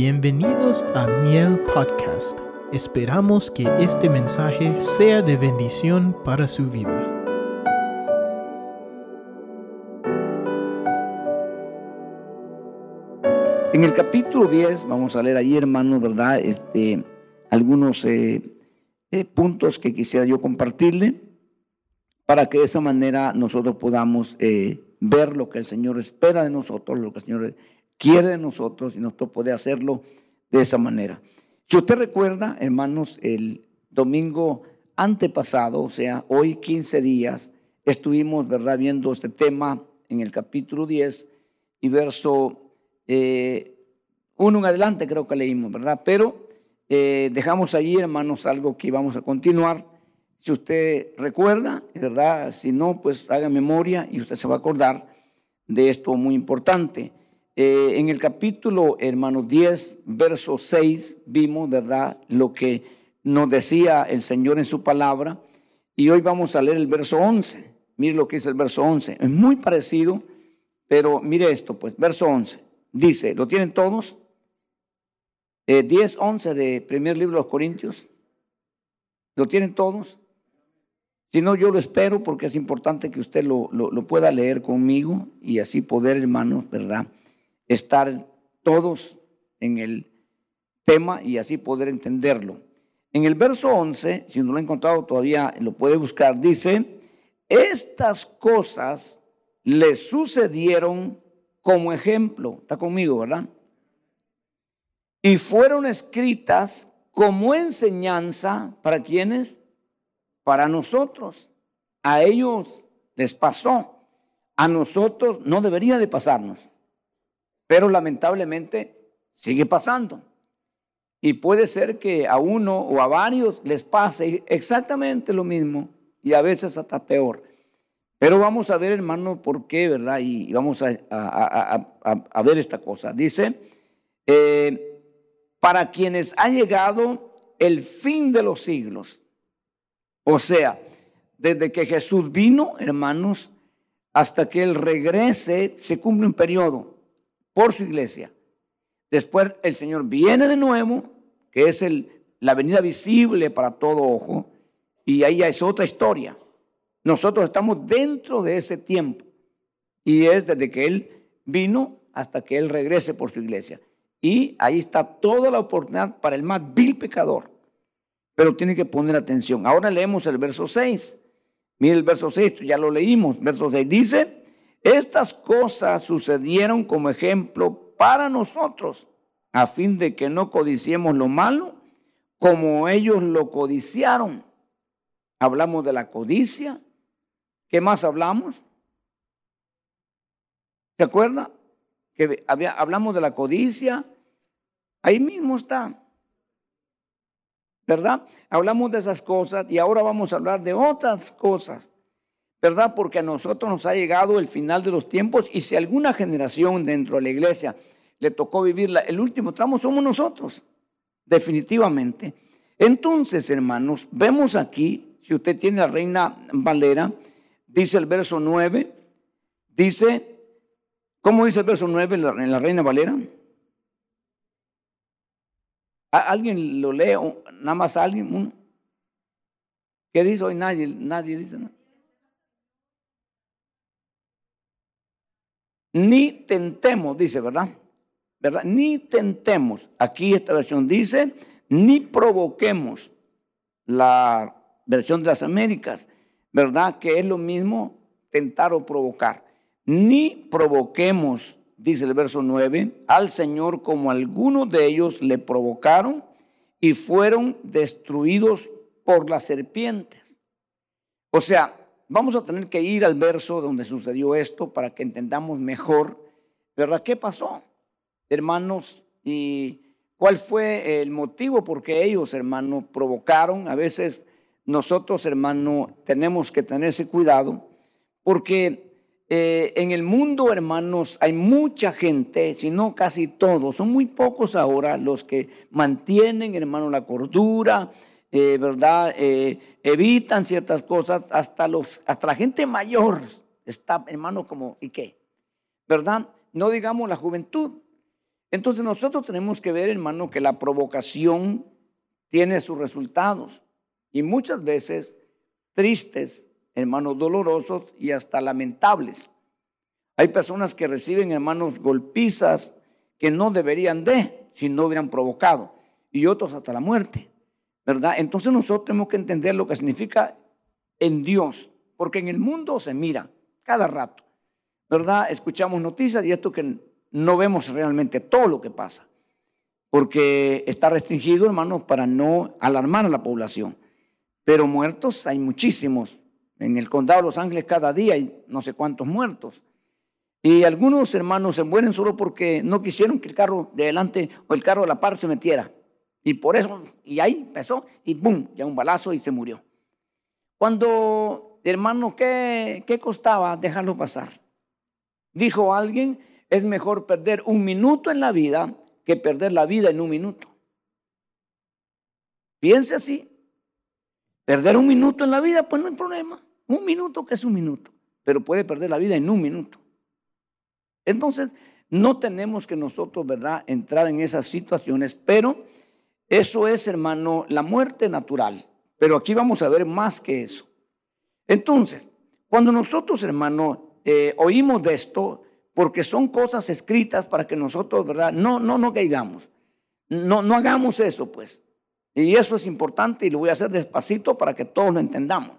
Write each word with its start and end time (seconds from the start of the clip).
Bienvenidos 0.00 0.84
a 0.94 1.08
Miel 1.08 1.58
Podcast. 1.74 2.38
Esperamos 2.72 3.50
que 3.50 3.64
este 3.80 4.08
mensaje 4.08 4.80
sea 4.80 5.22
de 5.22 5.36
bendición 5.36 6.14
para 6.24 6.46
su 6.46 6.70
vida. 6.70 7.04
En 13.72 13.82
el 13.82 13.92
capítulo 13.92 14.46
10, 14.46 14.86
vamos 14.86 15.16
a 15.16 15.22
leer 15.24 15.36
ahí, 15.36 15.56
hermanos, 15.56 16.00
¿verdad? 16.00 16.38
Este, 16.38 17.02
algunos 17.50 18.04
eh, 18.04 18.52
eh, 19.10 19.24
puntos 19.24 19.80
que 19.80 19.92
quisiera 19.92 20.24
yo 20.24 20.40
compartirle 20.40 21.20
para 22.24 22.46
que 22.46 22.58
de 22.58 22.64
esa 22.66 22.80
manera 22.80 23.32
nosotros 23.32 23.74
podamos 23.74 24.36
eh, 24.38 24.78
ver 25.00 25.36
lo 25.36 25.48
que 25.48 25.58
el 25.58 25.64
Señor 25.64 25.98
espera 25.98 26.44
de 26.44 26.50
nosotros, 26.50 27.00
lo 27.00 27.12
que 27.12 27.18
el 27.18 27.24
Señor 27.24 27.54
quiere 27.98 28.28
de 28.28 28.38
nosotros 28.38 28.96
y 28.96 29.00
nosotros 29.00 29.30
puede 29.30 29.52
hacerlo 29.52 30.02
de 30.50 30.62
esa 30.62 30.78
manera. 30.78 31.20
Si 31.66 31.76
usted 31.76 31.96
recuerda, 31.96 32.56
hermanos, 32.60 33.18
el 33.22 33.64
domingo 33.90 34.62
antepasado, 34.96 35.82
o 35.82 35.90
sea, 35.90 36.24
hoy 36.28 36.56
15 36.56 37.02
días, 37.02 37.52
estuvimos, 37.84 38.48
¿verdad?, 38.48 38.78
viendo 38.78 39.12
este 39.12 39.28
tema 39.28 39.82
en 40.08 40.20
el 40.20 40.30
capítulo 40.30 40.86
10 40.86 41.28
y 41.80 41.88
verso 41.88 42.68
eh, 43.06 43.74
uno 44.36 44.60
en 44.60 44.66
adelante 44.66 45.06
creo 45.06 45.26
que 45.26 45.34
leímos, 45.34 45.72
¿verdad? 45.72 46.00
Pero 46.04 46.48
eh, 46.88 47.30
dejamos 47.32 47.74
allí, 47.74 47.96
hermanos, 47.96 48.46
algo 48.46 48.76
que 48.76 48.90
vamos 48.90 49.16
a 49.16 49.22
continuar. 49.22 49.84
Si 50.38 50.52
usted 50.52 51.08
recuerda, 51.16 51.82
¿verdad? 51.94 52.52
Si 52.52 52.70
no, 52.70 53.02
pues 53.02 53.28
haga 53.30 53.48
memoria 53.48 54.08
y 54.10 54.20
usted 54.20 54.36
se 54.36 54.46
va 54.46 54.54
a 54.54 54.58
acordar 54.58 55.08
de 55.66 55.90
esto 55.90 56.14
muy 56.14 56.34
importante. 56.34 57.10
Eh, 57.60 57.98
en 57.98 58.08
el 58.08 58.20
capítulo, 58.20 58.96
hermanos, 59.00 59.48
10, 59.48 59.98
verso 60.04 60.58
6, 60.58 61.16
vimos, 61.26 61.68
¿verdad?, 61.68 62.16
lo 62.28 62.52
que 62.52 62.84
nos 63.24 63.48
decía 63.48 64.04
el 64.04 64.22
Señor 64.22 64.58
en 64.58 64.64
su 64.64 64.84
palabra. 64.84 65.42
Y 65.96 66.08
hoy 66.08 66.20
vamos 66.20 66.54
a 66.54 66.62
leer 66.62 66.76
el 66.76 66.86
verso 66.86 67.18
11. 67.18 67.68
Mire 67.96 68.14
lo 68.14 68.28
que 68.28 68.36
dice 68.36 68.50
el 68.50 68.54
verso 68.54 68.84
11. 68.84 69.18
Es 69.18 69.28
muy 69.28 69.56
parecido, 69.56 70.22
pero 70.86 71.18
mire 71.18 71.50
esto, 71.50 71.76
pues, 71.76 71.96
verso 71.96 72.26
11. 72.26 72.62
Dice, 72.92 73.34
¿lo 73.34 73.48
tienen 73.48 73.72
todos? 73.72 74.16
10, 75.66 76.14
eh, 76.14 76.16
11 76.16 76.54
de 76.54 76.80
primer 76.80 77.18
libro 77.18 77.38
de 77.38 77.42
los 77.42 77.50
Corintios. 77.50 78.06
¿Lo 79.34 79.48
tienen 79.48 79.74
todos? 79.74 80.20
Si 81.32 81.42
no, 81.42 81.56
yo 81.56 81.72
lo 81.72 81.80
espero 81.80 82.22
porque 82.22 82.46
es 82.46 82.54
importante 82.54 83.10
que 83.10 83.18
usted 83.18 83.42
lo, 83.42 83.68
lo 83.72 84.06
pueda 84.06 84.30
leer 84.30 84.62
conmigo 84.62 85.26
y 85.42 85.58
así 85.58 85.82
poder, 85.82 86.18
hermanos, 86.18 86.70
¿verdad? 86.70 87.08
Estar 87.68 88.26
todos 88.62 89.18
en 89.60 89.78
el 89.78 90.10
tema 90.84 91.22
y 91.22 91.38
así 91.38 91.58
poder 91.58 91.88
entenderlo. 91.88 92.60
En 93.12 93.24
el 93.24 93.34
verso 93.34 93.68
11, 93.68 94.24
si 94.28 94.42
no 94.42 94.52
lo 94.52 94.58
ha 94.58 94.62
encontrado 94.62 95.04
todavía, 95.04 95.54
lo 95.60 95.72
puede 95.72 95.96
buscar, 95.96 96.40
dice, 96.40 97.00
estas 97.48 98.26
cosas 98.26 99.20
le 99.64 99.94
sucedieron 99.94 101.20
como 101.62 101.92
ejemplo, 101.92 102.58
está 102.60 102.76
conmigo, 102.76 103.18
¿verdad? 103.18 103.48
Y 105.22 105.36
fueron 105.36 105.84
escritas 105.86 106.88
como 107.10 107.54
enseñanza 107.54 108.74
para 108.82 109.02
quienes, 109.02 109.58
para 110.44 110.68
nosotros. 110.68 111.50
A 112.02 112.22
ellos 112.22 112.84
les 113.14 113.34
pasó, 113.34 113.96
a 114.56 114.68
nosotros 114.68 115.40
no 115.44 115.60
debería 115.60 115.98
de 115.98 116.08
pasarnos. 116.08 116.58
Pero 117.68 117.88
lamentablemente 117.88 118.98
sigue 119.32 119.66
pasando. 119.66 120.20
Y 121.20 121.34
puede 121.34 121.66
ser 121.66 121.98
que 121.98 122.26
a 122.26 122.38
uno 122.38 122.78
o 122.78 123.00
a 123.00 123.06
varios 123.06 123.60
les 123.64 123.82
pase 123.82 124.42
exactamente 124.46 125.32
lo 125.32 125.44
mismo 125.44 125.88
y 126.22 126.32
a 126.32 126.42
veces 126.42 126.76
hasta 126.76 127.04
peor. 127.04 127.42
Pero 128.18 128.38
vamos 128.38 128.70
a 128.70 128.78
ver, 128.78 128.92
hermano, 128.92 129.40
por 129.42 129.66
qué, 129.66 129.88
¿verdad? 129.88 130.18
Y 130.18 130.52
vamos 130.52 130.82
a, 130.82 132.42
ver 132.44 132.58
esta 132.58 132.78
cosa. 132.78 133.12
Dice, 133.12 133.60
eh, 134.26 135.00
para 135.60 135.90
quienes 135.90 136.34
ha 136.36 136.48
llegado 136.48 137.32
el 137.58 137.82
fin 137.82 138.32
de 138.32 138.42
los 138.42 138.62
siglos. 138.62 139.20
O 140.24 140.38
sea, 140.38 140.80
desde 141.36 141.70
que 141.70 141.86
Jesús 141.86 142.32
vino, 142.32 142.74
hermanos, 142.78 143.50
hasta 144.12 144.48
que 144.48 144.62
Él 144.62 144.74
regrese, 144.74 145.74
se 145.78 146.00
cumple 146.00 146.26
un 146.26 146.34
periodo 146.34 146.97
por 147.58 147.72
su 147.72 147.82
iglesia. 147.82 148.30
Después 149.10 149.50
el 149.64 149.74
Señor 149.74 150.04
viene 150.04 150.46
de 150.46 150.56
nuevo, 150.56 151.02
que 151.50 151.64
es 151.64 151.84
la 152.38 152.54
venida 152.54 152.80
visible 152.80 153.50
para 153.50 153.72
todo 153.72 154.00
ojo, 154.04 154.48
y 155.04 155.24
ahí 155.24 155.38
ya 155.38 155.48
es 155.48 155.60
otra 155.60 155.84
historia. 155.84 156.38
Nosotros 157.02 157.46
estamos 157.46 157.84
dentro 157.84 158.44
de 158.44 158.58
ese 158.58 158.78
tiempo, 158.78 159.24
y 160.04 160.26
es 160.26 160.46
desde 160.46 160.70
que 160.70 160.86
Él 160.86 161.10
vino 161.46 161.96
hasta 162.12 162.42
que 162.42 162.58
Él 162.58 162.68
regrese 162.68 163.12
por 163.12 163.32
su 163.32 163.40
iglesia. 163.40 163.80
Y 164.22 164.54
ahí 164.60 164.76
está 164.76 165.02
toda 165.02 165.50
la 165.50 165.58
oportunidad 165.58 166.20
para 166.20 166.36
el 166.36 166.44
más 166.44 166.62
vil 166.74 166.96
pecador. 166.96 167.50
Pero 168.36 168.54
tiene 168.54 168.76
que 168.76 168.84
poner 168.84 169.16
atención. 169.16 169.66
Ahora 169.66 169.90
leemos 169.90 170.28
el 170.28 170.38
verso 170.38 170.68
6. 170.68 171.18
Mire 171.80 171.94
el 171.96 172.04
verso 172.04 172.30
6, 172.30 172.60
ya 172.60 172.78
lo 172.78 172.88
leímos. 172.88 173.40
Verso 173.40 173.68
6 173.68 173.88
dice, 173.88 174.37
estas 174.82 175.34
cosas 175.34 176.04
sucedieron 176.04 176.84
como 176.84 177.10
ejemplo 177.10 177.94
para 177.96 178.28
nosotros, 178.28 179.08
a 179.52 179.66
fin 179.66 179.98
de 179.98 180.14
que 180.14 180.28
no 180.28 180.50
codiciemos 180.50 181.14
lo 181.14 181.28
malo 181.28 181.74
como 182.38 182.88
ellos 182.88 183.22
lo 183.22 183.50
codiciaron. 183.50 184.44
Hablamos 185.40 185.84
de 185.84 185.92
la 185.92 186.10
codicia. 186.10 186.80
¿Qué 187.68 187.80
más 187.80 188.04
hablamos? 188.04 188.60
¿Se 190.96 191.04
acuerda? 191.04 191.50
Que 192.14 192.44
hablamos 192.46 193.14
de 193.14 193.20
la 193.20 193.34
codicia. 193.34 194.04
Ahí 195.02 195.20
mismo 195.20 195.56
está. 195.56 196.02
¿Verdad? 197.86 198.26
Hablamos 198.50 198.90
de 198.90 198.98
esas 198.98 199.22
cosas 199.22 199.66
y 199.68 199.78
ahora 199.78 200.02
vamos 200.02 200.32
a 200.32 200.36
hablar 200.36 200.62
de 200.62 200.74
otras 200.74 201.30
cosas 201.30 201.90
¿verdad? 202.60 202.94
Porque 202.94 203.20
a 203.20 203.22
nosotros 203.22 203.70
nos 203.70 203.86
ha 203.86 203.94
llegado 203.94 204.38
el 204.38 204.48
final 204.48 204.82
de 204.82 204.90
los 204.90 205.08
tiempos 205.08 205.48
y 205.52 205.60
si 205.60 205.76
alguna 205.76 206.12
generación 206.12 206.84
dentro 206.84 207.16
de 207.16 207.22
la 207.22 207.30
iglesia 207.30 207.76
le 208.18 208.30
tocó 208.30 208.62
vivir 208.62 208.92
el 209.06 209.20
último 209.20 209.52
tramo, 209.52 209.78
somos 209.78 210.02
nosotros, 210.02 210.62
definitivamente. 211.24 212.34
Entonces, 212.76 213.48
hermanos, 213.50 214.08
vemos 214.10 214.56
aquí, 214.56 215.18
si 215.22 215.34
usted 215.34 215.56
tiene 215.58 215.78
la 215.78 215.86
reina 215.86 216.36
Valera, 216.52 217.12
dice 217.66 217.98
el 217.98 218.06
verso 218.06 218.40
9, 218.40 218.92
dice, 219.68 220.36
¿cómo 221.20 221.44
dice 221.46 221.60
el 221.60 221.66
verso 221.66 221.86
9 221.86 222.16
en 222.16 222.50
la 222.50 222.58
reina 222.58 222.82
Valera? 222.82 223.16
¿Alguien 226.10 226.80
lo 226.80 226.92
lee? 226.92 227.14
¿Nada 227.60 227.74
más 227.74 227.96
alguien? 227.96 228.52
¿Qué 230.12 230.24
dice 230.24 230.42
hoy? 230.42 230.54
Nadie, 230.54 230.86
nadie 230.86 231.36
dice 231.36 231.58
nada. 231.58 231.77
Ni 235.98 236.30
tentemos, 236.32 237.16
dice, 237.16 237.40
¿verdad? 237.40 237.68
¿verdad? 238.40 238.62
Ni 238.64 238.98
tentemos. 238.98 239.90
Aquí 239.98 240.34
esta 240.34 240.52
versión 240.52 240.86
dice, 240.86 241.34
ni 241.68 242.00
provoquemos. 242.00 243.10
La 243.84 244.54
versión 244.86 245.22
de 245.22 245.28
las 245.28 245.42
Américas, 245.42 246.08
¿verdad? 246.52 246.98
Que 246.98 247.18
es 247.18 247.24
lo 247.24 247.38
mismo 247.38 247.98
tentar 248.30 248.72
o 248.72 248.84
provocar. 248.84 249.44
Ni 249.86 250.48
provoquemos, 250.50 251.58
dice 251.76 252.04
el 252.04 252.14
verso 252.14 252.42
9, 252.42 253.04
al 253.06 253.30
Señor 253.30 253.82
como 253.82 254.10
algunos 254.10 254.68
de 254.68 254.86
ellos 254.86 255.22
le 255.22 255.38
provocaron 255.38 256.22
y 256.80 256.92
fueron 256.94 257.56
destruidos 257.62 258.70
por 259.04 259.30
las 259.30 259.44
serpientes. 259.44 260.36
O 261.30 261.40
sea, 261.40 261.77
Vamos 262.10 262.34
a 262.34 262.44
tener 262.44 262.68
que 262.68 262.80
ir 262.80 263.04
al 263.04 263.16
verso 263.16 263.60
donde 263.60 263.84
sucedió 263.84 264.34
esto 264.34 264.72
para 264.72 264.94
que 264.94 265.02
entendamos 265.02 265.58
mejor, 265.58 266.16
¿verdad? 266.74 267.02
¿Qué 267.02 267.16
pasó, 267.16 267.62
hermanos? 268.30 269.02
¿Y 269.22 269.92
cuál 270.16 270.38
fue 270.38 271.02
el 271.02 271.10
motivo 271.10 271.62
por 271.62 271.82
qué 271.82 272.04
ellos, 272.04 272.32
hermanos, 272.32 272.84
provocaron? 272.90 273.68
A 273.68 273.74
veces 273.74 274.24
nosotros, 274.64 275.26
hermano, 275.26 275.90
tenemos 276.04 276.50
que 276.50 276.62
tener 276.62 276.88
ese 276.88 277.08
cuidado 277.08 277.68
porque 278.22 278.88
eh, 279.28 279.74
en 279.76 279.92
el 279.92 280.02
mundo, 280.02 280.50
hermanos, 280.50 281.18
hay 281.20 281.34
mucha 281.34 281.92
gente, 281.92 282.54
si 282.54 282.70
no 282.70 282.94
casi 282.94 283.28
todos, 283.28 283.76
son 283.76 283.90
muy 283.90 284.06
pocos 284.06 284.56
ahora 284.56 284.96
los 284.96 285.24
que 285.24 285.50
mantienen, 285.70 286.54
hermano, 286.54 286.88
la 286.88 287.04
cordura, 287.04 287.92
eh, 288.30 288.58
¿verdad? 288.58 289.14
Eh, 289.16 289.78
evitan 289.82 290.44
ciertas 290.44 290.82
cosas, 290.82 291.24
hasta, 291.30 291.66
los, 291.68 292.02
hasta 292.06 292.26
la 292.26 292.34
gente 292.34 292.66
mayor 292.66 293.22
está, 293.64 294.04
hermano, 294.06 294.46
como, 294.46 294.76
¿y 294.80 294.90
qué? 294.90 295.18
¿Verdad? 295.86 296.28
No 296.52 296.70
digamos 296.70 297.08
la 297.08 297.16
juventud. 297.16 297.82
Entonces 298.50 298.82
nosotros 298.82 299.26
tenemos 299.26 299.60
que 299.60 299.72
ver, 299.72 299.90
hermano, 299.90 300.30
que 300.30 300.40
la 300.40 300.58
provocación 300.58 301.66
tiene 302.28 302.60
sus 302.60 302.78
resultados 302.78 303.62
y 304.10 304.22
muchas 304.22 304.64
veces 304.64 305.16
tristes, 305.74 306.46
hermanos, 306.74 307.18
dolorosos 307.18 307.84
y 307.98 308.10
hasta 308.10 308.40
lamentables. 308.40 309.30
Hay 310.16 310.28
personas 310.28 310.74
que 310.74 310.88
reciben, 310.88 311.30
hermanos, 311.30 311.78
golpizas 311.78 312.74
que 313.18 313.30
no 313.30 313.50
deberían 313.50 314.04
de, 314.04 314.48
si 314.54 314.68
no 314.68 314.86
hubieran 314.86 315.10
provocado, 315.10 315.74
y 316.10 316.26
otros 316.26 316.54
hasta 316.54 316.72
la 316.72 316.80
muerte, 316.80 317.30
¿verdad? 317.88 318.16
Entonces 318.18 318.52
nosotros 318.52 318.84
tenemos 318.84 319.08
que 319.08 319.16
entender 319.16 319.54
lo 319.54 319.66
que 319.66 319.74
significa 319.74 320.36
en 320.98 321.22
Dios, 321.22 321.70
porque 321.96 322.18
en 322.18 322.28
el 322.28 322.38
mundo 322.38 322.78
se 322.80 322.92
mira 322.92 323.30
cada 323.62 323.86
rato, 323.86 324.24
¿verdad? 324.90 325.28
Escuchamos 325.30 325.80
noticias 325.80 326.22
y 326.22 326.30
esto 326.30 326.52
que 326.52 326.76
no 327.10 327.36
vemos 327.38 327.70
realmente 327.70 328.20
todo 328.20 328.46
lo 328.46 328.60
que 328.60 328.68
pasa, 328.68 329.08
porque 329.88 330.64
está 330.66 330.90
restringido, 330.90 331.46
hermanos, 331.46 331.84
para 331.84 332.06
no 332.06 332.56
alarmar 332.60 333.06
a 333.06 333.08
la 333.08 333.22
población. 333.22 333.74
Pero 334.44 334.66
muertos 334.66 335.26
hay 335.26 335.38
muchísimos. 335.38 336.20
En 336.58 336.76
el 336.76 336.90
condado 336.90 337.20
de 337.20 337.26
Los 337.28 337.38
Ángeles 337.38 337.64
cada 337.64 337.94
día 337.94 338.12
hay 338.12 338.44
no 338.48 338.60
sé 338.60 338.74
cuántos 338.74 339.06
muertos. 339.06 339.62
Y 340.42 340.64
algunos 340.64 341.14
hermanos 341.14 341.56
se 341.56 341.64
mueren 341.64 341.94
solo 341.94 342.16
porque 342.16 342.62
no 342.62 342.82
quisieron 342.82 343.18
que 343.18 343.28
el 343.28 343.34
carro 343.34 343.70
de 343.72 343.84
adelante 343.84 344.28
o 344.46 344.52
el 344.52 344.62
carro 344.62 344.82
de 344.82 344.88
la 344.88 345.00
par 345.00 345.16
se 345.16 345.26
metiera. 345.26 345.72
Y 346.28 346.34
por 346.34 346.56
eso, 346.56 346.84
y 347.06 347.20
ahí 347.20 347.46
empezó, 347.46 347.86
y 348.04 348.12
¡bum! 348.12 348.48
Ya 348.54 348.66
un 348.66 348.76
balazo 348.76 349.14
y 349.14 349.18
se 349.18 349.30
murió. 349.30 349.62
Cuando, 350.58 351.58
hermano, 351.64 352.14
¿qué, 352.14 352.84
qué 352.86 352.98
costaba 352.98 353.56
dejarlo 353.56 353.96
pasar? 353.96 354.38
Dijo 355.32 355.74
alguien, 355.74 356.18
es 356.50 356.64
mejor 356.64 357.06
perder 357.06 357.42
un 357.46 357.64
minuto 357.64 358.10
en 358.10 358.20
la 358.20 358.30
vida 358.30 358.74
que 359.06 359.16
perder 359.16 359.52
la 359.52 359.64
vida 359.64 359.88
en 359.88 360.02
un 360.02 360.10
minuto. 360.10 360.48
Piense 362.60 362.96
así. 362.96 363.26
Perder 364.44 364.76
un 364.76 364.86
minuto 364.86 365.24
en 365.24 365.30
la 365.30 365.40
vida, 365.40 365.66
pues 365.66 365.80
no 365.80 365.88
hay 365.88 365.94
problema. 365.94 366.44
Un 366.66 366.84
minuto 366.84 367.24
que 367.24 367.36
es 367.36 367.44
un 367.46 367.54
minuto, 367.54 367.90
pero 368.22 368.44
puede 368.44 368.66
perder 368.66 368.90
la 368.90 368.98
vida 368.98 369.16
en 369.16 369.30
un 369.30 369.40
minuto. 369.40 369.78
Entonces, 371.06 371.48
no 371.88 372.18
tenemos 372.18 372.66
que 372.66 372.76
nosotros, 372.76 373.24
¿verdad?, 373.24 373.64
entrar 373.66 374.08
en 374.08 374.20
esas 374.20 374.46
situaciones, 374.46 375.14
pero 375.14 375.64
eso 376.28 376.68
es, 376.68 376.86
hermano, 376.88 377.46
la 377.48 377.62
muerte 377.62 378.08
natural. 378.08 378.64
Pero 378.98 379.16
aquí 379.16 379.34
vamos 379.34 379.62
a 379.62 379.68
ver 379.68 379.86
más 379.86 380.20
que 380.20 380.42
eso. 380.42 380.66
Entonces, 381.46 382.08
cuando 382.48 382.72
nosotros, 382.72 383.22
hermano, 383.22 384.00
eh, 384.04 384.34
oímos 384.38 384.82
de 384.82 384.94
esto, 384.94 385.42
porque 385.74 386.02
son 386.02 386.28
cosas 386.28 386.68
escritas 386.70 387.26
para 387.26 387.46
que 387.46 387.54
nosotros, 387.54 388.06
¿verdad? 388.06 388.32
No, 388.32 388.58
no, 388.58 388.78
no 388.78 388.92
caigamos. 388.92 389.48
No, 390.08 390.42
no 390.42 390.54
hagamos 390.54 390.98
eso, 391.00 391.30
pues. 391.30 391.62
Y 392.14 392.34
eso 392.34 392.56
es 392.56 392.66
importante 392.66 393.26
y 393.26 393.30
lo 393.30 393.38
voy 393.38 393.50
a 393.50 393.52
hacer 393.52 393.70
despacito 393.70 394.36
para 394.36 394.54
que 394.54 394.64
todos 394.64 394.92
lo 394.92 395.00
entendamos. 395.00 395.52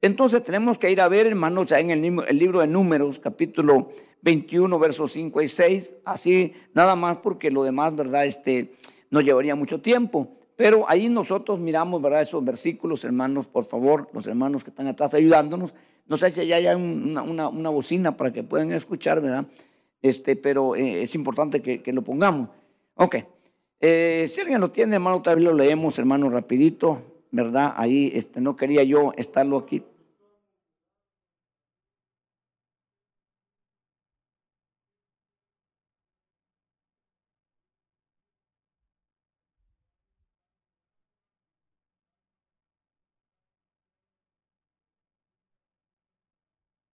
Entonces 0.00 0.42
tenemos 0.42 0.78
que 0.78 0.90
ir 0.90 1.00
a 1.00 1.08
ver, 1.08 1.26
hermanos, 1.26 1.70
en 1.72 1.90
el, 1.90 2.00
libro 2.36 2.60
de 2.60 2.66
Números, 2.66 3.18
capítulo 3.18 3.90
21, 4.22 4.78
versos 4.78 5.12
5 5.12 5.42
y 5.42 5.48
6, 5.48 5.96
así 6.04 6.54
nada 6.74 6.96
más 6.96 7.18
porque 7.18 7.50
lo 7.50 7.62
demás, 7.62 7.94
¿verdad? 7.94 8.24
Este, 8.24 8.72
nos 9.12 9.22
llevaría 9.22 9.54
mucho 9.54 9.80
tiempo. 9.80 10.28
Pero 10.56 10.84
ahí 10.88 11.08
nosotros 11.08 11.60
miramos, 11.60 12.02
¿verdad? 12.02 12.22
Esos 12.22 12.44
versículos, 12.44 13.04
hermanos, 13.04 13.46
por 13.46 13.64
favor, 13.64 14.08
los 14.12 14.26
hermanos 14.26 14.64
que 14.64 14.70
están 14.70 14.86
atrás 14.86 15.14
ayudándonos. 15.14 15.74
No 16.06 16.16
sé 16.16 16.30
si 16.30 16.46
ya 16.46 16.56
hay 16.56 16.66
una, 16.66 17.22
una, 17.22 17.70
bocina 17.70 18.16
para 18.16 18.32
que 18.32 18.42
puedan 18.42 18.72
escuchar, 18.72 19.20
¿verdad? 19.20 19.46
Este, 20.00 20.34
pero 20.34 20.74
eh, 20.74 21.02
es 21.02 21.14
importante 21.14 21.62
que, 21.62 21.82
que, 21.82 21.92
lo 21.92 22.02
pongamos. 22.02 22.48
Ok. 22.96 23.16
Eh, 23.80 24.26
si 24.28 24.40
alguien 24.40 24.60
lo 24.60 24.70
tiene, 24.70 24.94
hermano, 24.94 25.22
tal 25.22 25.36
vez 25.36 25.44
lo 25.44 25.54
leemos, 25.54 25.98
hermano, 25.98 26.28
rapidito, 26.30 27.02
¿verdad? 27.30 27.74
Ahí 27.76 28.12
este, 28.14 28.40
no 28.40 28.56
quería 28.56 28.82
yo 28.82 29.12
estarlo 29.16 29.58
aquí 29.58 29.82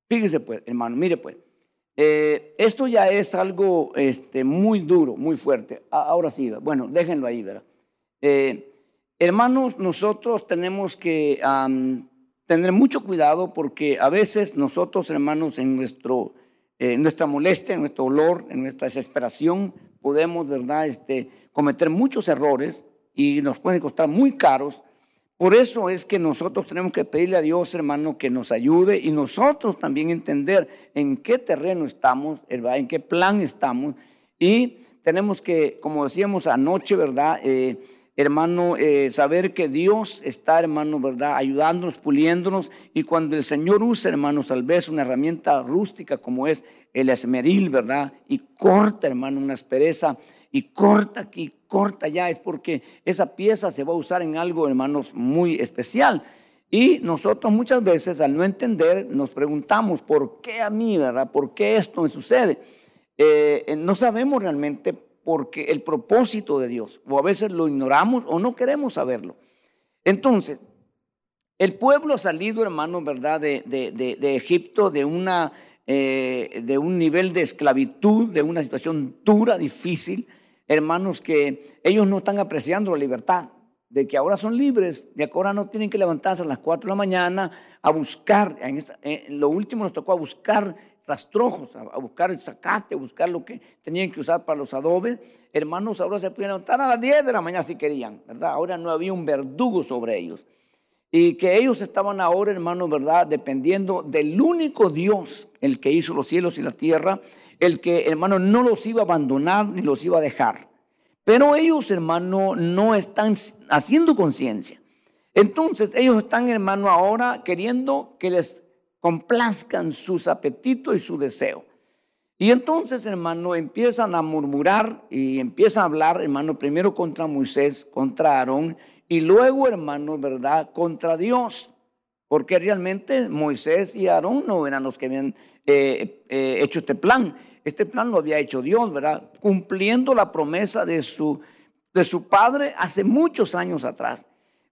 Fíjese 0.08 0.40
pues, 0.40 0.62
hermano, 0.66 0.96
mire 0.96 1.16
pues, 1.16 1.36
eh, 1.96 2.54
esto 2.58 2.86
ya 2.86 3.08
es 3.08 3.34
algo 3.34 3.92
este, 3.96 4.44
muy 4.44 4.80
duro, 4.80 5.16
muy 5.16 5.36
fuerte. 5.36 5.82
Ahora 5.90 6.30
sí, 6.30 6.50
bueno, 6.62 6.86
déjenlo 6.88 7.26
ahí, 7.26 7.42
¿verdad? 7.42 7.64
Eh, 8.20 8.72
hermanos, 9.18 9.78
nosotros 9.78 10.46
tenemos 10.46 10.96
que 10.96 11.40
tener 12.46 12.72
mucho 12.72 13.02
cuidado 13.02 13.52
porque 13.52 13.98
a 14.00 14.08
veces 14.08 14.56
nosotros, 14.56 15.10
hermanos, 15.10 15.58
en 15.58 15.76
nuestro, 15.76 16.34
eh, 16.78 16.96
nuestra 16.96 17.26
molestia, 17.26 17.74
en 17.74 17.80
nuestro 17.80 18.04
dolor, 18.04 18.46
en 18.48 18.62
nuestra 18.62 18.86
desesperación, 18.86 19.74
podemos, 20.00 20.48
¿verdad?, 20.48 20.86
este, 20.86 21.28
cometer 21.52 21.90
muchos 21.90 22.28
errores 22.28 22.84
y 23.12 23.42
nos 23.42 23.58
pueden 23.58 23.80
costar 23.80 24.06
muy 24.08 24.36
caros 24.36 24.82
por 25.38 25.54
eso 25.54 25.88
es 25.88 26.04
que 26.04 26.18
nosotros 26.18 26.66
tenemos 26.66 26.90
que 26.90 27.04
pedirle 27.04 27.36
a 27.36 27.40
Dios, 27.40 27.72
hermano, 27.72 28.18
que 28.18 28.28
nos 28.28 28.50
ayude 28.50 28.98
y 28.98 29.12
nosotros 29.12 29.78
también 29.78 30.10
entender 30.10 30.68
en 30.94 31.16
qué 31.16 31.38
terreno 31.38 31.84
estamos, 31.84 32.40
en 32.48 32.88
qué 32.88 32.98
plan 32.98 33.40
estamos. 33.40 33.94
Y 34.36 34.78
tenemos 35.04 35.40
que, 35.40 35.78
como 35.78 36.02
decíamos 36.02 36.48
anoche, 36.48 36.96
¿verdad? 36.96 37.38
Eh, 37.44 37.78
hermano, 38.16 38.76
eh, 38.76 39.10
saber 39.10 39.54
que 39.54 39.68
Dios 39.68 40.22
está, 40.24 40.58
hermano, 40.58 40.98
¿verdad? 40.98 41.36
Ayudándonos, 41.36 41.98
puliéndonos. 41.98 42.72
Y 42.92 43.04
cuando 43.04 43.36
el 43.36 43.44
Señor 43.44 43.80
usa, 43.84 44.08
hermano, 44.10 44.42
tal 44.42 44.64
vez 44.64 44.88
una 44.88 45.02
herramienta 45.02 45.62
rústica 45.62 46.18
como 46.18 46.48
es 46.48 46.64
el 46.92 47.10
esmeril, 47.10 47.70
¿verdad? 47.70 48.12
Y 48.26 48.40
corta, 48.58 49.06
hermano, 49.06 49.38
una 49.38 49.52
aspereza 49.52 50.18
y 50.50 50.62
corta 50.62 51.20
aquí, 51.20 51.54
corta 51.68 52.08
ya, 52.08 52.30
es 52.30 52.38
porque 52.38 52.82
esa 53.04 53.36
pieza 53.36 53.70
se 53.70 53.84
va 53.84 53.92
a 53.92 53.96
usar 53.96 54.22
en 54.22 54.36
algo, 54.36 54.66
hermanos, 54.66 55.14
muy 55.14 55.60
especial. 55.60 56.24
Y 56.70 56.98
nosotros 56.98 57.52
muchas 57.52 57.82
veces 57.82 58.20
al 58.20 58.34
no 58.34 58.44
entender 58.44 59.06
nos 59.06 59.30
preguntamos, 59.30 60.02
¿por 60.02 60.40
qué 60.40 60.60
a 60.60 60.70
mí, 60.70 60.98
verdad? 60.98 61.30
¿Por 61.30 61.54
qué 61.54 61.76
esto 61.76 62.02
me 62.02 62.08
sucede? 62.08 62.58
Eh, 63.16 63.76
no 63.78 63.94
sabemos 63.94 64.42
realmente 64.42 64.92
porque 64.92 65.64
el 65.64 65.82
propósito 65.82 66.58
de 66.58 66.68
Dios, 66.68 67.00
o 67.08 67.18
a 67.18 67.22
veces 67.22 67.52
lo 67.52 67.68
ignoramos 67.68 68.24
o 68.26 68.38
no 68.38 68.56
queremos 68.56 68.94
saberlo. 68.94 69.36
Entonces, 70.04 70.58
el 71.58 71.74
pueblo 71.74 72.14
ha 72.14 72.18
salido, 72.18 72.62
hermanos, 72.62 73.04
¿verdad? 73.04 73.40
De, 73.40 73.62
de, 73.66 74.36
Egipto, 74.36 74.90
de, 74.90 75.04
una, 75.04 75.52
eh, 75.86 76.62
de 76.64 76.78
un 76.78 76.98
nivel 76.98 77.32
de 77.32 77.42
esclavitud, 77.42 78.28
de 78.28 78.42
una 78.42 78.62
situación 78.62 79.16
dura, 79.24 79.58
difícil, 79.58 80.28
hermanos, 80.68 81.20
que 81.20 81.80
ellos 81.82 82.06
no 82.06 82.18
están 82.18 82.38
apreciando 82.38 82.92
la 82.92 82.98
libertad, 82.98 83.48
de 83.88 84.06
que 84.06 84.18
ahora 84.18 84.36
son 84.36 84.56
libres, 84.56 85.08
de 85.14 85.26
que 85.26 85.32
ahora 85.34 85.54
no 85.54 85.68
tienen 85.68 85.88
que 85.88 85.98
levantarse 85.98 86.42
a 86.42 86.46
las 86.46 86.58
4 86.58 86.86
de 86.86 86.90
la 86.90 86.94
mañana 86.94 87.50
a 87.80 87.90
buscar, 87.90 88.56
en, 88.60 89.40
lo 89.40 89.48
último 89.48 89.84
nos 89.84 89.94
tocó 89.94 90.12
a 90.12 90.16
buscar 90.16 90.76
rastrojos, 91.06 91.74
a, 91.74 91.98
buscar 91.98 92.30
el 92.30 92.38
zacate, 92.38 92.94
a 92.94 92.98
buscar 92.98 93.30
lo 93.30 93.44
que 93.44 93.60
tenían 93.82 94.10
que 94.10 94.20
usar 94.20 94.44
para 94.44 94.58
los 94.58 94.74
adobes. 94.74 95.18
Hermanos, 95.54 96.02
ahora 96.02 96.18
se 96.18 96.30
pueden 96.30 96.50
levantar 96.50 96.80
a 96.82 96.86
las 96.86 97.00
10 97.00 97.24
de 97.24 97.32
la 97.32 97.40
mañana 97.40 97.62
si 97.62 97.76
querían, 97.76 98.22
¿verdad? 98.26 98.50
Ahora 98.50 98.76
no 98.76 98.90
había 98.90 99.12
un 99.14 99.24
verdugo 99.24 99.82
sobre 99.82 100.18
ellos. 100.18 100.44
Y 101.10 101.34
que 101.34 101.56
ellos 101.56 101.80
estaban 101.80 102.20
ahora, 102.20 102.52
hermanos, 102.52 102.90
¿verdad? 102.90 103.26
Dependiendo 103.26 104.02
del 104.02 104.40
único 104.40 104.90
Dios, 104.90 105.48
el 105.60 105.80
que 105.80 105.90
hizo 105.90 106.12
los 106.12 106.28
cielos 106.28 106.58
y 106.58 106.62
la 106.62 106.70
tierra, 106.70 107.20
el 107.58 107.80
que, 107.80 108.06
hermano, 108.06 108.38
no 108.38 108.62
los 108.62 108.86
iba 108.86 109.00
a 109.00 109.04
abandonar 109.04 109.66
ni 109.66 109.82
los 109.82 110.04
iba 110.04 110.18
a 110.18 110.22
dejar. 110.22 110.68
Pero 111.24 111.56
ellos, 111.56 111.90
hermano, 111.90 112.54
no 112.56 112.94
están 112.94 113.34
haciendo 113.68 114.14
conciencia. 114.16 114.80
Entonces, 115.34 115.90
ellos 115.94 116.18
están, 116.18 116.48
hermano, 116.48 116.88
ahora 116.88 117.42
queriendo 117.44 118.16
que 118.18 118.30
les 118.30 118.62
complazcan 119.00 119.92
sus 119.92 120.26
apetitos 120.26 120.96
y 120.96 120.98
su 120.98 121.18
deseo. 121.18 121.64
Y 122.38 122.50
entonces, 122.50 123.04
hermano, 123.04 123.54
empiezan 123.54 124.14
a 124.14 124.22
murmurar 124.22 125.04
y 125.10 125.40
empiezan 125.40 125.82
a 125.82 125.84
hablar, 125.86 126.20
hermano, 126.20 126.58
primero 126.58 126.94
contra 126.94 127.26
Moisés, 127.26 127.84
contra 127.84 128.38
Aarón, 128.38 128.76
y 129.08 129.20
luego, 129.20 129.66
hermano, 129.66 130.18
¿verdad?, 130.18 130.70
contra 130.72 131.16
Dios. 131.16 131.70
Porque 132.28 132.58
realmente 132.58 133.28
Moisés 133.28 133.96
y 133.96 134.06
Aarón 134.06 134.44
no 134.46 134.66
eran 134.66 134.82
los 134.82 134.98
que 134.98 135.06
habían 135.06 135.34
eh, 135.64 136.24
eh, 136.28 136.58
hecho 136.60 136.80
este 136.80 136.94
plan. 136.94 137.36
Este 137.64 137.86
plan 137.86 138.10
lo 138.10 138.18
había 138.18 138.38
hecho 138.38 138.60
Dios, 138.60 138.92
¿verdad? 138.92 139.30
Cumpliendo 139.40 140.14
la 140.14 140.30
promesa 140.30 140.84
de 140.84 141.00
su, 141.00 141.40
de 141.94 142.04
su 142.04 142.28
padre 142.28 142.74
hace 142.76 143.02
muchos 143.02 143.54
años 143.54 143.84
atrás. 143.84 144.26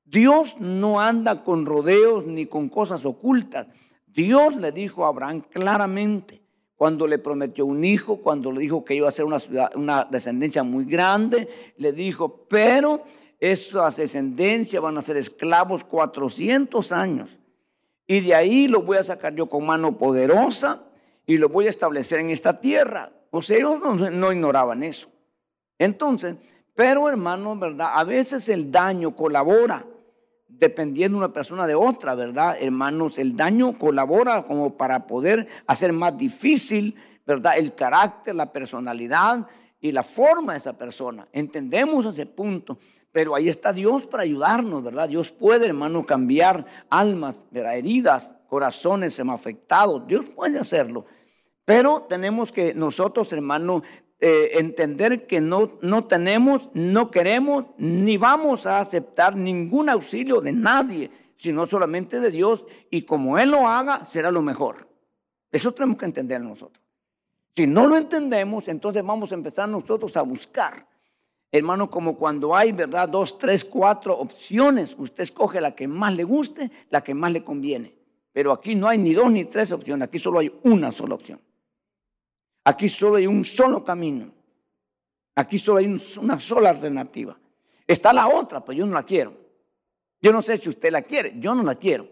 Dios 0.04 0.56
no 0.60 1.00
anda 1.00 1.42
con 1.42 1.64
rodeos 1.64 2.26
ni 2.26 2.46
con 2.46 2.68
cosas 2.68 3.06
ocultas. 3.06 3.66
Dios 4.06 4.56
le 4.56 4.70
dijo 4.70 5.04
a 5.04 5.08
Abraham 5.08 5.40
claramente, 5.50 6.42
cuando 6.76 7.06
le 7.06 7.18
prometió 7.18 7.64
un 7.64 7.84
hijo, 7.84 8.18
cuando 8.18 8.52
le 8.52 8.60
dijo 8.60 8.84
que 8.84 8.94
iba 8.94 9.08
a 9.08 9.10
ser 9.10 9.24
una, 9.24 9.38
ciudad, 9.38 9.70
una 9.74 10.04
descendencia 10.04 10.62
muy 10.62 10.84
grande, 10.84 11.48
le 11.78 11.92
dijo, 11.92 12.46
pero 12.48 13.02
esa 13.40 13.90
descendencia 13.90 14.80
van 14.80 14.98
a 14.98 15.02
ser 15.02 15.16
esclavos 15.16 15.84
400 15.84 16.92
años. 16.92 17.30
Y 18.06 18.20
de 18.20 18.34
ahí 18.34 18.68
lo 18.68 18.82
voy 18.82 18.98
a 18.98 19.02
sacar 19.02 19.34
yo 19.34 19.46
con 19.46 19.66
mano 19.66 19.98
poderosa 19.98 20.82
y 21.26 21.36
lo 21.38 21.48
voy 21.48 21.66
a 21.66 21.70
establecer 21.70 22.20
en 22.20 22.30
esta 22.30 22.56
tierra. 22.58 23.10
O 23.30 23.42
sea, 23.42 23.56
ellos 23.56 23.80
no, 24.12 24.32
ignoraban 24.32 24.82
eso. 24.82 25.08
Entonces, 25.78 26.36
pero 26.74 27.08
hermanos, 27.08 27.58
¿verdad? 27.58 27.90
A 27.94 28.04
veces 28.04 28.48
el 28.48 28.70
daño 28.70 29.14
colabora 29.16 29.84
dependiendo 30.48 31.18
una 31.18 31.32
persona 31.32 31.66
de 31.66 31.74
otra, 31.74 32.14
¿verdad? 32.14 32.56
Hermanos, 32.58 33.18
el 33.18 33.36
daño 33.36 33.78
colabora 33.78 34.44
como 34.44 34.76
para 34.76 35.06
poder 35.06 35.46
hacer 35.66 35.92
más 35.92 36.16
difícil, 36.16 36.94
¿verdad? 37.26 37.58
El 37.58 37.74
carácter, 37.74 38.34
la 38.34 38.52
personalidad 38.52 39.46
y 39.80 39.92
la 39.92 40.02
forma 40.02 40.52
de 40.52 40.58
esa 40.58 40.72
persona. 40.72 41.28
Entendemos 41.32 42.06
ese 42.06 42.26
punto, 42.26 42.78
pero 43.16 43.34
ahí 43.34 43.48
está 43.48 43.72
Dios 43.72 44.06
para 44.06 44.24
ayudarnos, 44.24 44.82
¿verdad? 44.82 45.08
Dios 45.08 45.32
puede, 45.32 45.64
hermano, 45.64 46.04
cambiar 46.04 46.66
almas, 46.90 47.42
heridas, 47.50 48.34
corazones 48.46 49.18
afectados. 49.18 50.06
Dios 50.06 50.26
puede 50.26 50.58
hacerlo. 50.58 51.06
Pero 51.64 52.02
tenemos 52.02 52.52
que 52.52 52.74
nosotros, 52.74 53.32
hermano, 53.32 53.82
eh, 54.20 54.50
entender 54.58 55.26
que 55.26 55.40
no, 55.40 55.78
no 55.80 56.04
tenemos, 56.04 56.68
no 56.74 57.10
queremos, 57.10 57.64
ni 57.78 58.18
vamos 58.18 58.66
a 58.66 58.80
aceptar 58.80 59.34
ningún 59.34 59.88
auxilio 59.88 60.42
de 60.42 60.52
nadie, 60.52 61.10
sino 61.36 61.64
solamente 61.64 62.20
de 62.20 62.30
Dios. 62.30 62.66
Y 62.90 63.00
como 63.06 63.38
Él 63.38 63.50
lo 63.50 63.66
haga, 63.66 64.04
será 64.04 64.30
lo 64.30 64.42
mejor. 64.42 64.90
Eso 65.50 65.72
tenemos 65.72 65.96
que 65.96 66.04
entender 66.04 66.42
nosotros. 66.42 66.84
Si 67.54 67.66
no 67.66 67.86
lo 67.86 67.96
entendemos, 67.96 68.68
entonces 68.68 69.02
vamos 69.02 69.32
a 69.32 69.36
empezar 69.36 69.70
nosotros 69.70 70.14
a 70.18 70.20
buscar. 70.20 70.86
Hermano, 71.52 71.90
como 71.90 72.16
cuando 72.16 72.54
hay, 72.54 72.72
¿verdad? 72.72 73.08
Dos, 73.08 73.38
tres, 73.38 73.64
cuatro 73.64 74.18
opciones. 74.18 74.94
Usted 74.98 75.22
escoge 75.22 75.60
la 75.60 75.74
que 75.74 75.88
más 75.88 76.14
le 76.14 76.24
guste, 76.24 76.70
la 76.90 77.02
que 77.02 77.14
más 77.14 77.32
le 77.32 77.44
conviene. 77.44 77.94
Pero 78.32 78.52
aquí 78.52 78.74
no 78.74 78.88
hay 78.88 78.98
ni 78.98 79.14
dos 79.14 79.30
ni 79.30 79.44
tres 79.46 79.72
opciones, 79.72 80.08
aquí 80.08 80.18
solo 80.18 80.40
hay 80.40 80.52
una 80.64 80.90
sola 80.90 81.14
opción. 81.14 81.40
Aquí 82.64 82.88
solo 82.88 83.16
hay 83.16 83.26
un 83.26 83.44
solo 83.44 83.84
camino. 83.84 84.30
Aquí 85.36 85.58
solo 85.58 85.78
hay 85.78 85.86
una 86.18 86.38
sola 86.38 86.70
alternativa. 86.70 87.38
Está 87.86 88.12
la 88.12 88.28
otra, 88.28 88.64
pero 88.64 88.78
yo 88.78 88.86
no 88.86 88.94
la 88.94 89.04
quiero. 89.04 89.32
Yo 90.20 90.32
no 90.32 90.42
sé 90.42 90.58
si 90.58 90.68
usted 90.68 90.90
la 90.90 91.02
quiere, 91.02 91.34
yo 91.38 91.54
no 91.54 91.62
la 91.62 91.76
quiero. 91.76 92.08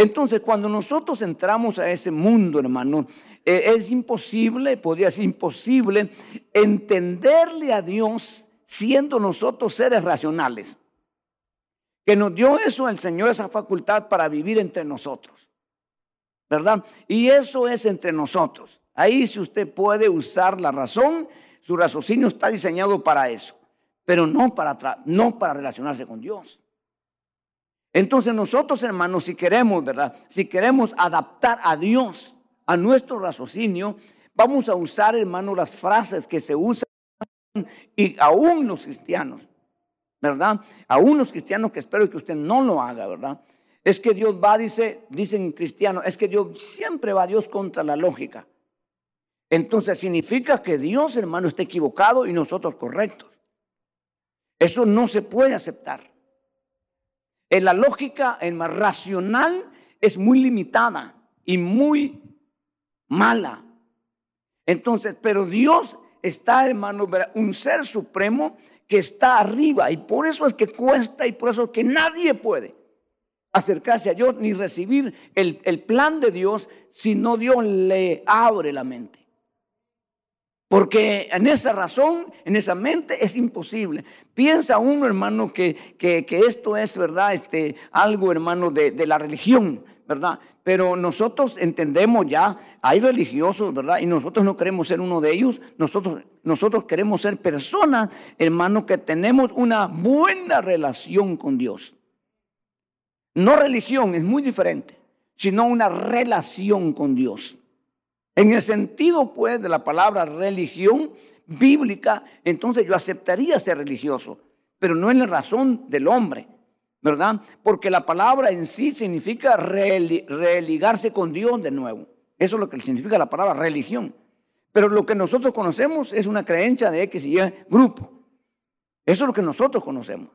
Entonces, 0.00 0.40
cuando 0.40 0.66
nosotros 0.66 1.20
entramos 1.20 1.78
a 1.78 1.90
ese 1.90 2.10
mundo, 2.10 2.58
hermano, 2.58 3.06
eh, 3.44 3.74
es 3.76 3.90
imposible, 3.90 4.78
podría 4.78 5.10
ser 5.10 5.24
imposible, 5.24 6.08
entenderle 6.54 7.74
a 7.74 7.82
Dios 7.82 8.46
siendo 8.64 9.20
nosotros 9.20 9.74
seres 9.74 10.02
racionales. 10.02 10.74
Que 12.06 12.16
nos 12.16 12.34
dio 12.34 12.58
eso 12.58 12.88
el 12.88 12.98
Señor, 12.98 13.28
esa 13.28 13.50
facultad 13.50 14.08
para 14.08 14.26
vivir 14.30 14.58
entre 14.58 14.84
nosotros. 14.84 15.50
¿Verdad? 16.48 16.82
Y 17.06 17.28
eso 17.28 17.68
es 17.68 17.84
entre 17.84 18.10
nosotros. 18.10 18.80
Ahí 18.94 19.26
si 19.26 19.38
usted 19.38 19.70
puede 19.70 20.08
usar 20.08 20.58
la 20.62 20.72
razón, 20.72 21.28
su 21.60 21.76
raciocinio 21.76 22.28
está 22.28 22.48
diseñado 22.48 23.04
para 23.04 23.28
eso, 23.28 23.54
pero 24.06 24.26
no 24.26 24.54
para, 24.54 25.02
no 25.04 25.38
para 25.38 25.52
relacionarse 25.52 26.06
con 26.06 26.22
Dios. 26.22 26.58
Entonces 27.92 28.32
nosotros, 28.34 28.82
hermanos, 28.82 29.24
si 29.24 29.34
queremos, 29.34 29.84
¿verdad? 29.84 30.14
Si 30.28 30.46
queremos 30.46 30.94
adaptar 30.96 31.58
a 31.64 31.76
Dios 31.76 32.34
a 32.66 32.76
nuestro 32.76 33.18
raciocinio, 33.18 33.96
vamos 34.34 34.68
a 34.68 34.74
usar, 34.74 35.16
hermanos, 35.16 35.56
las 35.56 35.76
frases 35.76 36.26
que 36.26 36.40
se 36.40 36.54
usan 36.54 36.84
y 37.96 38.16
aún 38.20 38.68
los 38.68 38.84
cristianos, 38.84 39.48
¿verdad? 40.20 40.60
Aún 40.86 41.18
los 41.18 41.32
cristianos 41.32 41.72
que 41.72 41.80
espero 41.80 42.08
que 42.08 42.16
usted 42.16 42.36
no 42.36 42.62
lo 42.62 42.80
haga, 42.80 43.08
¿verdad? 43.08 43.40
Es 43.82 43.98
que 43.98 44.14
Dios 44.14 44.36
va, 44.42 44.56
dice, 44.56 45.06
dicen 45.08 45.50
cristianos, 45.52 46.04
es 46.06 46.16
que 46.16 46.28
Dios 46.28 46.62
siempre 46.62 47.12
va 47.12 47.24
a 47.24 47.26
Dios 47.26 47.48
contra 47.48 47.82
la 47.82 47.96
lógica. 47.96 48.46
Entonces 49.48 49.98
significa 49.98 50.62
que 50.62 50.78
Dios, 50.78 51.16
hermano, 51.16 51.48
está 51.48 51.62
equivocado 51.62 52.24
y 52.24 52.32
nosotros 52.32 52.76
correctos. 52.76 53.40
Eso 54.60 54.86
no 54.86 55.08
se 55.08 55.22
puede 55.22 55.54
aceptar. 55.54 56.02
En 57.50 57.64
la 57.64 57.74
lógica, 57.74 58.38
en 58.40 58.56
más 58.56 58.74
racional, 58.74 59.70
es 60.00 60.16
muy 60.16 60.38
limitada 60.40 61.16
y 61.44 61.58
muy 61.58 62.22
mala. 63.08 63.64
Entonces, 64.64 65.16
pero 65.20 65.46
Dios 65.46 65.98
está, 66.22 66.66
hermano, 66.66 67.08
un 67.34 67.52
ser 67.52 67.84
supremo 67.84 68.56
que 68.86 68.98
está 68.98 69.38
arriba 69.38 69.90
y 69.90 69.96
por 69.96 70.26
eso 70.26 70.46
es 70.46 70.54
que 70.54 70.68
cuesta 70.68 71.26
y 71.26 71.32
por 71.32 71.50
eso 71.50 71.64
es 71.64 71.70
que 71.70 71.84
nadie 71.84 72.34
puede 72.34 72.74
acercarse 73.52 74.10
a 74.10 74.14
Dios 74.14 74.36
ni 74.38 74.52
recibir 74.52 75.12
el, 75.34 75.60
el 75.64 75.82
plan 75.82 76.20
de 76.20 76.30
Dios 76.30 76.68
si 76.90 77.14
no 77.14 77.36
Dios 77.36 77.64
le 77.64 78.22
abre 78.26 78.72
la 78.72 78.84
mente. 78.84 79.26
Porque 80.70 81.28
en 81.32 81.48
esa 81.48 81.72
razón, 81.72 82.32
en 82.44 82.54
esa 82.54 82.76
mente 82.76 83.24
es 83.24 83.34
imposible. 83.34 84.04
Piensa 84.34 84.78
uno, 84.78 85.04
hermano, 85.04 85.52
que, 85.52 85.74
que, 85.98 86.24
esto 86.46 86.76
es, 86.76 86.96
¿verdad? 86.96 87.34
Este, 87.34 87.74
algo, 87.90 88.30
hermano, 88.30 88.70
de, 88.70 88.92
de, 88.92 89.04
la 89.04 89.18
religión, 89.18 89.84
¿verdad? 90.06 90.38
Pero 90.62 90.94
nosotros 90.94 91.56
entendemos 91.58 92.28
ya, 92.28 92.56
hay 92.82 93.00
religiosos, 93.00 93.74
¿verdad? 93.74 93.98
Y 93.98 94.06
nosotros 94.06 94.44
no 94.44 94.56
queremos 94.56 94.86
ser 94.86 95.00
uno 95.00 95.20
de 95.20 95.32
ellos. 95.32 95.60
Nosotros, 95.76 96.22
nosotros 96.44 96.84
queremos 96.84 97.22
ser 97.22 97.38
personas, 97.38 98.08
hermano, 98.38 98.86
que 98.86 98.96
tenemos 98.96 99.50
una 99.50 99.88
buena 99.88 100.60
relación 100.60 101.36
con 101.36 101.58
Dios. 101.58 101.96
No 103.34 103.56
religión, 103.56 104.14
es 104.14 104.22
muy 104.22 104.40
diferente, 104.40 104.96
sino 105.34 105.66
una 105.66 105.88
relación 105.88 106.92
con 106.92 107.16
Dios. 107.16 107.56
En 108.34 108.52
el 108.52 108.62
sentido, 108.62 109.34
pues, 109.34 109.60
de 109.60 109.68
la 109.68 109.84
palabra 109.84 110.24
religión 110.24 111.10
bíblica, 111.46 112.24
entonces 112.44 112.86
yo 112.86 112.94
aceptaría 112.94 113.58
ser 113.58 113.78
religioso, 113.78 114.38
pero 114.78 114.94
no 114.94 115.10
en 115.10 115.18
la 115.18 115.26
razón 115.26 115.86
del 115.88 116.08
hombre, 116.08 116.46
¿verdad? 117.02 117.40
Porque 117.62 117.90
la 117.90 118.06
palabra 118.06 118.50
en 118.50 118.66
sí 118.66 118.92
significa 118.92 119.56
religarse 119.56 121.12
con 121.12 121.32
Dios 121.32 121.62
de 121.62 121.70
nuevo. 121.70 122.06
Eso 122.38 122.56
es 122.56 122.60
lo 122.60 122.70
que 122.70 122.80
significa 122.80 123.18
la 123.18 123.28
palabra 123.28 123.54
religión. 123.54 124.14
Pero 124.72 124.88
lo 124.88 125.04
que 125.04 125.14
nosotros 125.14 125.52
conocemos 125.52 126.12
es 126.12 126.26
una 126.26 126.44
creencia 126.44 126.90
de 126.90 127.02
X 127.02 127.26
y 127.26 127.38
Y 127.38 127.54
grupo. 127.68 128.10
Eso 129.04 129.24
es 129.24 129.26
lo 129.26 129.34
que 129.34 129.42
nosotros 129.42 129.82
conocemos. 129.82 130.28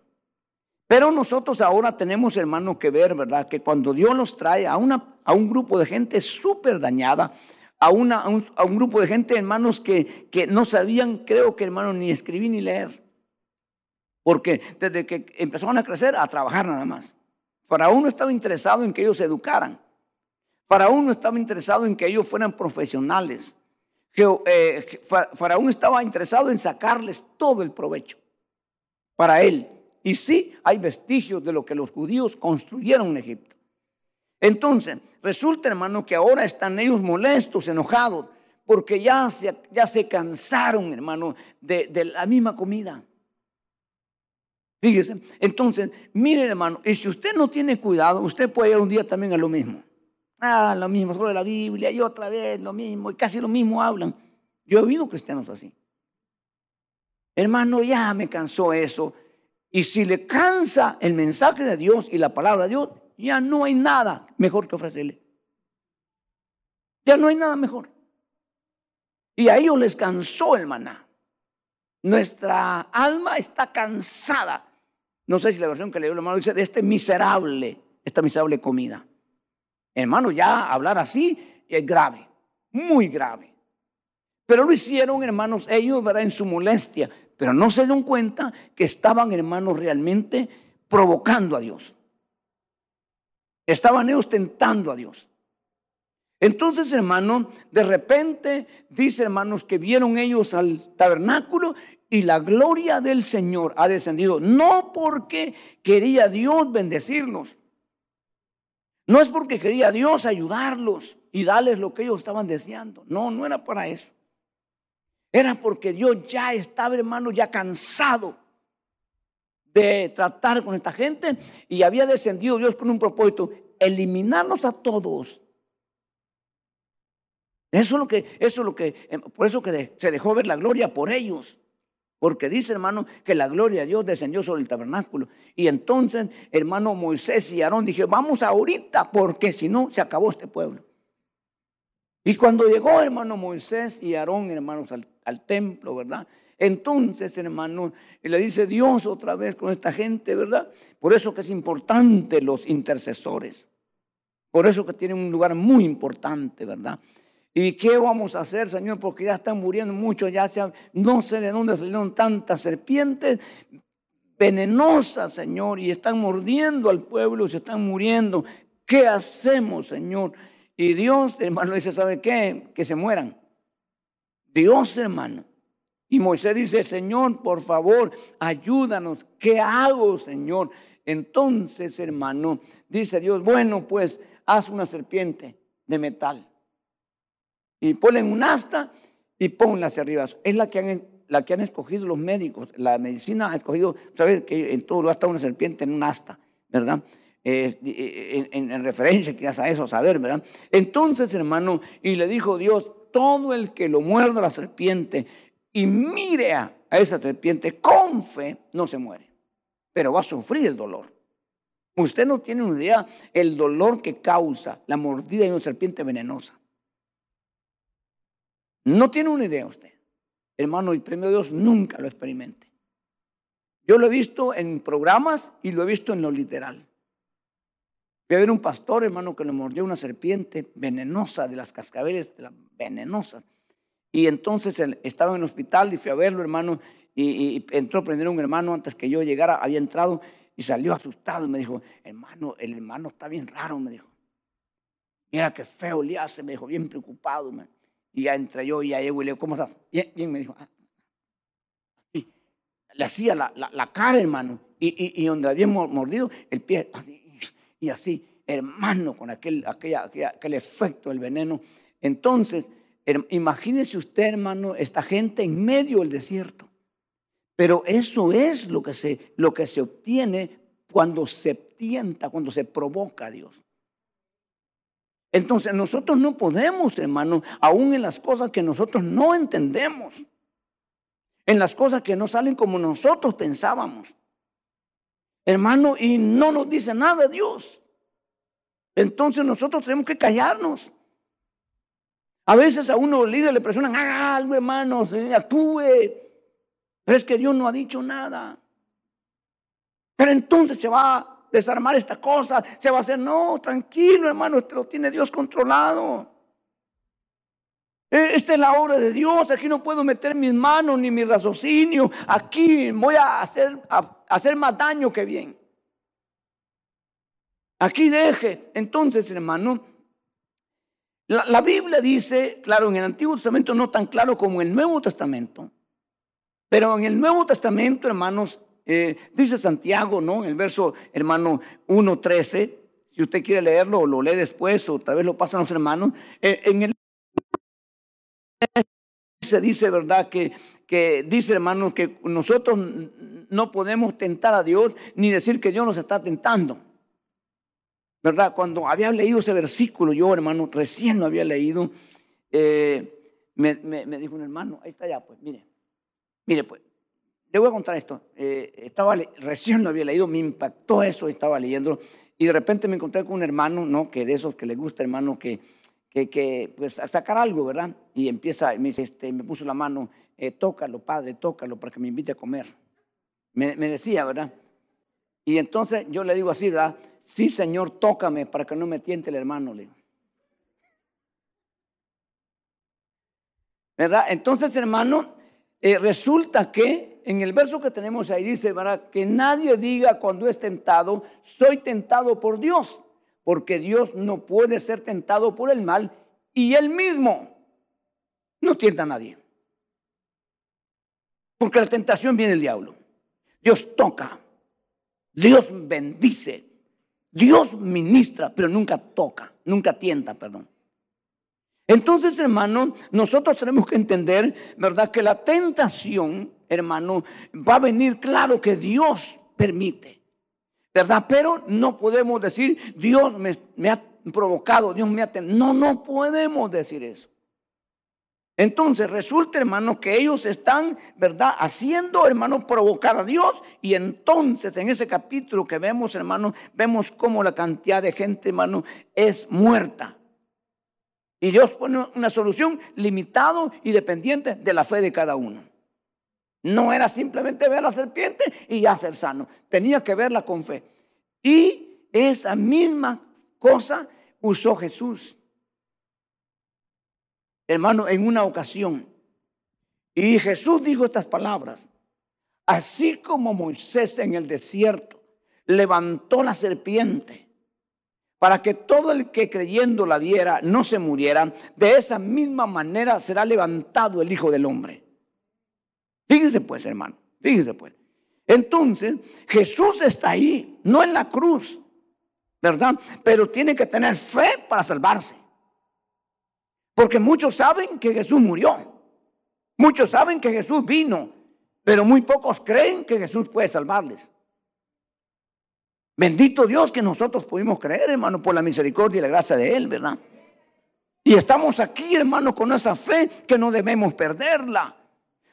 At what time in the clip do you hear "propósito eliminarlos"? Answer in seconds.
122.97-124.63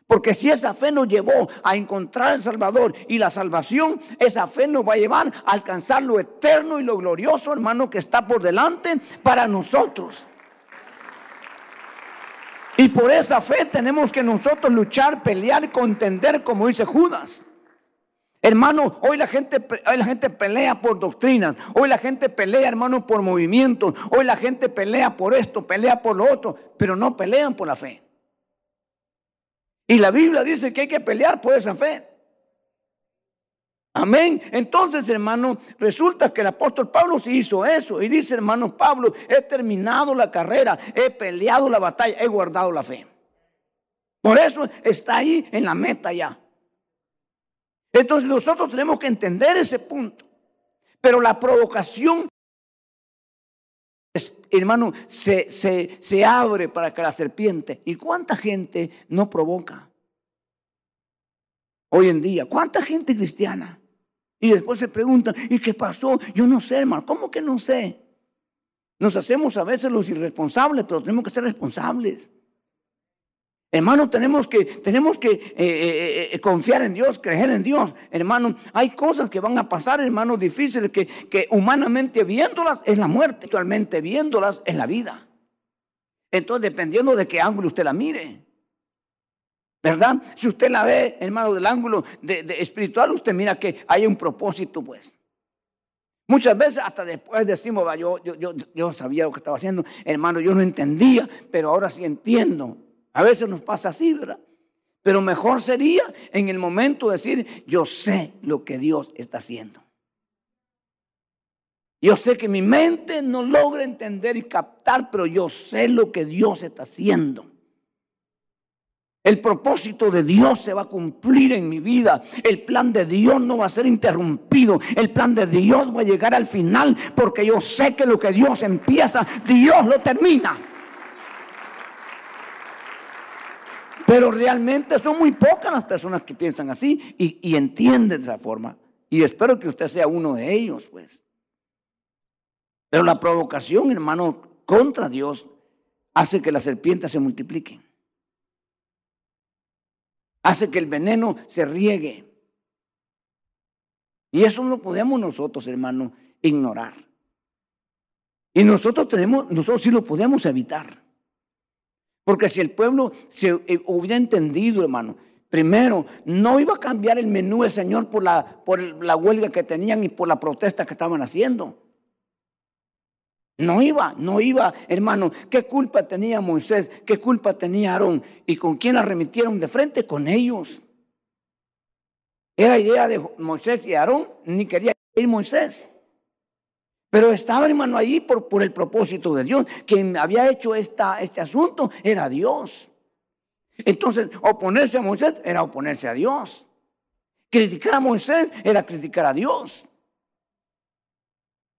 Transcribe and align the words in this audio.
Porque 0.07 0.35
si 0.35 0.51
esa 0.51 0.75
fe 0.75 0.93
nos 0.93 1.09
llevó 1.09 1.49
a 1.65 1.75
encontrar 1.75 2.33
al 2.33 2.43
Salvador 2.43 2.95
y 3.09 3.19
la 3.19 3.31
salvación, 3.31 3.99
esa 4.19 4.47
fe 4.47 4.69
nos 4.69 4.87
va 4.87 4.93
a 4.93 4.99
llevar 4.99 5.33
a 5.45 5.53
alcanzar 5.53 6.03
lo 6.03 6.21
eterno 6.21 6.79
y 6.79 6.85
lo 6.85 6.99
glorioso, 6.99 7.53
hermano, 7.53 7.89
que 7.89 7.99
está 7.99 8.27
por 8.27 8.43
delante 8.43 9.01
para 9.23 9.49
nosotros. 9.49 10.27
Y 12.77 12.89
por 12.89 13.11
esa 13.11 13.41
fe 13.41 13.65
tenemos 13.67 14.11
que 14.11 14.23
nosotros 14.23 14.73
luchar, 14.73 15.23
pelear, 15.23 15.71
contender, 15.71 16.43
como 16.43 16.67
dice 16.67 16.85
Judas. 16.85 17.43
Hermano, 18.41 18.99
hoy 19.03 19.17
la 19.17 19.29
gente, 19.29 19.59
hoy 19.87 19.97
la 19.97 20.05
gente 20.05 20.29
pelea 20.29 20.81
por 20.81 20.99
doctrinas, 20.99 21.55
hoy 21.75 21.89
la 21.89 21.99
gente 21.99 22.29
pelea, 22.29 22.67
hermano, 22.67 23.07
por 23.07 23.23
movimientos, 23.23 23.95
hoy 24.11 24.25
la 24.25 24.37
gente 24.37 24.69
pelea 24.69 25.17
por 25.17 25.33
esto, 25.33 25.65
pelea 25.65 26.03
por 26.03 26.17
lo 26.17 26.25
otro, 26.33 26.57
pero 26.77 26.97
no 26.97 27.17
pelean 27.17 27.55
por 27.55 27.69
la 27.69 27.77
fe. 27.77 28.03
Y 29.87 29.99
la 29.99 30.11
Biblia 30.11 30.43
dice 30.43 30.73
que 30.73 30.83
hay 30.83 30.89
que 30.89 31.01
pelear 31.01 31.41
por 31.41 31.55
esa 31.55 31.75
fe. 31.75 32.12
Amén. 33.95 34.41
Entonces, 34.51 35.07
hermano, 35.09 35.59
resulta 35.79 36.33
que 36.33 36.41
el 36.41 36.47
apóstol 36.47 36.91
Pablo 36.91 37.19
se 37.19 37.31
hizo 37.31 37.65
eso. 37.65 38.01
Y 38.01 38.09
dice, 38.09 38.35
hermano 38.35 38.75
Pablo, 38.77 39.13
he 39.29 39.43
terminado 39.43 40.15
la 40.15 40.31
carrera, 40.31 40.79
he 40.95 41.11
peleado 41.11 41.69
la 41.69 41.79
batalla, 41.79 42.17
he 42.19 42.27
guardado 42.27 42.73
la 42.73 42.83
fe. 42.83 43.07
Por 44.23 44.39
eso 44.39 44.69
está 44.83 45.17
ahí 45.17 45.47
en 45.53 45.65
la 45.65 45.75
meta 45.75 46.13
ya. 46.13 46.39
Entonces 47.93 48.27
nosotros 48.27 48.71
tenemos 48.71 48.99
que 48.99 49.09
entender 49.09 49.57
ese 49.59 49.79
punto. 49.79 50.25
Pero 50.99 51.21
la 51.21 51.39
provocación, 51.39 52.29
hermano, 54.51 54.95
se, 55.07 55.51
se, 55.51 55.99
se 56.01 56.25
abre 56.25 56.71
para 56.71 56.95
que 56.95 57.03
la 57.03 57.13
serpiente. 57.13 57.83
¿Y 57.85 57.97
cuánta 57.97 58.37
gente 58.37 58.91
no 59.09 59.29
provoca? 59.29 59.91
Hoy 61.91 62.09
en 62.09 62.23
día, 62.23 62.47
¿cuánta 62.47 62.81
gente 62.81 63.15
cristiana? 63.15 63.82
Y 64.43 64.51
después 64.51 64.81
se 64.81 64.89
preguntan, 64.89 65.37
¿y 65.49 65.61
qué 65.61 65.73
pasó? 65.73 66.19
Yo 66.35 66.49
no 66.49 66.61
sé, 66.61 66.79
hermano. 66.79 67.07
¿Cómo 67.07 67.31
que 67.31 67.41
no 67.41 67.61
sé? 67.61 68.01
Nos 68.99 69.15
hacemos 69.15 69.57
a 69.57 69.63
veces 69.63 69.93
los 69.93 70.09
irresponsables, 70.09 70.85
pero 70.85 71.01
tenemos 71.01 71.23
que 71.23 71.31
ser 71.31 71.45
responsables. 71.45 72.29
Hermano, 73.71 74.11
tenemos 74.11 74.49
que, 74.49 74.65
tenemos 74.65 75.17
que 75.17 75.31
eh, 75.31 75.55
eh, 75.57 76.29
eh, 76.33 76.41
confiar 76.41 76.83
en 76.83 76.93
Dios, 76.93 77.21
creer 77.21 77.51
en 77.51 77.63
Dios. 77.63 77.95
Hermano, 78.11 78.57
hay 78.73 78.91
cosas 78.91 79.31
que 79.31 79.39
van 79.39 79.59
a 79.59 79.69
pasar, 79.69 80.01
hermano, 80.01 80.37
difíciles, 80.37 80.91
que, 80.91 81.07
que 81.07 81.47
humanamente 81.51 82.25
viéndolas 82.25 82.83
es 82.85 82.99
la 82.99 83.07
muerte, 83.07 83.47
actualmente 83.47 84.01
viéndolas 84.01 84.61
es 84.67 84.75
la 84.75 84.87
vida. 84.87 85.29
Entonces, 86.33 86.63
dependiendo 86.63 87.15
de 87.15 87.29
qué 87.29 87.41
ángulo 87.41 87.69
usted 87.69 87.85
la 87.85 87.93
mire. 87.93 88.52
¿Verdad? 89.83 90.23
Si 90.37 90.47
usted 90.47 90.71
la 90.71 90.85
ve, 90.85 91.17
hermano, 91.19 91.55
del 91.55 91.67
ángulo 91.67 92.05
de, 92.21 92.45
espiritual, 92.61 93.11
usted 93.11 93.35
mira 93.35 93.59
que 93.59 93.85
hay 93.89 94.07
un 94.07 94.15
propósito, 94.15 94.81
pues. 94.81 95.17
Muchas 96.29 96.57
veces 96.57 96.83
hasta 96.85 97.05
después 97.05 97.45
decimos, 97.47 97.85
yo, 97.99 98.23
yo, 98.23 98.55
yo, 98.75 98.93
sabía 98.93 99.25
lo 99.25 99.33
que 99.33 99.41
estaba 99.41 99.57
haciendo, 99.57 99.85
hermano, 100.05 100.39
yo 100.39 100.55
no 100.55 100.63
entendía, 100.63 101.29
pero 101.51 101.71
ahora 101.71 101.91
sí 101.91 102.05
entiendo. 102.05 102.77
A 103.13 103.25
veces 103.25 103.49
nos 103.49 103.61
pasa 103.61 103.89
así, 103.89 104.15
¿verdad? 104.15 104.39
Pero 105.03 105.21
mejor 105.21 105.61
sería 105.61 106.05
en 106.33 106.49
el 106.49 106.61
momento 106.61 107.11
decir, 107.11 107.65
yo 107.67 107.85
sé 107.85 108.35
lo 108.41 108.65
que 108.65 108.79
Dios 108.79 109.13
está 109.17 109.39
haciendo. 109.39 109.83
Yo 112.01 112.15
sé 112.15 112.37
que 112.37 112.49
mi 112.49 112.63
mente 112.63 113.21
no 113.21 113.43
logra 113.43 113.83
entender 113.83 114.37
y 114.37 114.43
captar, 114.43 115.11
pero 115.11 115.27
yo 115.27 115.49
sé 115.49 115.89
lo 115.89 116.13
que 116.13 116.25
Dios 116.25 116.63
está 116.63 116.85
haciendo. 116.85 117.52
El 119.25 119.41
propósito 119.41 120.11
de 120.11 120.25
Dios 120.25 120.63
se 120.63 120.75
va 120.75 120.83
a 120.83 120.89
cumplir 120.89 121.53
en 121.53 121.69
mi 121.69 121.79
vida. 121.79 122.23
El 122.43 122.65
plan 122.65 122.93
de 122.93 123.07
Dios 123.07 123.41
no 123.41 123.59
va 123.59 123.67
a 123.67 123.69
ser 123.69 123.87
interrumpido. 123.87 124.81
El 124.97 125.13
plan 125.13 125.33
de 125.35 125.47
Dios 125.47 125.95
va 125.95 126.01
a 126.01 126.05
llegar 126.05 126.35
al 126.35 126.45
final 126.45 126.97
porque 127.15 127.47
yo 127.47 127.61
sé 127.61 127.95
que 127.95 128.05
lo 128.05 128.19
que 128.19 128.33
Dios 128.33 128.65
empieza, 128.65 129.25
Dios 129.47 129.87
lo 129.87 130.01
termina. 130.01 130.59
Pero 134.05 134.33
realmente 134.33 134.99
son 134.99 135.19
muy 135.19 135.31
pocas 135.31 135.73
las 135.73 135.85
personas 135.85 136.25
que 136.25 136.35
piensan 136.35 136.71
así 136.71 137.15
y, 137.17 137.55
entienden 137.55 138.23
esa 138.23 138.39
forma. 138.39 138.77
Y 139.09 139.23
espero 139.23 139.59
que 139.59 139.69
usted 139.69 139.87
sea 139.87 140.09
uno 140.09 140.35
de 140.35 140.53
ellos, 140.53 140.89
pues. 140.91 141.21
Pero 142.91 143.05
la 143.05 143.21
provocación, 143.21 143.93
hermano, 143.93 144.43
contra 144.67 145.09
Dios 145.09 145.47
hace 146.13 146.43
que 146.43 146.51
las 146.51 146.65
serpientes 146.65 147.13
se 147.13 147.21
multipliquen 147.21 147.92
hace 150.43 150.71
que 150.71 150.79
el 150.79 150.87
veneno 150.87 151.37
se 151.47 151.65
riegue. 151.65 152.25
Y 154.31 154.45
eso 154.45 154.65
no 154.65 154.79
podemos 154.79 155.21
nosotros, 155.21 155.67
hermano, 155.67 156.13
ignorar. 156.41 156.95
Y 158.55 158.65
nosotros 158.65 159.09
tenemos, 159.09 159.51
nosotros 159.51 159.83
sí 159.83 159.91
lo 159.91 160.03
podemos 160.03 160.45
evitar. 160.47 161.03
Porque 162.25 162.49
si 162.49 162.61
el 162.61 162.71
pueblo 162.71 163.13
se 163.31 163.49
eh, 163.67 163.83
hubiera 163.87 164.17
entendido, 164.17 164.83
hermano, 164.83 165.17
primero, 165.49 166.07
no 166.25 166.61
iba 166.61 166.75
a 166.75 166.81
cambiar 166.81 167.19
el 167.19 167.27
menú 167.27 167.63
del 167.63 167.71
Señor 167.71 168.09
por 168.09 168.23
la, 168.23 168.65
por 168.65 168.81
la 168.81 169.17
huelga 169.17 169.51
que 169.51 169.63
tenían 169.63 170.05
y 170.05 170.09
por 170.09 170.29
la 170.29 170.41
protesta 170.41 170.87
que 170.87 170.95
estaban 170.95 171.21
haciendo. 171.21 171.79
No 173.59 173.83
iba, 173.83 174.15
no 174.17 174.41
iba, 174.41 174.73
hermano. 174.89 175.31
¿Qué 175.51 175.65
culpa 175.65 176.03
tenía 176.09 176.41
Moisés? 176.41 176.91
¿Qué 177.05 177.19
culpa 177.19 177.55
tenía 177.55 177.93
Aarón? 177.93 178.23
¿Y 178.47 178.57
con 178.57 178.77
quién 178.77 178.97
la 178.97 179.03
remitieron 179.03 179.61
de 179.61 179.69
frente? 179.69 180.07
Con 180.07 180.27
ellos. 180.27 180.81
Era 182.57 182.79
idea 182.79 183.09
de 183.09 183.21
Moisés 183.39 183.87
y 183.87 183.95
Aarón, 183.95 184.29
ni 184.45 184.67
quería 184.67 184.93
ir 185.15 185.29
Moisés. 185.29 185.89
Pero 187.11 187.31
estaba, 187.31 187.67
hermano, 187.67 187.99
allí 187.99 188.21
por, 188.21 188.49
por 188.49 188.63
el 188.63 188.73
propósito 188.73 189.35
de 189.35 189.45
Dios. 189.45 189.67
Quien 189.87 190.17
había 190.17 190.49
hecho 190.51 190.75
esta, 190.75 191.21
este 191.21 191.41
asunto 191.43 191.91
era 192.03 192.29
Dios. 192.29 192.89
Entonces, 193.77 194.29
oponerse 194.41 194.99
a 194.99 195.03
Moisés 195.03 195.35
era 195.45 195.63
oponerse 195.63 196.09
a 196.09 196.15
Dios. 196.15 196.67
Criticar 197.51 197.97
a 197.97 198.01
Moisés 198.01 198.51
era 198.65 198.85
criticar 198.85 199.27
a 199.27 199.35
Dios. 199.35 199.85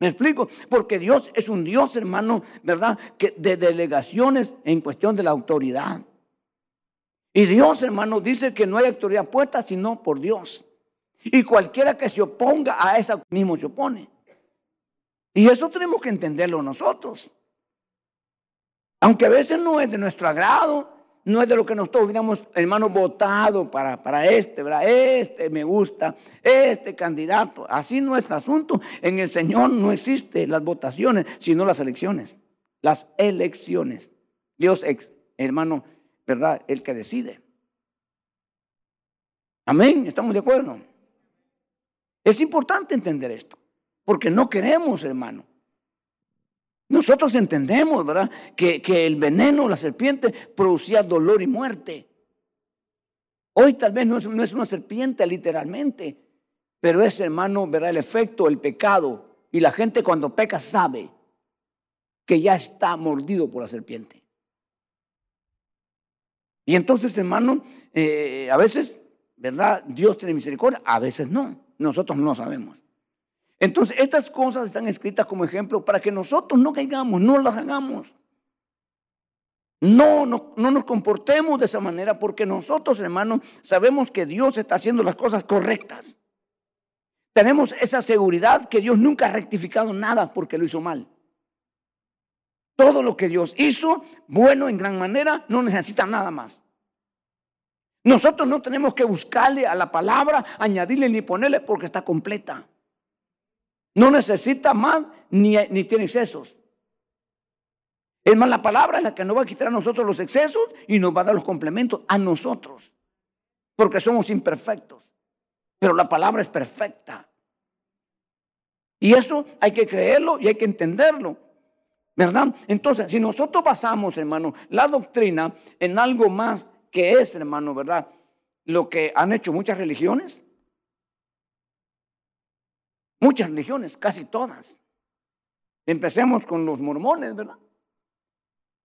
¿Me 0.04 0.10
explico? 0.10 0.50
Porque 0.68 1.00
Dios 1.00 1.32
es 1.34 1.48
un 1.48 1.64
Dios, 1.64 1.96
hermano, 1.96 2.44
¿verdad? 2.62 3.00
Que 3.18 3.34
de 3.38 3.56
delegaciones 3.56 4.54
en 4.66 4.82
cuestión 4.82 5.16
de 5.16 5.24
la 5.24 5.32
autoridad. 5.32 6.02
Y 7.32 7.46
Dios, 7.46 7.84
hermano, 7.84 8.20
dice 8.20 8.54
que 8.54 8.68
no 8.68 8.78
hay 8.78 8.88
autoridad 8.88 9.30
puesta 9.30 9.62
sino 9.62 10.04
por 10.04 10.20
Dios. 10.20 10.66
Y 11.24 11.44
cualquiera 11.44 11.98
que 11.98 12.10
se 12.10 12.22
oponga 12.22 12.76
a 12.86 12.98
esa 12.98 13.24
mismo 13.30 13.56
se 13.56 13.68
opone. 13.68 14.10
Y 15.34 15.48
eso 15.48 15.70
tenemos 15.70 16.02
que 16.02 16.10
entenderlo 16.10 16.62
nosotros. 16.62 17.32
Aunque 19.00 19.28
a 19.28 19.30
veces 19.30 19.58
no 19.58 19.80
es 19.80 19.90
de 19.90 19.98
nuestro 19.98 20.28
agrado, 20.28 20.93
no 21.26 21.42
es 21.42 21.48
de 21.48 21.56
lo 21.56 21.66
que 21.66 21.76
nosotros 21.76 22.06
hubiéramos, 22.06 22.44
hermano, 22.54 22.90
votado 22.90 23.72
para, 23.72 24.02
para 24.04 24.26
este, 24.28 24.62
¿verdad? 24.62 24.88
Este 24.88 25.50
me 25.50 25.64
gusta, 25.64 26.16
este 26.42 26.96
candidato. 26.96 27.66
Así 27.70 28.02
no 28.02 28.18
es 28.18 28.26
el 28.30 28.38
asunto. 28.38 28.82
En 29.02 29.20
el 29.20 29.30
Señor 29.30 29.70
no 29.70 29.92
existen 29.94 30.52
las 30.52 30.64
votaciones, 30.64 31.26
sino 31.40 31.64
las 31.66 31.80
elecciones. 31.80 32.38
Las 32.82 33.08
elecciones. 33.18 34.12
Dios, 34.58 34.84
ex, 34.84 35.14
hermano, 35.38 35.86
¿verdad? 36.28 36.62
El 36.68 36.84
que 36.84 36.94
decide. 36.94 37.42
Amén, 39.66 40.06
estamos 40.06 40.34
de 40.34 40.40
acuerdo. 40.40 40.78
Es 42.26 42.42
importante 42.42 42.96
entender 42.96 43.32
esto, 43.32 43.58
porque 44.04 44.30
no 44.30 44.50
queremos, 44.50 45.06
hermano, 45.06 45.46
nosotros 46.90 47.34
entendemos, 47.36 48.06
¿verdad? 48.06 48.30
Que, 48.56 48.82
el 49.08 49.16
veneno, 49.16 49.68
la 49.68 49.78
serpiente, 49.78 50.32
producía 50.56 51.04
dolor 51.04 51.42
y 51.42 51.48
muerte. 51.48 52.08
Hoy 53.54 53.74
tal 53.76 53.92
vez 53.94 54.06
no 54.08 54.18
es, 54.18 54.54
una 54.54 54.66
serpiente 54.66 55.26
literalmente, 55.26 56.18
pero 56.80 57.02
es, 57.02 57.20
hermano, 57.20 57.68
¿verdad? 57.68 57.92
El 57.92 57.98
efecto, 57.98 58.48
el 58.48 58.60
pecado. 58.60 59.48
Y 59.52 59.60
la 59.60 59.72
gente 59.72 60.04
cuando 60.04 60.36
peca 60.36 60.60
sabe 60.60 61.10
que 62.26 62.42
ya 62.42 62.56
está 62.56 62.98
mordido 62.98 63.50
por 63.50 63.62
la 63.62 63.68
serpiente. 63.68 64.24
Y 66.66 66.76
entonces, 66.76 67.18
hermano, 67.18 67.64
eh, 67.94 68.50
a 68.50 68.58
veces, 68.58 68.96
¿verdad? 69.36 69.84
Dios 69.86 70.18
tiene 70.18 70.34
misericordia, 70.34 70.82
a 70.86 71.00
veces 71.00 71.28
no. 71.30 71.64
Nosotros 71.78 72.18
no 72.18 72.34
sabemos. 72.34 72.84
Entonces, 73.64 73.96
estas 73.98 74.30
cosas 74.30 74.66
están 74.66 74.90
escritas 74.90 75.26
como 75.26 75.46
ejemplo 75.46 75.86
para 75.86 76.02
que 76.02 76.12
nosotros 76.12 76.60
no 76.60 76.74
caigamos, 76.74 77.22
no 77.22 77.40
las 77.40 77.56
hagamos. 77.56 78.14
No, 79.80 80.26
no, 80.26 80.54
no 80.58 80.70
nos 80.70 80.84
comportemos 80.84 81.58
de 81.60 81.64
esa 81.68 81.80
manera 81.80 82.20
porque 82.20 82.46
nosotros, 82.46 83.00
hermanos, 83.00 83.40
sabemos 83.62 84.12
que 84.12 84.26
Dios 84.26 84.58
está 84.58 84.76
haciendo 84.76 85.02
las 85.02 85.16
cosas 85.16 85.46
correctas. 85.46 86.18
Tenemos 87.32 87.74
esa 87.80 88.02
seguridad 88.02 88.68
que 88.68 88.82
Dios 88.82 88.98
nunca 88.98 89.28
ha 89.28 89.32
rectificado 89.32 89.94
nada 89.94 90.34
porque 90.34 90.58
lo 90.58 90.66
hizo 90.66 90.82
mal. 90.82 91.08
Todo 92.76 93.02
lo 93.02 93.16
que 93.16 93.30
Dios 93.30 93.56
hizo, 93.58 94.04
bueno 94.28 94.68
en 94.68 94.76
gran 94.76 95.00
manera, 95.00 95.46
no 95.48 95.64
necesita 95.64 96.06
nada 96.06 96.32
más. 96.32 96.60
Nosotros 98.04 98.46
no 98.46 98.62
tenemos 98.62 98.94
que 98.94 99.06
buscarle 99.06 99.66
a 99.66 99.74
la 99.74 99.90
palabra, 99.90 100.44
añadirle 100.60 101.08
ni 101.08 101.22
ponerle 101.22 101.62
porque 101.62 101.86
está 101.86 102.02
completa. 102.02 102.68
No 103.96 104.10
necesita 104.10 104.74
más 104.74 105.04
ni, 105.30 105.56
ni 105.70 105.84
tiene 105.84 106.06
excesos. 106.06 106.56
Es 108.24 108.36
más, 108.36 108.48
la 108.48 108.62
palabra 108.62 108.98
es 108.98 109.04
la 109.04 109.14
que 109.14 109.26
nos 109.26 109.36
va 109.36 109.42
a 109.42 109.46
quitar 109.46 109.68
a 109.68 109.72
nosotros 109.72 110.06
los 110.06 110.20
excesos 110.20 110.64
y 110.88 110.98
nos 110.98 111.16
va 111.16 111.22
a 111.22 111.26
dar 111.26 111.36
los 111.36 111.44
complementos 111.44 112.02
a 112.08 112.18
nosotros. 112.18 112.92
Porque 113.76 114.00
somos 114.00 114.30
imperfectos. 114.30 115.04
Pero 115.78 115.94
la 115.94 116.08
palabra 116.08 116.42
es 116.42 116.50
perfecta. 116.50 117.28
Y 119.00 119.14
eso 119.14 119.46
hay 119.60 119.72
que 119.74 119.86
creerlo 119.86 120.40
y 120.40 120.48
hay 120.48 120.56
que 120.56 120.66
entenderlo. 120.66 121.38
¿Verdad? 122.16 122.56
Entonces, 122.68 123.12
si 123.12 123.20
nosotros 123.20 123.64
basamos, 123.64 124.18
hermano, 124.18 124.54
la 124.70 124.88
doctrina 124.88 125.54
en 125.80 125.98
algo 125.98 126.30
más 126.30 126.70
que 126.92 127.14
es, 127.14 127.34
hermano, 127.36 127.74
¿verdad? 127.74 128.08
Lo 128.66 128.88
que 128.88 129.12
han 129.16 129.34
hecho 129.34 129.52
muchas 129.52 129.80
religiones, 129.80 130.43
Muchas 133.24 133.50
religiones, 133.50 133.96
casi 133.96 134.26
todas. 134.26 134.78
Empecemos 135.86 136.46
con 136.46 136.66
los 136.66 136.82
mormones, 136.82 137.34
¿verdad? 137.34 137.56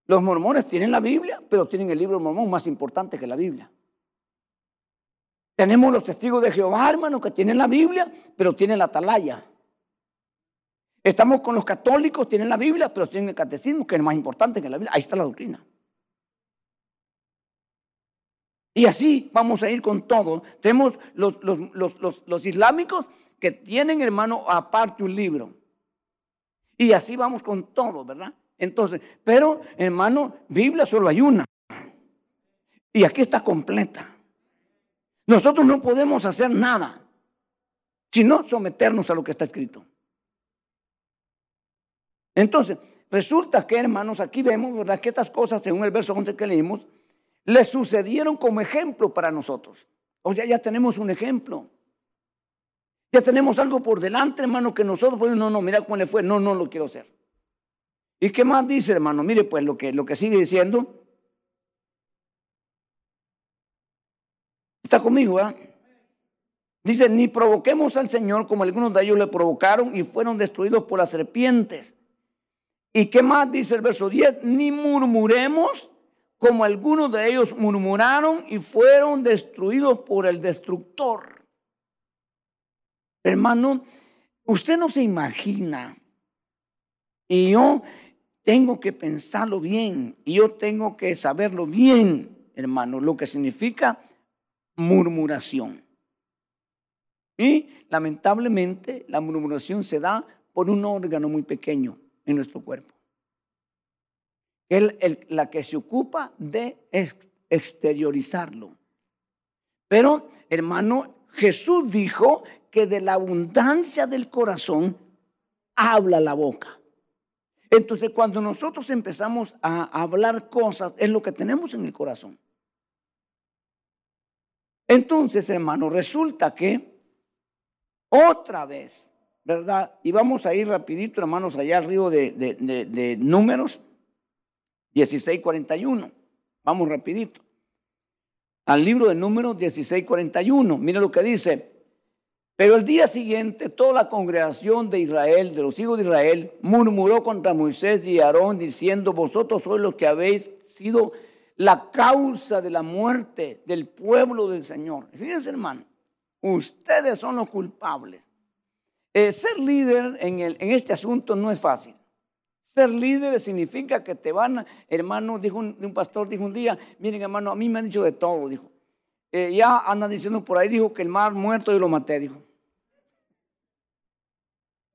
Los 0.07 0.23
mormones 0.23 0.69
tienen 0.69 0.93
la 0.93 1.01
Biblia, 1.01 1.43
pero 1.51 1.67
tienen 1.67 1.91
el 1.91 1.99
libro 1.99 2.21
mormón 2.21 2.49
más 2.49 2.69
importante 2.69 3.19
que 3.19 3.27
la 3.27 3.35
Biblia. 3.35 3.69
Tenemos 5.57 5.93
los 5.93 6.05
testigos 6.05 6.41
de 6.41 6.53
Jehová, 6.53 6.89
hermano, 6.89 7.21
que 7.21 7.33
tienen 7.33 7.59
la 7.59 7.67
Biblia, 7.67 8.13
pero 8.37 8.55
tienen 8.55 8.79
la 8.79 8.85
atalaya. 8.85 9.45
Estamos 11.03 11.41
con 11.41 11.57
los 11.57 11.65
católicos, 11.65 12.29
tienen 12.29 12.49
la 12.49 12.57
Biblia, 12.57 12.95
pero 12.95 13.09
tienen 13.09 13.31
el 13.31 13.35
catecismo, 13.35 13.89
que 13.89 13.97
es 13.97 14.03
más 14.03 14.15
importante 14.15 14.63
que 14.63 14.71
la 14.71 14.79
Biblia. 14.79 14.93
Ahí 14.95 15.01
está 15.01 15.17
la 15.17 15.25
doctrina. 15.25 15.67
Y 18.73 18.87
así 18.87 19.31
vamos 19.33 19.65
a 19.65 19.71
ir 19.71 19.83
con 19.83 20.07
todo. 20.07 20.45
Tenemos 20.61 20.97
los, 21.15 21.43
los, 21.43 21.59
los, 21.75 22.23
los 22.25 22.47
islámicos, 22.47 23.05
que 23.39 23.53
tienen, 23.53 24.03
hermano, 24.03 24.45
aparte 24.49 25.03
un 25.03 25.15
libro. 25.15 25.55
Y 26.77 26.93
así 26.93 27.17
vamos 27.17 27.43
con 27.43 27.73
todo, 27.75 28.05
¿verdad? 28.05 28.33
Entonces, 28.57 29.01
pero, 29.25 29.61
hermano, 29.77 30.37
Biblia 30.49 30.87
solo 30.87 31.09
hay 31.09 31.21
una. 31.21 31.45
Y 32.93 33.05
aquí 33.05 33.21
está 33.21 33.43
completa. 33.43 34.17
Nosotros 35.27 35.65
no 35.67 35.81
podemos 35.81 36.25
hacer 36.25 36.51
nada, 36.51 37.03
sino 38.11 38.43
someternos 38.43 39.11
a 39.11 39.15
lo 39.15 39.23
que 39.23 39.33
está 39.33 39.45
escrito. 39.45 39.85
Entonces, 42.35 42.79
resulta 43.11 43.67
que, 43.67 43.77
hermanos, 43.79 44.21
aquí 44.21 44.43
vemos, 44.43 44.75
¿verdad? 44.77 45.01
Que 45.01 45.11
estas 45.11 45.31
cosas, 45.31 45.61
según 45.63 45.85
el 45.85 45.91
verso 45.91 46.15
11 46.15 46.35
que 46.35 46.47
leímos, 46.47 46.87
le 47.45 47.65
sucedieron 47.65 48.37
como 48.37 48.61
ejemplo 48.61 49.13
para 49.13 49.31
nosotros. 49.31 49.87
O 50.23 50.35
sea, 50.35 50.45
ya 50.45 50.59
tenemos 50.59 50.99
un 50.99 51.11
ejemplo. 51.11 51.69
Ya 53.11 53.23
tenemos 53.23 53.59
algo 53.59 53.81
por 53.81 54.01
delante, 54.01 54.43
hermano, 54.43 54.75
que 54.75 54.85
nosotros 54.85 55.19
podemos, 55.19 55.39
no, 55.39 55.51
no, 55.51 55.63
mira 55.63 55.81
cómo 55.81 55.97
le 55.97 56.07
fue, 56.07 56.23
no, 56.23 56.39
no 56.39 56.55
lo 56.55 56.69
quiero 56.69 56.87
hacer. 56.87 57.07
¿Y 58.21 58.31
qué 58.31 58.45
más 58.45 58.67
dice, 58.69 58.93
hermano? 58.93 59.23
Mire, 59.23 59.45
pues 59.45 59.65
lo 59.65 59.79
que, 59.79 59.93
lo 59.93 60.05
que 60.05 60.17
sigue 60.17 60.37
diciendo. 60.37 60.95
Está 64.83 65.01
conmigo, 65.01 65.35
¿verdad? 65.35 65.57
Dice, 66.83 67.09
ni 67.09 67.29
provoquemos 67.29 67.97
al 67.97 68.09
Señor 68.11 68.47
como 68.47 68.63
algunos 68.63 68.93
de 68.95 69.03
ellos 69.03 69.19
le 69.19 69.27
provocaron 69.27 69.95
y 69.95 70.03
fueron 70.03 70.39
destruidos 70.39 70.85
por 70.85 70.99
las 70.99 71.11
serpientes. 71.11 71.95
¿Y 72.93 73.07
qué 73.07 73.23
más 73.23 73.51
dice 73.51 73.75
el 73.75 73.83
verso 73.83 74.09
10? 74.09 74.45
Ni 74.45 74.71
murmuremos 74.71 75.91
como 76.39 76.65
algunos 76.65 77.11
de 77.13 77.27
ellos 77.27 77.57
murmuraron 77.57 78.45
y 78.49 78.59
fueron 78.59 79.23
destruidos 79.23 80.01
por 80.01 80.27
el 80.27 80.41
destructor. 80.41 81.38
Hermano, 83.23 83.85
usted 84.45 84.77
no 84.77 84.89
se 84.89 85.03
imagina. 85.03 85.97
Y 87.29 87.51
yo 87.51 87.83
tengo 88.43 88.81
que 88.81 88.93
pensarlo 88.93 89.61
bien. 89.61 90.17
Y 90.25 90.35
yo 90.35 90.53
tengo 90.53 90.97
que 90.97 91.15
saberlo 91.15 91.67
bien, 91.67 92.51
hermano, 92.55 93.01
lo 93.01 93.17
que 93.17 93.27
significa 93.27 94.01
murmuración. 94.77 95.85
Y 97.37 97.69
lamentablemente 97.89 99.05
la 99.09 99.21
murmuración 99.21 99.85
se 99.85 100.01
da 100.01 100.27
por 100.53 100.71
un 100.71 100.85
órgano 100.85 101.29
muy 101.29 101.43
pequeño 101.43 101.99
en 102.25 102.37
nuestro 102.37 102.61
cuerpo. 102.61 102.95
Es 104.69 104.95
la 105.29 105.49
que 105.49 105.63
se 105.63 105.77
ocupa 105.77 106.33
de 106.37 106.79
exteriorizarlo. 107.49 108.77
Pero, 109.89 110.29
hermano, 110.51 111.27
Jesús 111.33 111.91
dijo 111.91 112.43
que 112.71 112.87
de 112.87 113.01
la 113.01 113.15
abundancia 113.15 114.07
del 114.07 114.31
corazón 114.31 114.97
habla 115.75 116.21
la 116.21 116.35
boca. 116.35 116.81
Entonces, 117.71 118.11
cuando 118.11 118.41
nosotros 118.41 118.89
empezamos 118.91 119.55
a 119.61 119.85
hablar 119.85 120.49
cosas, 120.49 120.95
es 120.97 121.11
lo 121.11 121.23
que 121.23 121.33
tenemos 121.33 121.75
en 121.75 121.85
el 121.85 121.93
corazón. 121.93 122.39
Entonces, 124.87 125.49
hermano, 125.51 125.91
resulta 125.91 126.55
que 126.55 126.99
otra 128.09 128.65
vez 128.65 129.09
¿verdad? 129.49 129.95
Y 130.03 130.13
vamos 130.13 130.45
a 130.45 130.55
ir 130.55 130.69
rapidito, 130.69 131.23
hermanos, 131.23 131.57
allá 131.57 131.79
al 131.79 131.85
río 131.85 132.11
de, 132.11 132.33
de, 132.33 132.85
de, 132.85 133.17
números 133.17 133.81
1641. 134.93 136.13
Vamos 136.65 136.87
rapidito. 136.87 137.41
Al 138.67 138.85
libro 138.85 139.09
de 139.09 139.15
números 139.15 139.57
1641. 139.57 140.77
Mire 140.77 141.01
lo 141.01 141.11
que 141.11 141.23
dice. 141.23 141.78
Pero 142.59 142.75
el 142.75 142.85
día 142.85 143.07
siguiente 143.07 143.69
toda 143.69 143.93
la 143.93 144.09
congregación 144.09 144.91
de 144.91 144.99
Israel, 144.99 145.55
de 145.55 145.63
los 145.63 145.79
hijos 145.79 145.97
de 145.97 146.03
Israel, 146.03 146.53
murmuró 146.61 147.23
contra 147.23 147.55
Moisés 147.55 148.05
y 148.05 148.19
Aarón 148.19 148.59
diciendo, 148.59 149.13
vosotros 149.13 149.63
sois 149.63 149.81
los 149.81 149.95
que 149.95 150.09
habéis 150.09 150.51
sido 150.67 151.13
la 151.55 151.89
causa 151.93 152.61
de 152.61 152.71
la 152.71 152.83
muerte 152.83 153.63
del 153.65 153.87
pueblo 153.87 154.49
del 154.49 154.65
Señor. 154.65 155.07
Fíjense 155.13 155.51
hermano, 155.51 155.85
ustedes 156.41 157.21
son 157.21 157.37
los 157.37 157.49
culpables. 157.49 158.25
Eh, 159.15 159.31
ser 159.31 159.57
líder 159.61 160.19
en, 160.21 160.41
este 160.59 160.93
asunto 160.93 161.37
no 161.37 161.53
es 161.53 161.61
fácil. 161.61 161.95
Ser 162.61 162.91
líder 162.91 163.41
significa 163.41 164.03
que 164.03 164.17
te 164.17 164.33
van, 164.33 164.67
hermano, 164.89 165.39
dijo 165.39 165.59
un, 165.59 165.79
un, 165.81 165.95
pastor, 165.95 166.29
dijo 166.29 166.43
un 166.43 166.53
día, 166.53 166.77
miren 166.99 167.23
hermano, 167.23 167.53
a 167.53 167.55
mí 167.55 167.69
me 167.69 167.79
han 167.79 167.85
dicho 167.85 168.03
de 168.03 168.11
todo, 168.11 168.49
dijo. 168.49 168.69
Eh, 169.31 169.55
ya 169.55 169.79
andan 169.79 170.11
diciendo 170.11 170.43
por 170.43 170.59
ahí, 170.59 170.69
dijo 170.69 170.93
que 170.93 171.03
el 171.03 171.09
mar 171.09 171.35
muerto 171.35 171.71
yo 171.71 171.79
lo 171.79 171.89
maté, 171.89 172.19
dijo. 172.19 172.48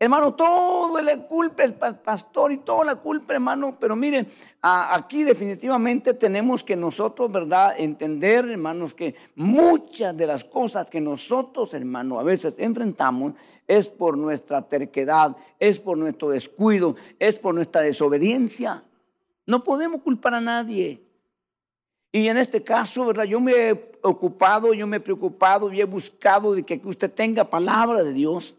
Hermano, 0.04 0.34
todo 0.34 1.00
es 1.00 1.06
la 1.06 1.18
culpa 1.26 1.64
el 1.64 1.76
pastor 1.76 2.52
y 2.52 2.58
toda 2.58 2.84
la 2.84 2.96
culpa, 2.98 3.36
hermano. 3.36 3.78
Pero 3.80 3.96
miren, 3.96 4.28
aquí 4.62 5.24
definitivamente 5.24 6.14
tenemos 6.14 6.62
que 6.62 6.76
nosotros, 6.76 7.32
¿verdad? 7.32 7.76
Entender, 7.78 8.50
hermanos, 8.50 8.94
que 8.94 9.16
muchas 9.36 10.18
de 10.18 10.28
las 10.28 10.44
cosas 10.44 10.90
que 10.90 11.00
nosotros, 11.00 11.74
hermano, 11.74 12.20
a 12.20 12.24
veces 12.24 12.54
enfrentamos 12.58 13.36
es 13.66 13.88
por 13.88 14.18
nuestra 14.18 14.62
terquedad, 14.64 15.38
es 15.58 15.80
por 15.80 15.98
nuestro 15.98 16.32
descuido, 16.32 16.98
es 17.18 17.40
por 17.40 17.56
nuestra 17.56 17.80
desobediencia. 17.80 18.84
No 19.46 19.64
podemos 19.64 20.02
culpar 20.02 20.34
a 20.34 20.42
nadie. 20.42 21.02
Y 22.12 22.28
en 22.28 22.36
este 22.36 22.62
caso, 22.62 23.06
¿verdad? 23.06 23.24
Yo 23.24 23.40
me 23.40 23.54
he 23.54 23.92
ocupado, 24.02 24.74
yo 24.74 24.86
me 24.86 24.98
he 24.98 25.00
preocupado 25.00 25.72
y 25.72 25.80
he 25.80 25.86
buscado 25.86 26.54
de 26.56 26.64
que 26.64 26.82
usted 26.84 27.10
tenga 27.10 27.50
palabra 27.50 28.04
de 28.04 28.12
Dios 28.12 28.58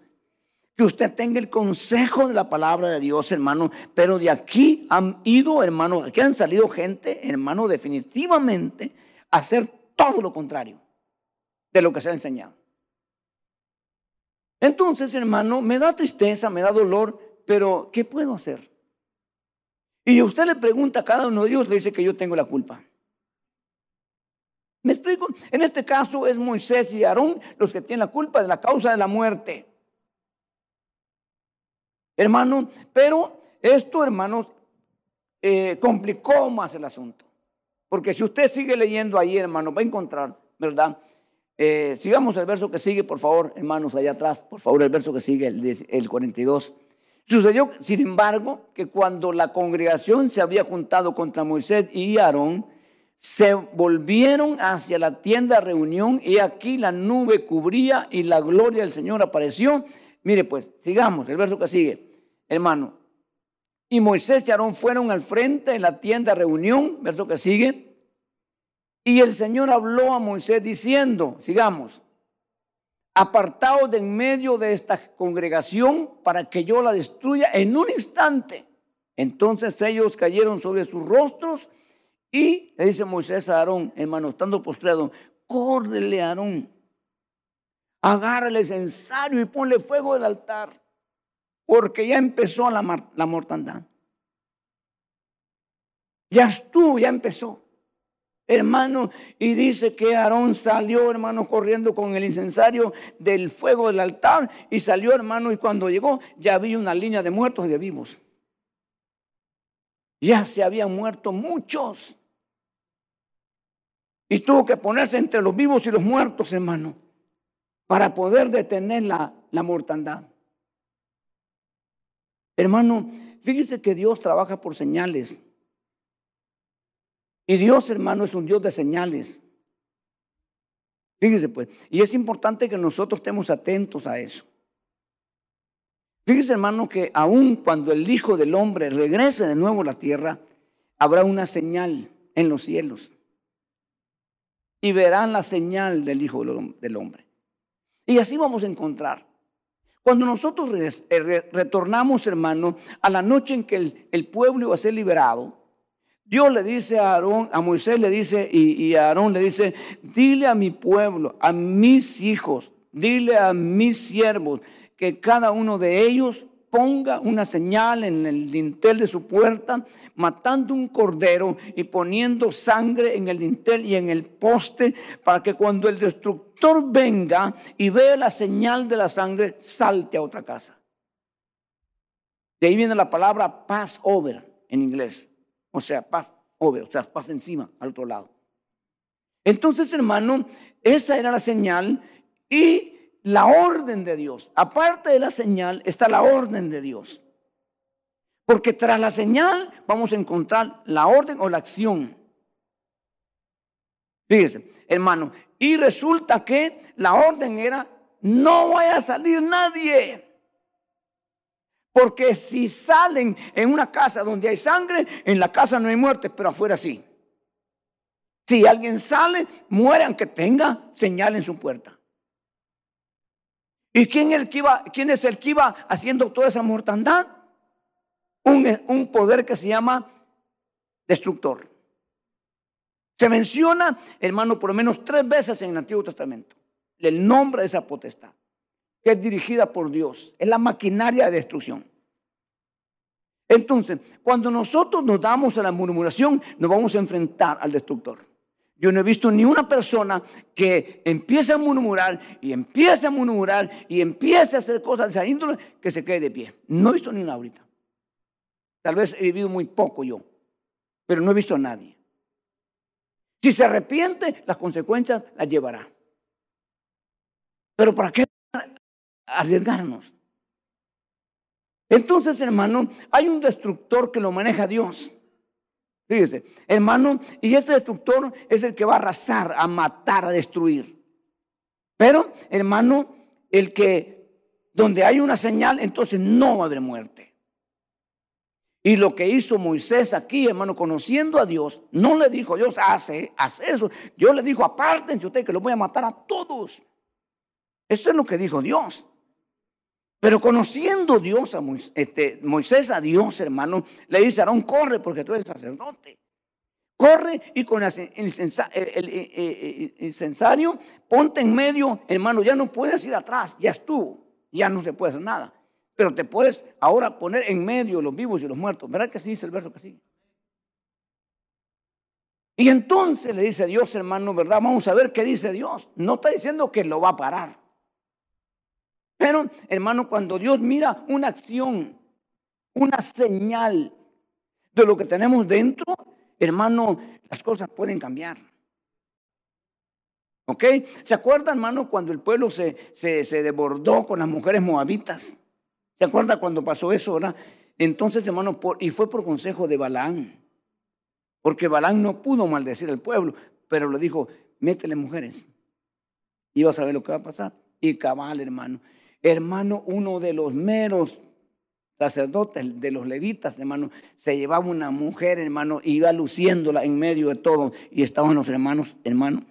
que 0.76 0.84
usted 0.84 1.14
tenga 1.14 1.38
el 1.38 1.48
consejo 1.48 2.26
de 2.26 2.34
la 2.34 2.48
palabra 2.48 2.88
de 2.88 3.00
Dios, 3.00 3.30
hermano. 3.30 3.70
Pero 3.94 4.18
de 4.18 4.30
aquí 4.30 4.87
han 4.90 5.20
ido, 5.24 5.62
hermano, 5.62 6.02
aquí 6.04 6.20
han 6.20 6.34
salido 6.34 6.68
gente, 6.68 7.28
hermano, 7.28 7.68
definitivamente 7.68 8.92
a 9.30 9.38
hacer 9.38 9.68
todo 9.94 10.20
lo 10.20 10.32
contrario 10.32 10.80
de 11.72 11.82
lo 11.82 11.92
que 11.92 12.00
se 12.00 12.10
ha 12.10 12.12
enseñado. 12.12 12.54
Entonces, 14.60 15.14
hermano, 15.14 15.60
me 15.60 15.78
da 15.78 15.94
tristeza, 15.94 16.50
me 16.50 16.62
da 16.62 16.72
dolor, 16.72 17.42
pero 17.46 17.90
¿qué 17.92 18.04
puedo 18.04 18.34
hacer? 18.34 18.70
Y 20.04 20.22
usted 20.22 20.46
le 20.46 20.56
pregunta 20.56 21.00
a 21.00 21.04
cada 21.04 21.26
uno 21.26 21.44
de 21.44 21.50
ellos, 21.50 21.68
le 21.68 21.76
dice 21.76 21.92
que 21.92 22.02
yo 22.02 22.16
tengo 22.16 22.34
la 22.34 22.44
culpa. 22.44 22.82
¿Me 24.82 24.92
explico? 24.92 25.28
En 25.50 25.62
este 25.62 25.84
caso 25.84 26.26
es 26.26 26.37
Moisés 26.37 26.92
y 26.92 27.04
Aarón 27.04 27.40
los 27.58 27.72
que 27.72 27.80
tienen 27.80 28.00
la 28.00 28.08
culpa 28.08 28.42
de 28.42 28.48
la 28.48 28.60
causa 28.60 28.90
de 28.90 28.98
la 28.98 29.06
muerte. 29.06 29.73
Hermano, 32.16 32.68
pero 32.92 33.40
esto, 33.61 34.03
hermanos, 34.03 34.46
eh, 35.42 35.79
complicó 35.81 36.48
más 36.50 36.74
el 36.74 36.85
asunto. 36.85 37.24
Porque 37.88 38.14
si 38.14 38.24
usted 38.24 38.48
sigue 38.48 38.77
leyendo 38.77 39.18
ahí, 39.18 39.37
hermano, 39.37 39.72
va 39.72 39.83
a 39.83 39.85
encontrar, 39.85 40.38
¿verdad? 40.59 40.98
Eh, 41.57 41.96
sigamos 41.98 42.37
el 42.37 42.46
verso 42.46 42.70
que 42.70 42.79
sigue, 42.79 43.05
por 43.05 43.18
favor, 43.18 43.53
hermanos, 43.57 43.94
allá 43.94 44.12
atrás, 44.12 44.40
por 44.40 44.61
favor, 44.61 44.83
el 44.83 44.88
verso 44.88 45.12
que 45.12 45.20
sigue, 45.20 45.46
el, 45.46 45.87
el 45.88 46.09
42. 46.09 46.74
Sucedió, 47.27 47.70
sin 47.81 48.00
embargo, 48.00 48.66
que 48.74 48.87
cuando 48.87 49.33
la 49.33 49.53
congregación 49.53 50.31
se 50.31 50.40
había 50.42 50.64
juntado 50.64 51.14
contra 51.14 51.44
Moisés 51.44 51.88
y 51.92 52.18
Aarón, 52.18 52.66
se 53.16 53.55
volvieron 53.55 54.57
hacia 54.61 54.98
la 54.98 55.22
tienda 55.22 55.57
de 55.57 55.62
reunión 55.62 56.20
y 56.22 56.38
aquí 56.38 56.77
la 56.77 56.92
nube 56.92 57.44
cubría 57.44 58.09
y 58.11 58.24
la 58.24 58.40
gloria 58.40 58.83
del 58.83 58.92
Señor 58.92 59.22
apareció 59.22 59.85
Mire 60.24 60.44
pues, 60.44 60.68
sigamos, 60.80 61.28
el 61.28 61.37
verso 61.37 61.58
que 61.58 61.68
sigue, 61.68 62.24
hermano. 62.48 62.94
Y 63.90 64.00
Moisés 64.00 64.48
y 64.48 64.50
Aarón 64.50 64.74
fueron 64.74 65.10
al 65.10 65.20
frente 65.20 65.72
de 65.72 65.78
la 65.78 66.00
tienda 66.00 66.32
de 66.32 66.40
reunión, 66.40 66.98
verso 67.02 67.28
que 67.28 67.37
sigue. 67.37 67.94
Y 69.04 69.20
el 69.20 69.34
Señor 69.34 69.70
habló 69.70 70.14
a 70.14 70.18
Moisés 70.18 70.62
diciendo, 70.62 71.37
sigamos, 71.40 72.00
apartaos 73.14 73.90
de 73.90 73.98
en 73.98 74.16
medio 74.16 74.56
de 74.56 74.72
esta 74.72 74.98
congregación 75.14 76.10
para 76.24 76.46
que 76.46 76.64
yo 76.64 76.82
la 76.82 76.94
destruya 76.94 77.50
en 77.52 77.76
un 77.76 77.90
instante. 77.90 78.64
Entonces 79.16 79.80
ellos 79.82 80.16
cayeron 80.16 80.58
sobre 80.58 80.87
sus 80.87 81.04
rostros 81.04 81.68
y 82.32 82.74
le 82.78 82.87
dice 82.87 83.04
Moisés 83.04 83.50
a 83.50 83.58
Aarón, 83.58 83.92
hermano, 83.94 84.30
estando 84.30 84.62
postrado, 84.62 85.12
córrele 85.46 86.22
Aarón 86.22 86.73
agárrale 88.04 88.58
el 88.58 88.66
censario 88.66 89.40
y 89.40 89.46
ponle 89.46 89.78
fuego 89.78 90.12
del 90.12 90.24
altar, 90.24 90.78
porque 91.64 92.06
ya 92.06 92.18
empezó 92.18 92.70
la, 92.70 92.82
la 93.16 93.26
mortandad. 93.26 93.82
Ya 96.28 96.44
estuvo, 96.44 96.98
ya 96.98 97.08
empezó. 97.08 97.62
Hermano, 98.46 99.10
y 99.38 99.54
dice 99.54 99.96
que 99.96 100.14
Aarón 100.14 100.54
salió, 100.54 101.10
hermano, 101.10 101.48
corriendo 101.48 101.94
con 101.94 102.14
el 102.14 102.24
incensario 102.24 102.92
del 103.18 103.48
fuego 103.48 103.86
del 103.86 104.00
altar, 104.00 104.50
y 104.68 104.80
salió, 104.80 105.14
hermano, 105.14 105.50
y 105.50 105.56
cuando 105.56 105.88
llegó 105.88 106.20
ya 106.36 106.56
había 106.56 106.78
una 106.78 106.94
línea 106.94 107.22
de 107.22 107.30
muertos 107.30 107.64
y 107.64 107.68
de 107.70 107.78
vivos. 107.78 108.18
Ya 110.20 110.44
se 110.44 110.62
habían 110.62 110.94
muerto 110.94 111.32
muchos. 111.32 112.18
Y 114.28 114.40
tuvo 114.40 114.66
que 114.66 114.76
ponerse 114.76 115.16
entre 115.16 115.40
los 115.40 115.56
vivos 115.56 115.86
y 115.86 115.90
los 115.90 116.02
muertos, 116.02 116.52
hermano 116.52 117.03
para 117.94 118.12
poder 118.12 118.50
detener 118.50 119.04
la, 119.04 119.33
la 119.52 119.62
mortandad. 119.62 120.26
Hermano, 122.57 123.09
fíjese 123.40 123.80
que 123.80 123.94
Dios 123.94 124.18
trabaja 124.18 124.61
por 124.61 124.74
señales. 124.74 125.38
Y 127.46 127.57
Dios, 127.57 127.90
hermano, 127.90 128.24
es 128.24 128.35
un 128.35 128.46
Dios 128.46 128.61
de 128.62 128.72
señales. 128.72 129.40
Fíjese 131.20 131.48
pues, 131.48 131.68
y 131.88 132.02
es 132.02 132.14
importante 132.14 132.68
que 132.68 132.76
nosotros 132.76 133.20
estemos 133.20 133.48
atentos 133.48 134.09
a 134.09 134.18
eso. 134.18 134.44
Fíjese, 136.26 136.54
hermano, 136.54 136.88
que 136.88 137.12
aun 137.14 137.54
cuando 137.54 137.92
el 137.92 138.11
Hijo 138.11 138.37
del 138.37 138.57
Hombre 138.57 138.90
regrese 138.90 139.46
de 139.46 139.54
nuevo 139.54 139.83
a 139.83 139.85
la 139.85 139.94
tierra, 140.00 140.40
habrá 140.98 141.22
una 141.22 141.46
señal 141.46 142.11
en 142.35 142.48
los 142.48 142.64
cielos. 142.64 143.12
Y 144.80 144.90
verán 144.90 145.33
la 145.33 145.44
señal 145.44 146.04
del 146.04 146.22
Hijo 146.22 146.44
del 146.80 146.96
Hombre. 146.96 147.23
Y 148.06 148.18
así 148.18 148.36
vamos 148.36 148.64
a 148.64 148.66
encontrar. 148.66 149.26
Cuando 150.02 150.26
nosotros 150.26 150.70
eh, 151.08 151.48
retornamos, 151.50 152.26
hermano, 152.26 152.76
a 153.00 153.08
la 153.08 153.22
noche 153.22 153.54
en 153.54 153.64
que 153.64 154.06
el, 154.10 154.26
pueblo 154.26 154.66
iba 154.66 154.74
a 154.74 154.78
ser 154.78 154.92
liberado, 154.92 155.56
Dios 156.26 156.52
le 156.52 156.62
dice 156.62 156.98
a 156.98 157.14
Aarón, 157.14 157.48
a 157.52 157.60
Moisés 157.60 157.98
le 157.98 158.10
dice 158.10 158.48
y, 158.50 158.72
y 158.72 158.96
a 158.96 159.08
Aarón 159.08 159.32
le 159.32 159.40
dice, 159.40 159.74
dile 160.02 160.46
a 160.46 160.54
mi 160.54 160.70
pueblo, 160.70 161.36
a 161.40 161.52
mis 161.52 162.20
hijos, 162.20 162.72
dile 162.92 163.38
a 163.38 163.54
mis 163.54 163.98
siervos, 163.98 164.60
que 164.96 165.20
cada 165.20 165.52
uno 165.52 165.78
de 165.78 166.02
ellos 166.02 166.44
ponga 166.74 167.20
una 167.20 167.44
señal 167.44 168.02
en 168.02 168.26
el 168.26 168.50
dintel 168.50 168.98
de 168.98 169.06
su 169.06 169.28
puerta, 169.28 169.87
matando 170.16 170.74
un 170.74 170.88
cordero 170.88 171.56
y 171.76 171.84
poniendo 171.84 172.50
sangre 172.50 173.16
en 173.16 173.28
el 173.28 173.38
dintel 173.38 173.87
y 173.87 173.94
en 173.94 174.10
el 174.10 174.25
poste, 174.25 174.92
para 175.22 175.40
que 175.40 175.54
cuando 175.54 175.88
el 175.88 176.00
destructor 176.00 176.83
venga 176.90 177.54
y 177.79 177.90
vea 177.90 178.16
la 178.16 178.29
señal 178.29 178.88
de 178.88 178.96
la 178.96 179.08
sangre, 179.08 179.54
salte 179.60 180.16
a 180.16 180.22
otra 180.22 180.42
casa. 180.42 180.77
De 182.60 182.66
ahí 182.66 182.75
viene 182.75 182.96
la 182.96 183.08
palabra 183.08 183.68
pass 183.68 184.00
over 184.02 184.44
en 184.68 184.83
inglés, 184.83 185.31
o 185.70 185.81
sea, 185.81 186.02
pass 186.02 186.35
over, 186.58 186.83
o 186.83 186.90
sea, 186.90 187.04
pasa 187.04 187.31
encima 187.31 187.70
al 187.79 187.90
otro 187.90 188.04
lado. 188.04 188.31
Entonces, 189.44 189.92
hermano, 189.92 190.44
esa 190.83 191.16
era 191.16 191.31
la 191.31 191.38
señal 191.38 192.02
y 192.50 192.93
la 193.25 193.46
orden 193.46 194.04
de 194.04 194.16
Dios. 194.16 194.52
Aparte 194.54 195.10
de 195.10 195.18
la 195.18 195.31
señal 195.31 195.83
está 195.85 196.08
la 196.08 196.22
orden 196.22 196.70
de 196.70 196.81
Dios. 196.81 197.20
Porque 198.46 198.75
tras 198.75 199.00
la 199.00 199.10
señal 199.10 199.83
vamos 199.87 200.12
a 200.12 200.16
encontrar 200.16 200.83
la 200.85 201.06
orden 201.06 201.40
o 201.40 201.48
la 201.48 201.58
acción. 201.58 202.16
Fíjese, 204.29 204.70
hermano, 204.87 205.33
y 205.58 205.77
resulta 205.77 206.44
que 206.44 206.94
la 206.96 207.14
orden 207.14 207.58
era, 207.58 207.87
no 208.20 208.70
vaya 208.70 208.96
a 208.96 209.00
salir 209.00 209.40
nadie. 209.40 210.22
Porque 211.92 212.35
si 212.35 212.68
salen 212.68 213.37
en 213.54 213.72
una 213.72 213.90
casa 213.90 214.22
donde 214.22 214.48
hay 214.48 214.56
sangre, 214.56 215.06
en 215.25 215.38
la 215.38 215.50
casa 215.50 215.81
no 215.81 215.88
hay 215.88 215.96
muerte, 215.96 216.29
pero 216.29 216.50
afuera 216.50 216.77
sí. 216.77 217.02
Si 218.46 218.66
alguien 218.66 218.98
sale, 218.98 219.46
muere 219.70 220.04
aunque 220.04 220.27
tenga 220.27 220.90
señal 220.92 221.37
en 221.37 221.42
su 221.42 221.56
puerta. 221.56 221.98
¿Y 223.94 224.06
quién, 224.06 224.32
el 224.32 224.48
que 224.48 224.58
iba, 224.58 224.82
quién 224.92 225.08
es 225.08 225.24
el 225.24 225.38
que 225.38 225.50
iba 225.50 225.68
haciendo 225.88 226.30
toda 226.32 226.48
esa 226.48 226.62
mortandad? 226.62 227.28
Un, 228.42 228.80
un 228.88 229.10
poder 229.10 229.46
que 229.46 229.56
se 229.56 229.68
llama 229.68 230.10
destructor. 231.06 231.70
Se 233.16 233.28
menciona, 233.28 233.96
hermano, 234.18 234.58
por 234.58 234.70
lo 234.70 234.74
menos 234.74 235.04
tres 235.04 235.26
veces 235.26 235.62
en 235.62 235.70
el 235.70 235.78
Antiguo 235.78 236.02
Testamento 236.02 236.56
el 236.98 237.26
nombre 237.26 237.62
de 237.62 237.66
esa 237.66 237.86
potestad, 237.86 238.32
que 239.02 239.12
es 239.12 239.20
dirigida 239.20 239.72
por 239.72 239.90
Dios. 239.90 240.34
Es 240.38 240.48
la 240.48 240.58
maquinaria 240.58 241.26
de 241.26 241.32
destrucción. 241.32 241.84
Entonces, 243.48 243.98
cuando 244.22 244.50
nosotros 244.50 245.04
nos 245.04 245.20
damos 245.20 245.58
a 245.58 245.62
la 245.62 245.72
murmuración, 245.72 246.42
nos 246.58 246.70
vamos 246.70 246.94
a 246.94 246.98
enfrentar 246.98 247.58
al 247.60 247.72
destructor. 247.72 248.26
Yo 248.77 248.90
no 248.90 249.00
he 249.00 249.04
visto 249.04 249.31
ni 249.31 249.44
una 249.44 249.68
persona 249.68 250.22
que 250.54 251.02
empiece 251.04 251.52
a 251.52 251.58
murmurar 251.58 252.20
y 252.40 252.52
empiece 252.52 253.06
a 253.06 253.10
murmurar 253.10 253.70
y 253.88 254.00
empiece 254.00 254.56
a 254.56 254.58
hacer 254.58 254.83
cosas 254.83 255.06
de 255.06 255.10
esa 255.12 255.27
índole 255.27 255.56
que 255.81 255.90
se 255.90 256.04
quede 256.04 256.20
de 256.20 256.31
pie. 256.31 256.54
No 256.68 256.90
he 256.90 256.94
visto 256.94 257.12
ni 257.12 257.22
una 257.22 257.35
ahorita. 257.35 257.64
Tal 258.83 258.96
vez 258.96 259.14
he 259.18 259.22
vivido 259.22 259.48
muy 259.48 259.64
poco 259.64 260.04
yo, 260.04 260.20
pero 261.06 261.22
no 261.22 261.31
he 261.31 261.35
visto 261.35 261.54
a 261.54 261.58
nadie. 261.58 261.96
Si 263.42 263.52
se 263.52 263.64
arrepiente, 263.64 264.42
las 264.46 264.56
consecuencias 264.56 265.22
las 265.37 265.48
llevará. 265.48 265.88
Pero 267.77 267.94
¿para 267.94 268.10
qué 268.10 268.25
arriesgarnos? 269.27 270.12
Entonces, 271.88 272.40
hermano, 272.40 272.90
hay 273.10 273.29
un 273.29 273.40
destructor 273.40 274.10
que 274.10 274.20
lo 274.20 274.33
maneja 274.33 274.66
Dios. 274.66 275.10
Fíjese, 276.07 276.44
hermano, 276.67 277.19
y 277.40 277.55
este 277.55 277.73
destructor 277.73 278.33
es 278.48 278.63
el 278.63 278.75
que 278.75 278.85
va 278.85 278.94
a 278.94 278.96
arrasar, 278.96 279.55
a 279.57 279.67
matar, 279.67 280.27
a 280.27 280.31
destruir. 280.31 281.02
Pero, 281.96 282.33
hermano, 282.50 283.15
el 283.50 283.73
que 283.73 284.15
donde 284.73 285.05
hay 285.05 285.21
una 285.21 285.37
señal, 285.37 285.79
entonces 285.79 286.19
no 286.21 286.59
va 286.59 286.81
muerte. 286.81 287.35
Y 288.87 288.96
lo 288.96 289.15
que 289.15 289.27
hizo 289.27 289.57
Moisés 289.57 290.13
aquí, 290.13 290.46
hermano, 290.46 290.77
conociendo 290.77 291.38
a 291.38 291.46
Dios, 291.46 291.81
no 291.90 292.19
le 292.19 292.29
dijo 292.29 292.57
Dios, 292.57 292.75
hace, 292.77 293.33
hace 293.37 293.71
eso. 293.71 293.90
Dios 294.15 294.35
le 294.35 294.42
dijo, 294.42 294.63
apártense 294.63 295.27
usted 295.27 295.42
que 295.42 295.55
lo 295.55 295.61
voy 295.61 295.73
a 295.73 295.77
matar 295.77 296.05
a 296.05 296.13
todos. 296.13 296.83
Eso 297.88 298.11
es 298.11 298.17
lo 298.17 298.25
que 298.25 298.37
dijo 298.37 298.61
Dios. 298.61 299.07
Pero 300.25 300.40
conociendo 300.40 301.20
Dios 301.20 301.54
a 301.54 301.60
Moisés, 301.60 301.92
este, 301.94 302.38
Moisés 302.40 302.90
a 302.90 302.98
Dios, 302.98 303.38
hermano, 303.42 303.85
le 304.08 304.20
dice 304.22 304.40
Aarón, 304.40 304.62
corre 304.62 304.98
porque 304.98 305.22
tú 305.22 305.35
eres 305.35 305.46
sacerdote. 305.46 306.18
Corre 306.96 307.42
y 307.54 307.62
con 307.62 307.83
el, 307.83 307.92
incensario, 309.98 310.79
ponte 311.06 311.42
en 311.42 311.54
medio, 311.54 312.00
hermano, 312.08 312.42
ya 312.42 312.56
no 312.56 312.72
puedes 312.72 313.04
ir 313.04 313.14
atrás, 313.14 313.54
ya 313.58 313.72
estuvo, 313.72 314.25
ya 314.50 314.70
no 314.70 314.81
se 314.81 314.94
puede 314.94 315.10
hacer 315.10 315.20
nada. 315.20 315.52
Pero 315.94 316.14
te 316.14 316.25
puedes 316.25 316.64
ahora 316.81 317.18
poner 317.18 317.44
en 317.50 317.62
medio 317.62 318.00
los 318.00 318.16
vivos 318.16 318.42
y 318.42 318.48
los 318.48 318.56
muertos. 318.56 318.90
¿Verdad 318.90 319.10
que 319.10 319.18
sí 319.18 319.29
dice 319.29 319.44
el 319.44 319.52
verso 319.52 319.70
que 319.75 319.79
sigue? 319.79 320.00
Y 322.56 322.70
entonces 322.70 323.37
le 323.37 323.42
dice 323.42 323.66
Dios, 323.66 323.94
hermano, 323.94 324.33
¿verdad? 324.33 324.62
Vamos 324.62 324.88
a 324.88 324.94
ver 324.94 325.12
qué 325.12 325.22
dice 325.22 325.52
Dios. 325.52 325.87
No 325.96 326.14
está 326.14 326.31
diciendo 326.31 326.72
que 326.72 326.83
lo 326.83 326.98
va 326.98 327.10
a 327.10 327.16
parar. 327.16 327.63
Pero, 329.17 329.48
hermano, 329.69 330.08
cuando 330.08 330.38
Dios 330.38 330.58
mira 330.60 331.04
una 331.08 331.29
acción, 331.29 331.96
una 332.75 333.00
señal 333.00 333.92
de 334.73 334.85
lo 334.85 334.96
que 334.96 335.04
tenemos 335.04 335.46
dentro, 335.46 335.85
hermano, 336.38 337.00
las 337.31 337.42
cosas 337.42 337.69
pueden 337.71 337.98
cambiar. 337.98 338.38
¿Ok? 340.46 340.65
¿Se 341.04 341.15
acuerda, 341.15 341.52
hermano, 341.52 341.88
cuando 341.88 342.12
el 342.12 342.21
pueblo 342.21 342.50
se, 342.50 342.77
se, 342.92 343.25
se 343.25 343.42
desbordó 343.42 344.06
con 344.06 344.19
las 344.19 344.29
mujeres 344.29 344.60
moabitas? 344.60 345.37
¿Se 345.98 346.04
acuerda 346.04 346.38
cuando 346.38 346.62
pasó 346.62 346.92
eso, 346.92 347.15
verdad? 347.15 347.37
Entonces, 347.79 348.27
hermano, 348.27 348.58
y 348.81 348.90
fue 348.90 349.08
por 349.08 349.25
consejo 349.25 349.67
de 349.69 349.77
Balán. 349.77 350.44
Porque 351.40 351.69
Balán 351.69 352.02
no 352.02 352.21
pudo 352.21 352.46
maldecir 352.46 352.90
al 352.90 352.98
pueblo, 352.98 353.35
pero 353.69 353.88
le 353.88 353.98
dijo, 353.98 354.29
métele 354.58 354.96
mujeres. 354.96 355.46
Y 356.52 356.62
vas 356.62 356.79
a 356.79 356.85
ver 356.85 356.94
lo 356.94 357.02
que 357.02 357.12
va 357.12 357.19
a 357.19 357.23
pasar. 357.23 357.52
Y 357.81 357.96
cabal, 357.96 358.40
hermano 358.40 358.81
hermano, 359.25 359.83
uno 359.87 360.20
de 360.20 360.35
los 360.35 360.54
meros 360.54 361.18
sacerdotes 361.98 362.81
de 362.81 362.90
los 362.90 363.06
levitas, 363.06 363.58
hermano, 363.58 363.90
se 364.16 364.37
llevaba 364.37 364.66
una 364.66 364.90
mujer, 364.90 365.38
hermano, 365.38 365.81
iba 365.83 366.12
luciéndola 366.12 366.85
en 366.85 366.98
medio 366.98 367.29
de 367.29 367.37
todo. 367.37 367.72
Y 367.90 368.02
estaban 368.02 368.35
los 368.35 368.48
hermanos, 368.48 368.96
hermano, 369.02 369.44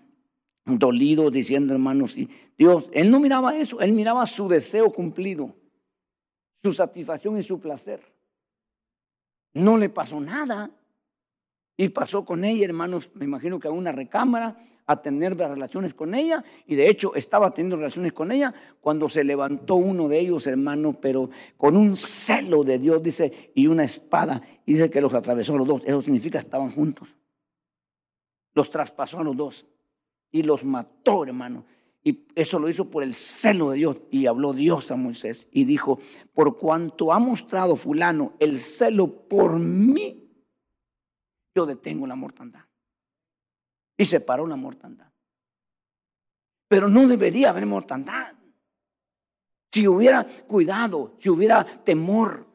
dolidos, 0.65 1.33
diciendo, 1.33 1.73
hermanos, 1.73 2.17
y 2.17 2.29
Dios, 2.57 2.89
él 2.93 3.09
no 3.09 3.19
miraba 3.19 3.57
eso, 3.57 3.81
él 3.81 3.93
miraba 3.93 4.25
su 4.27 4.47
deseo 4.47 4.91
cumplido, 4.91 5.55
su 6.63 6.71
satisfacción 6.71 7.37
y 7.37 7.43
su 7.43 7.59
placer. 7.59 8.01
No 9.53 9.77
le 9.77 9.89
pasó 9.89 10.19
nada. 10.19 10.69
Y 11.75 11.89
pasó 11.89 12.23
con 12.23 12.43
ella, 12.45 12.65
hermanos, 12.65 13.09
me 13.15 13.25
imagino 13.25 13.59
que 13.59 13.67
a 13.67 13.71
una 13.71 13.91
recámara, 13.91 14.57
a 14.85 15.01
tener 15.01 15.37
relaciones 15.37 15.93
con 15.93 16.13
ella 16.13 16.43
y 16.67 16.75
de 16.75 16.89
hecho 16.89 17.15
estaba 17.15 17.53
teniendo 17.53 17.77
relaciones 17.77 18.13
con 18.13 18.31
ella 18.31 18.53
cuando 18.81 19.07
se 19.07 19.23
levantó 19.23 19.75
uno 19.75 20.07
de 20.07 20.19
ellos, 20.19 20.45
hermano, 20.47 20.99
pero 20.99 21.29
con 21.57 21.77
un 21.77 21.95
celo 21.95 22.63
de 22.63 22.77
Dios, 22.79 23.01
dice, 23.01 23.51
y 23.55 23.67
una 23.67 23.83
espada, 23.83 24.41
dice 24.65 24.89
que 24.89 25.01
los 25.01 25.13
atravesó 25.13 25.55
a 25.55 25.57
los 25.57 25.67
dos. 25.67 25.81
Eso 25.85 26.01
significa 26.01 26.39
estaban 26.39 26.71
juntos. 26.71 27.15
Los 28.53 28.69
traspasó 28.69 29.19
a 29.19 29.23
los 29.23 29.35
dos 29.35 29.65
y 30.31 30.43
los 30.43 30.63
mató, 30.63 31.23
hermano. 31.23 31.65
Y 32.03 32.25
eso 32.35 32.59
lo 32.59 32.67
hizo 32.67 32.89
por 32.89 33.01
el 33.01 33.13
celo 33.13 33.71
de 33.71 33.77
Dios. 33.77 33.97
Y 34.11 34.25
habló 34.25 34.51
Dios 34.51 34.91
a 34.91 34.97
Moisés 34.97 35.47
y 35.51 35.63
dijo, 35.63 35.99
por 36.33 36.57
cuanto 36.57 37.13
ha 37.13 37.19
mostrado 37.19 37.77
fulano 37.77 38.33
el 38.39 38.59
celo 38.59 39.27
por 39.27 39.57
mí, 39.57 40.22
yo 41.55 41.65
detengo 41.65 42.07
la 42.07 42.15
mortandad 42.15 42.65
y 43.97 44.05
se 44.05 44.19
paró 44.19 44.47
la 44.47 44.55
mortandad. 44.55 45.11
Pero 46.67 46.87
no 46.87 47.07
debería 47.07 47.49
haber 47.49 47.65
mortandad. 47.65 48.33
Si 49.71 49.87
hubiera 49.87 50.25
cuidado, 50.25 51.15
si 51.19 51.29
hubiera 51.29 51.63
temor. 51.63 52.47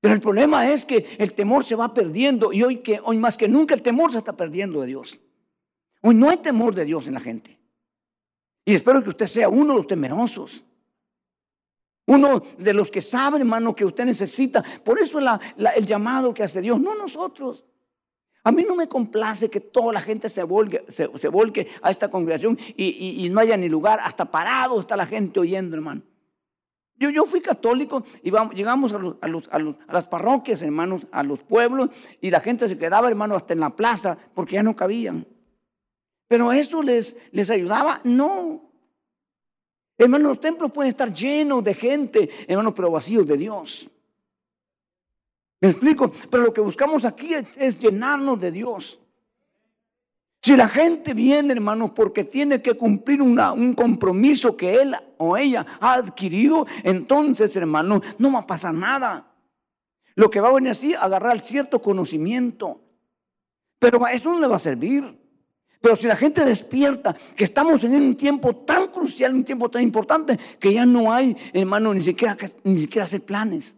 Pero 0.00 0.14
el 0.14 0.20
problema 0.20 0.70
es 0.70 0.84
que 0.84 1.16
el 1.18 1.32
temor 1.32 1.64
se 1.64 1.76
va 1.76 1.94
perdiendo 1.94 2.52
y 2.52 2.62
hoy, 2.62 2.82
que, 2.82 3.00
hoy 3.02 3.16
más 3.16 3.36
que 3.38 3.48
nunca 3.48 3.74
el 3.74 3.82
temor 3.82 4.12
se 4.12 4.18
está 4.18 4.36
perdiendo 4.36 4.82
de 4.82 4.88
Dios. 4.88 5.18
Hoy 6.02 6.14
no 6.14 6.28
hay 6.28 6.36
temor 6.38 6.74
de 6.74 6.84
Dios 6.84 7.06
en 7.06 7.14
la 7.14 7.20
gente. 7.20 7.58
Y 8.66 8.74
espero 8.74 9.02
que 9.02 9.10
usted 9.10 9.26
sea 9.26 9.48
uno 9.48 9.72
de 9.72 9.78
los 9.78 9.86
temerosos. 9.86 10.62
Uno 12.06 12.42
de 12.58 12.74
los 12.74 12.90
que 12.90 13.00
sabe, 13.00 13.38
hermano, 13.38 13.74
que 13.74 13.84
usted 13.84 14.04
necesita. 14.04 14.62
Por 14.84 15.00
eso 15.00 15.18
el 15.18 15.86
llamado 15.86 16.34
que 16.34 16.42
hace 16.42 16.60
Dios, 16.60 16.80
no 16.80 16.94
nosotros. 16.94 17.64
A 18.46 18.52
mí 18.52 18.62
no 18.62 18.76
me 18.76 18.88
complace 18.88 19.48
que 19.48 19.60
toda 19.60 19.90
la 19.90 20.02
gente 20.02 20.28
se 20.28 20.42
volque, 20.42 21.66
a 21.80 21.90
esta 21.90 22.10
congregación 22.10 22.58
y, 22.76 23.26
no 23.30 23.40
haya 23.40 23.56
ni 23.56 23.70
lugar, 23.70 24.00
hasta 24.02 24.26
parado 24.26 24.78
está 24.80 24.96
la 24.96 25.06
gente 25.06 25.40
oyendo, 25.40 25.76
hermano. 25.76 26.02
Yo, 26.96 27.08
yo 27.10 27.24
fui 27.24 27.40
católico 27.40 28.04
y 28.22 28.30
llegamos 28.54 28.92
a, 28.92 28.98
a, 29.20 29.92
las 29.92 30.06
parroquias, 30.06 30.62
hermanos, 30.62 31.06
a 31.10 31.22
los 31.22 31.42
pueblos, 31.42 31.88
y 32.20 32.30
la 32.30 32.40
gente 32.40 32.68
se 32.68 32.78
quedaba, 32.78 33.08
hermano, 33.08 33.34
hasta 33.34 33.54
en 33.54 33.60
la 33.60 33.70
plaza, 33.70 34.16
porque 34.34 34.54
ya 34.54 34.62
no 34.62 34.76
cabían. 34.76 35.26
Pero 36.28 36.52
eso 36.52 36.82
les, 36.82 37.16
les 37.32 37.50
ayudaba, 37.50 38.00
no. 38.04 38.73
Hermano, 39.96 40.28
los 40.28 40.40
templos 40.40 40.72
pueden 40.72 40.90
estar 40.90 41.12
llenos 41.12 41.62
de 41.62 41.74
gente, 41.74 42.28
hermano, 42.48 42.74
pero 42.74 42.90
vacíos 42.90 43.26
de 43.26 43.36
Dios. 43.36 43.88
¿Me 45.60 45.70
explico? 45.70 46.12
Pero 46.30 46.44
lo 46.44 46.52
que 46.52 46.60
buscamos 46.60 47.04
aquí 47.04 47.32
es, 47.34 47.78
llenarnos 47.78 48.40
de 48.40 48.50
Dios. 48.50 48.98
Si 50.42 50.56
la 50.56 50.68
gente 50.68 51.14
viene, 51.14 51.54
hermano, 51.54 51.94
porque 51.94 52.24
tiene 52.24 52.60
que 52.60 52.74
cumplir 52.74 53.22
un 53.22 53.74
compromiso 53.74 54.56
que 54.56 54.74
él 54.74 54.94
o 55.16 55.38
ella 55.38 55.64
ha 55.80 55.94
adquirido, 55.94 56.66
entonces, 56.82 57.56
hermano, 57.56 58.02
no 58.18 58.32
va 58.32 58.40
a 58.40 58.46
pasar 58.46 58.74
nada. 58.74 59.32
Lo 60.16 60.28
que 60.28 60.40
va 60.40 60.50
a 60.50 60.52
venir 60.52 60.72
así, 60.72 60.94
agarrar 60.94 61.40
cierto 61.40 61.80
conocimiento. 61.80 62.82
Pero 63.78 64.06
eso 64.06 64.32
no 64.32 64.40
le 64.40 64.46
va 64.46 64.56
a 64.56 64.58
servir. 64.58 65.23
Pero 65.84 65.96
si 65.96 66.06
la 66.06 66.16
gente 66.16 66.42
despierta 66.46 67.14
que 67.36 67.44
estamos 67.44 67.84
en 67.84 67.94
un 67.94 68.16
tiempo 68.16 68.56
tan 68.56 68.88
crucial, 68.88 69.34
un 69.34 69.44
tiempo 69.44 69.68
tan 69.68 69.82
importante, 69.82 70.38
que 70.58 70.72
ya 70.72 70.86
no 70.86 71.12
hay, 71.12 71.36
hermano, 71.52 71.92
ni 71.92 72.00
siquiera, 72.00 72.38
ni 72.62 72.78
siquiera 72.78 73.04
hacer 73.04 73.20
planes. 73.20 73.76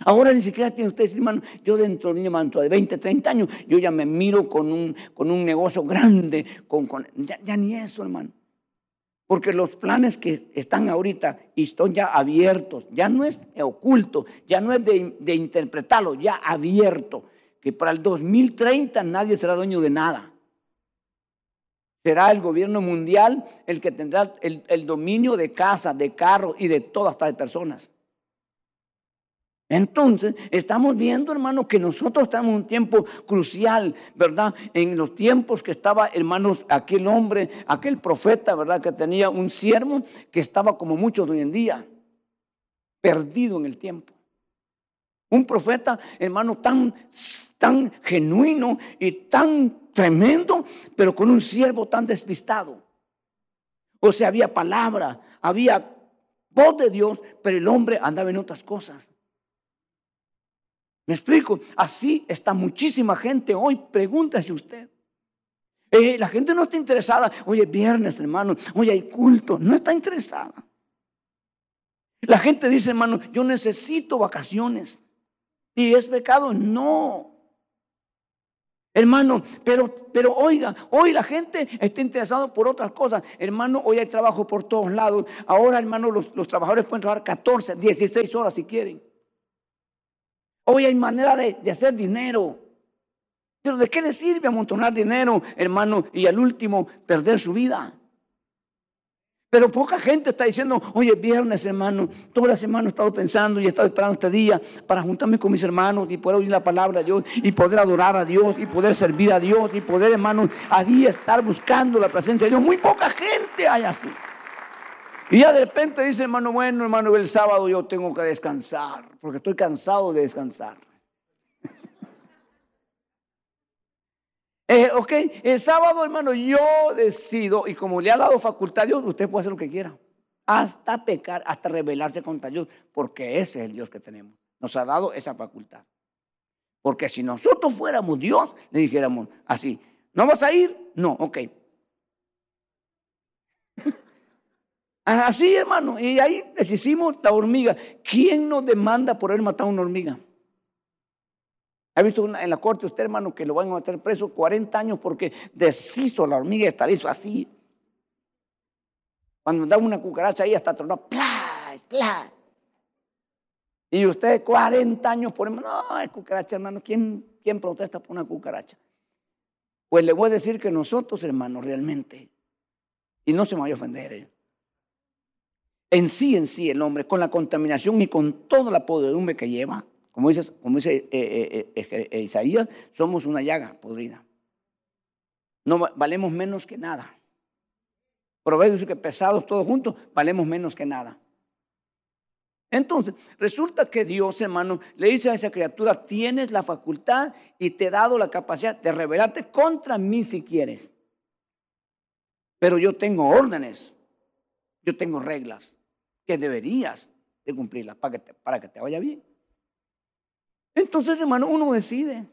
Ahora 0.00 0.34
ni 0.34 0.42
siquiera 0.42 0.70
tiene 0.70 0.88
usted, 0.88 1.10
hermano, 1.14 1.40
yo 1.64 1.78
dentro 1.78 2.12
de, 2.12 2.20
de 2.20 2.68
20, 2.68 2.98
30 2.98 3.30
años, 3.30 3.48
yo 3.66 3.78
ya 3.78 3.90
me 3.90 4.04
miro 4.04 4.50
con 4.50 4.70
un, 4.70 4.94
con 5.14 5.30
un 5.30 5.42
negocio 5.46 5.82
grande, 5.82 6.44
con, 6.68 6.86
ya, 7.16 7.56
ni 7.56 7.74
eso, 7.74 8.02
hermano. 8.02 8.28
Porque 9.26 9.54
los 9.54 9.76
planes 9.76 10.18
que 10.18 10.50
están 10.54 10.90
ahorita 10.90 11.38
y 11.54 11.62
están 11.62 11.94
ya 11.94 12.08
abiertos, 12.08 12.84
ya 12.90 13.08
no 13.08 13.24
es 13.24 13.40
oculto, 13.58 14.26
ya 14.46 14.60
no 14.60 14.74
es 14.74 14.84
de 14.84 15.34
interpretarlo, 15.34 16.12
ya 16.16 16.34
abierto, 16.34 17.24
que 17.62 17.72
para 17.72 17.92
el 17.92 18.02
2030 18.02 19.02
nadie 19.04 19.38
será 19.38 19.54
dueño 19.54 19.80
de 19.80 19.88
nada. 19.88 20.29
Será 22.02 22.30
el 22.30 22.40
gobierno 22.40 22.80
mundial 22.80 23.44
el 23.66 23.80
que 23.80 23.92
tendrá 23.92 24.34
el, 24.40 24.86
dominio 24.86 25.36
de 25.36 25.52
casa, 25.52 25.92
de 25.92 26.14
carro 26.14 26.54
y 26.58 26.68
de 26.68 26.80
todas 26.80 27.12
estas 27.12 27.34
personas. 27.34 27.90
Entonces, 29.68 30.34
estamos 30.50 30.96
viendo, 30.96 31.30
hermano, 31.30 31.68
que 31.68 31.78
nosotros 31.78 32.24
estamos 32.24 32.48
en 32.48 32.56
un 32.56 32.66
tiempo 32.66 33.04
crucial, 33.26 33.94
¿verdad? 34.16 34.52
En 34.74 34.96
los 34.96 35.14
tiempos 35.14 35.62
que 35.62 35.70
estaba, 35.70 36.08
hermanos, 36.08 36.66
aquel 36.68 37.06
hombre, 37.06 37.50
aquel 37.66 37.98
profeta, 37.98 38.56
¿verdad? 38.56 38.80
Que 38.80 38.90
tenía 38.90 39.30
un 39.30 39.48
siervo 39.48 40.02
que 40.32 40.40
estaba 40.40 40.76
como 40.76 40.96
muchos 40.96 41.26
de 41.26 41.32
hoy 41.32 41.40
en 41.42 41.52
día, 41.52 41.86
perdido 43.00 43.58
en 43.58 43.66
el 43.66 43.78
tiempo. 43.78 44.12
Un 45.28 45.44
profeta, 45.44 46.00
hermano, 46.18 46.58
tan, 46.58 46.92
tan 47.60 47.92
genuino 48.02 48.78
y 48.98 49.12
tan 49.12 49.92
tremendo, 49.92 50.64
pero 50.96 51.14
con 51.14 51.30
un 51.30 51.42
siervo 51.42 51.86
tan 51.86 52.06
despistado. 52.06 52.82
O 54.00 54.10
sea, 54.10 54.28
había 54.28 54.52
palabra, 54.52 55.20
había 55.42 55.94
voz 56.48 56.78
de 56.78 56.88
Dios, 56.88 57.20
pero 57.42 57.58
el 57.58 57.68
hombre 57.68 57.98
andaba 58.00 58.30
en 58.30 58.38
otras 58.38 58.64
cosas. 58.64 59.10
¿Me 61.06 61.12
explico? 61.12 61.60
Así 61.76 62.24
está 62.28 62.54
muchísima 62.54 63.14
gente 63.14 63.54
hoy. 63.54 63.78
Pregúntase 63.92 64.54
usted. 64.54 64.88
Eh, 65.90 66.16
la 66.18 66.28
gente 66.28 66.54
no 66.54 66.62
está 66.62 66.78
interesada. 66.78 67.30
Oye, 67.44 67.66
viernes, 67.66 68.18
hermano. 68.18 68.56
Oye, 68.74 68.92
hay 68.92 69.02
culto. 69.02 69.58
No 69.58 69.74
está 69.74 69.92
interesada. 69.92 70.54
La 72.22 72.38
gente 72.38 72.70
dice, 72.70 72.90
hermano, 72.90 73.20
yo 73.32 73.44
necesito 73.44 74.16
vacaciones. 74.16 74.98
¿Y 75.74 75.92
es 75.92 76.06
pecado? 76.06 76.54
No. 76.54 77.29
Hermano, 78.92 79.42
pero, 79.64 80.08
pero 80.12 80.34
oiga, 80.34 80.74
hoy 80.90 81.12
la 81.12 81.22
gente 81.22 81.68
está 81.80 82.00
interesada 82.00 82.52
por 82.52 82.66
otras 82.66 82.90
cosas. 82.92 83.22
Hermano, 83.38 83.80
hoy 83.84 83.98
hay 83.98 84.06
trabajo 84.06 84.46
por 84.46 84.64
todos 84.64 84.90
lados. 84.90 85.26
Ahora, 85.46 85.78
hermano, 85.78 86.10
los, 86.10 86.34
los 86.34 86.48
trabajadores 86.48 86.86
pueden 86.86 87.02
trabajar 87.02 87.22
14, 87.22 87.76
16 87.76 88.34
horas 88.34 88.54
si 88.54 88.64
quieren. 88.64 89.00
Hoy 90.64 90.84
hay 90.86 90.94
manera 90.94 91.36
de, 91.36 91.70
hacer 91.70 91.94
dinero. 91.94 92.58
Pero 93.62 93.76
¿de 93.76 93.88
qué 93.88 94.00
le 94.00 94.12
sirve 94.12 94.48
amontonar 94.48 94.92
dinero, 94.92 95.42
hermano, 95.56 96.06
y 96.12 96.26
al 96.26 96.38
último 96.38 96.86
perder 97.06 97.38
su 97.38 97.52
vida? 97.52 97.92
Pero 99.50 99.68
poca 99.68 99.98
gente 99.98 100.30
está 100.30 100.44
diciendo, 100.44 100.80
oye, 100.94 101.12
viernes, 101.16 101.66
hermano, 101.66 102.08
toda 102.32 102.48
la 102.48 102.56
semana 102.56 102.86
he 102.86 102.90
estado 102.90 103.12
pensando 103.12 103.58
y 103.60 103.64
he 103.64 103.68
estado 103.68 103.88
esperando 103.88 104.12
este 104.12 104.30
día 104.30 104.60
para 104.86 105.02
juntarme 105.02 105.40
con 105.40 105.50
mis 105.50 105.64
hermanos 105.64 106.06
y 106.08 106.18
poder 106.18 106.38
oír 106.38 106.48
la 106.48 106.62
palabra 106.62 107.00
de 107.00 107.06
Dios 107.06 107.24
y 107.34 107.50
poder 107.50 107.80
adorar 107.80 108.14
a 108.14 108.24
Dios 108.24 108.56
y 108.60 108.66
poder 108.66 108.94
servir 108.94 109.32
a 109.32 109.40
Dios 109.40 109.72
y 109.74 109.80
poder, 109.80 110.12
hermano, 110.12 110.48
así 110.70 111.04
estar 111.04 111.42
buscando 111.42 111.98
la 111.98 112.08
presencia 112.08 112.44
de 112.44 112.50
Dios. 112.50 112.62
Muy 112.62 112.76
poca 112.76 113.10
gente 113.10 113.66
hay 113.66 113.82
así. 113.82 114.08
Y 115.32 115.40
ya 115.40 115.52
de 115.52 115.60
repente 115.64 116.04
dice 116.04 116.22
hermano, 116.22 116.52
bueno, 116.52 116.84
hermano, 116.84 117.16
el 117.16 117.26
sábado 117.26 117.68
yo 117.68 117.84
tengo 117.84 118.14
que 118.14 118.22
descansar, 118.22 119.04
porque 119.20 119.38
estoy 119.38 119.56
cansado 119.56 120.12
de 120.12 120.20
descansar. 120.20 120.76
Eh, 124.72 124.90
ok, 124.94 125.12
el 125.42 125.58
sábado, 125.58 126.04
hermano, 126.04 126.32
yo 126.32 126.94
decido, 126.94 127.66
y 127.66 127.74
como 127.74 128.00
le 128.00 128.12
ha 128.12 128.16
dado 128.16 128.38
facultad 128.38 128.84
a 128.84 128.86
Dios, 128.86 129.02
usted 129.04 129.28
puede 129.28 129.42
hacer 129.42 129.50
lo 129.50 129.58
que 129.58 129.68
quiera. 129.68 129.98
Hasta 130.46 131.04
pecar, 131.04 131.42
hasta 131.44 131.68
rebelarse 131.68 132.22
contra 132.22 132.50
Dios, 132.50 132.68
porque 132.92 133.38
ese 133.38 133.58
es 133.58 133.64
el 133.66 133.72
Dios 133.72 133.90
que 133.90 133.98
tenemos. 133.98 134.32
Nos 134.60 134.76
ha 134.76 134.84
dado 134.84 135.12
esa 135.12 135.34
facultad. 135.34 135.82
Porque 136.82 137.08
si 137.08 137.24
nosotros 137.24 137.72
fuéramos 137.74 138.18
Dios, 138.20 138.54
le 138.70 138.78
dijéramos 138.78 139.26
así, 139.44 139.80
¿no 140.12 140.24
vas 140.24 140.42
a 140.44 140.52
ir? 140.52 140.92
No, 140.94 141.16
ok, 141.18 141.38
Así, 145.04 145.54
hermano. 145.54 145.98
Y 145.98 146.20
ahí 146.20 146.44
deshicimos 146.56 147.16
la 147.22 147.32
hormiga. 147.32 147.76
¿Quién 148.04 148.48
nos 148.48 148.64
demanda 148.64 149.18
por 149.18 149.32
haber 149.32 149.42
matado 149.42 149.68
una 149.68 149.82
hormiga? 149.82 150.18
¿Ha 151.94 152.02
visto 152.02 152.24
en 152.24 152.50
la 152.50 152.56
corte 152.58 152.86
usted, 152.86 153.04
hermano, 153.04 153.34
que 153.34 153.44
lo 153.44 153.54
van 153.54 153.70
a 153.70 153.74
meter 153.74 153.98
preso 153.98 154.28
40 154.28 154.78
años 154.78 154.98
porque 155.00 155.32
deshizo 155.52 156.26
la 156.26 156.36
hormiga 156.36 156.68
está 156.68 156.86
listo 156.86 157.08
así? 157.08 157.48
Cuando 159.42 159.66
da 159.66 159.76
una 159.76 160.00
cucaracha 160.00 160.44
ahí 160.44 160.54
hasta 160.54 160.74
tronó, 160.74 161.08
¡plá! 161.08 161.26
¡plá! 161.88 162.32
Y 163.90 164.06
usted 164.06 164.44
40 164.44 165.10
años 165.10 165.32
por 165.32 165.48
hermano, 165.48 165.68
no, 165.90 165.98
es 165.98 166.10
cucaracha, 166.10 166.56
hermano. 166.56 166.80
¿Quién, 166.82 167.38
¿Quién 167.42 167.60
protesta 167.60 167.98
por 167.98 168.12
una 168.12 168.24
cucaracha? 168.24 168.78
Pues 169.88 170.04
le 170.04 170.12
voy 170.12 170.30
a 170.30 170.34
decir 170.34 170.60
que 170.60 170.70
nosotros, 170.70 171.24
hermano, 171.24 171.60
realmente, 171.60 172.30
y 173.24 173.32
no 173.32 173.44
se 173.44 173.56
me 173.56 173.62
vaya 173.62 173.74
a 173.74 173.76
ofender, 173.76 174.12
¿eh? 174.12 174.30
en 175.90 176.08
sí, 176.08 176.36
en 176.36 176.46
sí 176.46 176.70
el 176.70 176.80
hombre, 176.80 177.06
con 177.06 177.18
la 177.18 177.28
contaminación 177.28 178.00
y 178.00 178.06
con 178.06 178.46
toda 178.46 178.70
la 178.70 178.86
podredumbre 178.86 179.36
que 179.36 179.48
lleva, 179.48 179.84
como 180.10 180.28
dice, 180.28 180.52
como 180.60 180.76
dice 180.76 181.08
eh, 181.10 181.72
eh, 181.74 182.08
eh, 182.10 182.20
Isaías, 182.20 182.68
somos 182.90 183.26
una 183.26 183.42
llaga 183.42 183.80
podrida. 183.80 184.24
No 185.64 185.78
valemos 185.94 186.32
menos 186.32 186.66
que 186.66 186.78
nada. 186.78 187.18
Proverbios 188.42 188.86
que 188.86 188.96
pesados 188.96 189.46
todos 189.46 189.66
juntos, 189.66 189.94
valemos 190.14 190.46
menos 190.46 190.74
que 190.74 190.86
nada. 190.86 191.18
Entonces, 192.72 193.14
resulta 193.38 193.90
que 193.90 194.04
Dios, 194.04 194.40
hermano, 194.40 194.80
le 194.96 195.08
dice 195.08 195.30
a 195.30 195.34
esa 195.34 195.50
criatura, 195.50 196.06
tienes 196.06 196.50
la 196.50 196.62
facultad 196.62 197.34
y 197.58 197.70
te 197.70 197.86
he 197.86 197.90
dado 197.90 198.16
la 198.16 198.30
capacidad 198.30 198.80
de 198.80 198.92
rebelarte 198.92 199.50
contra 199.50 199.98
mí 199.98 200.22
si 200.22 200.42
quieres. 200.42 200.90
Pero 202.58 202.78
yo 202.78 202.96
tengo 202.96 203.28
órdenes, 203.28 203.92
yo 204.82 204.96
tengo 204.96 205.20
reglas 205.20 205.74
que 206.26 206.38
deberías 206.38 207.08
de 207.44 207.54
cumplirlas 207.54 207.96
para 207.96 208.18
que 208.18 208.34
para 208.34 208.60
que 208.60 208.68
te 208.68 208.80
vaya 208.80 209.00
bien. 209.00 209.29
Entonces, 210.80 211.20
hermano, 211.20 211.46
uno 211.46 211.72
decide, 211.72 212.26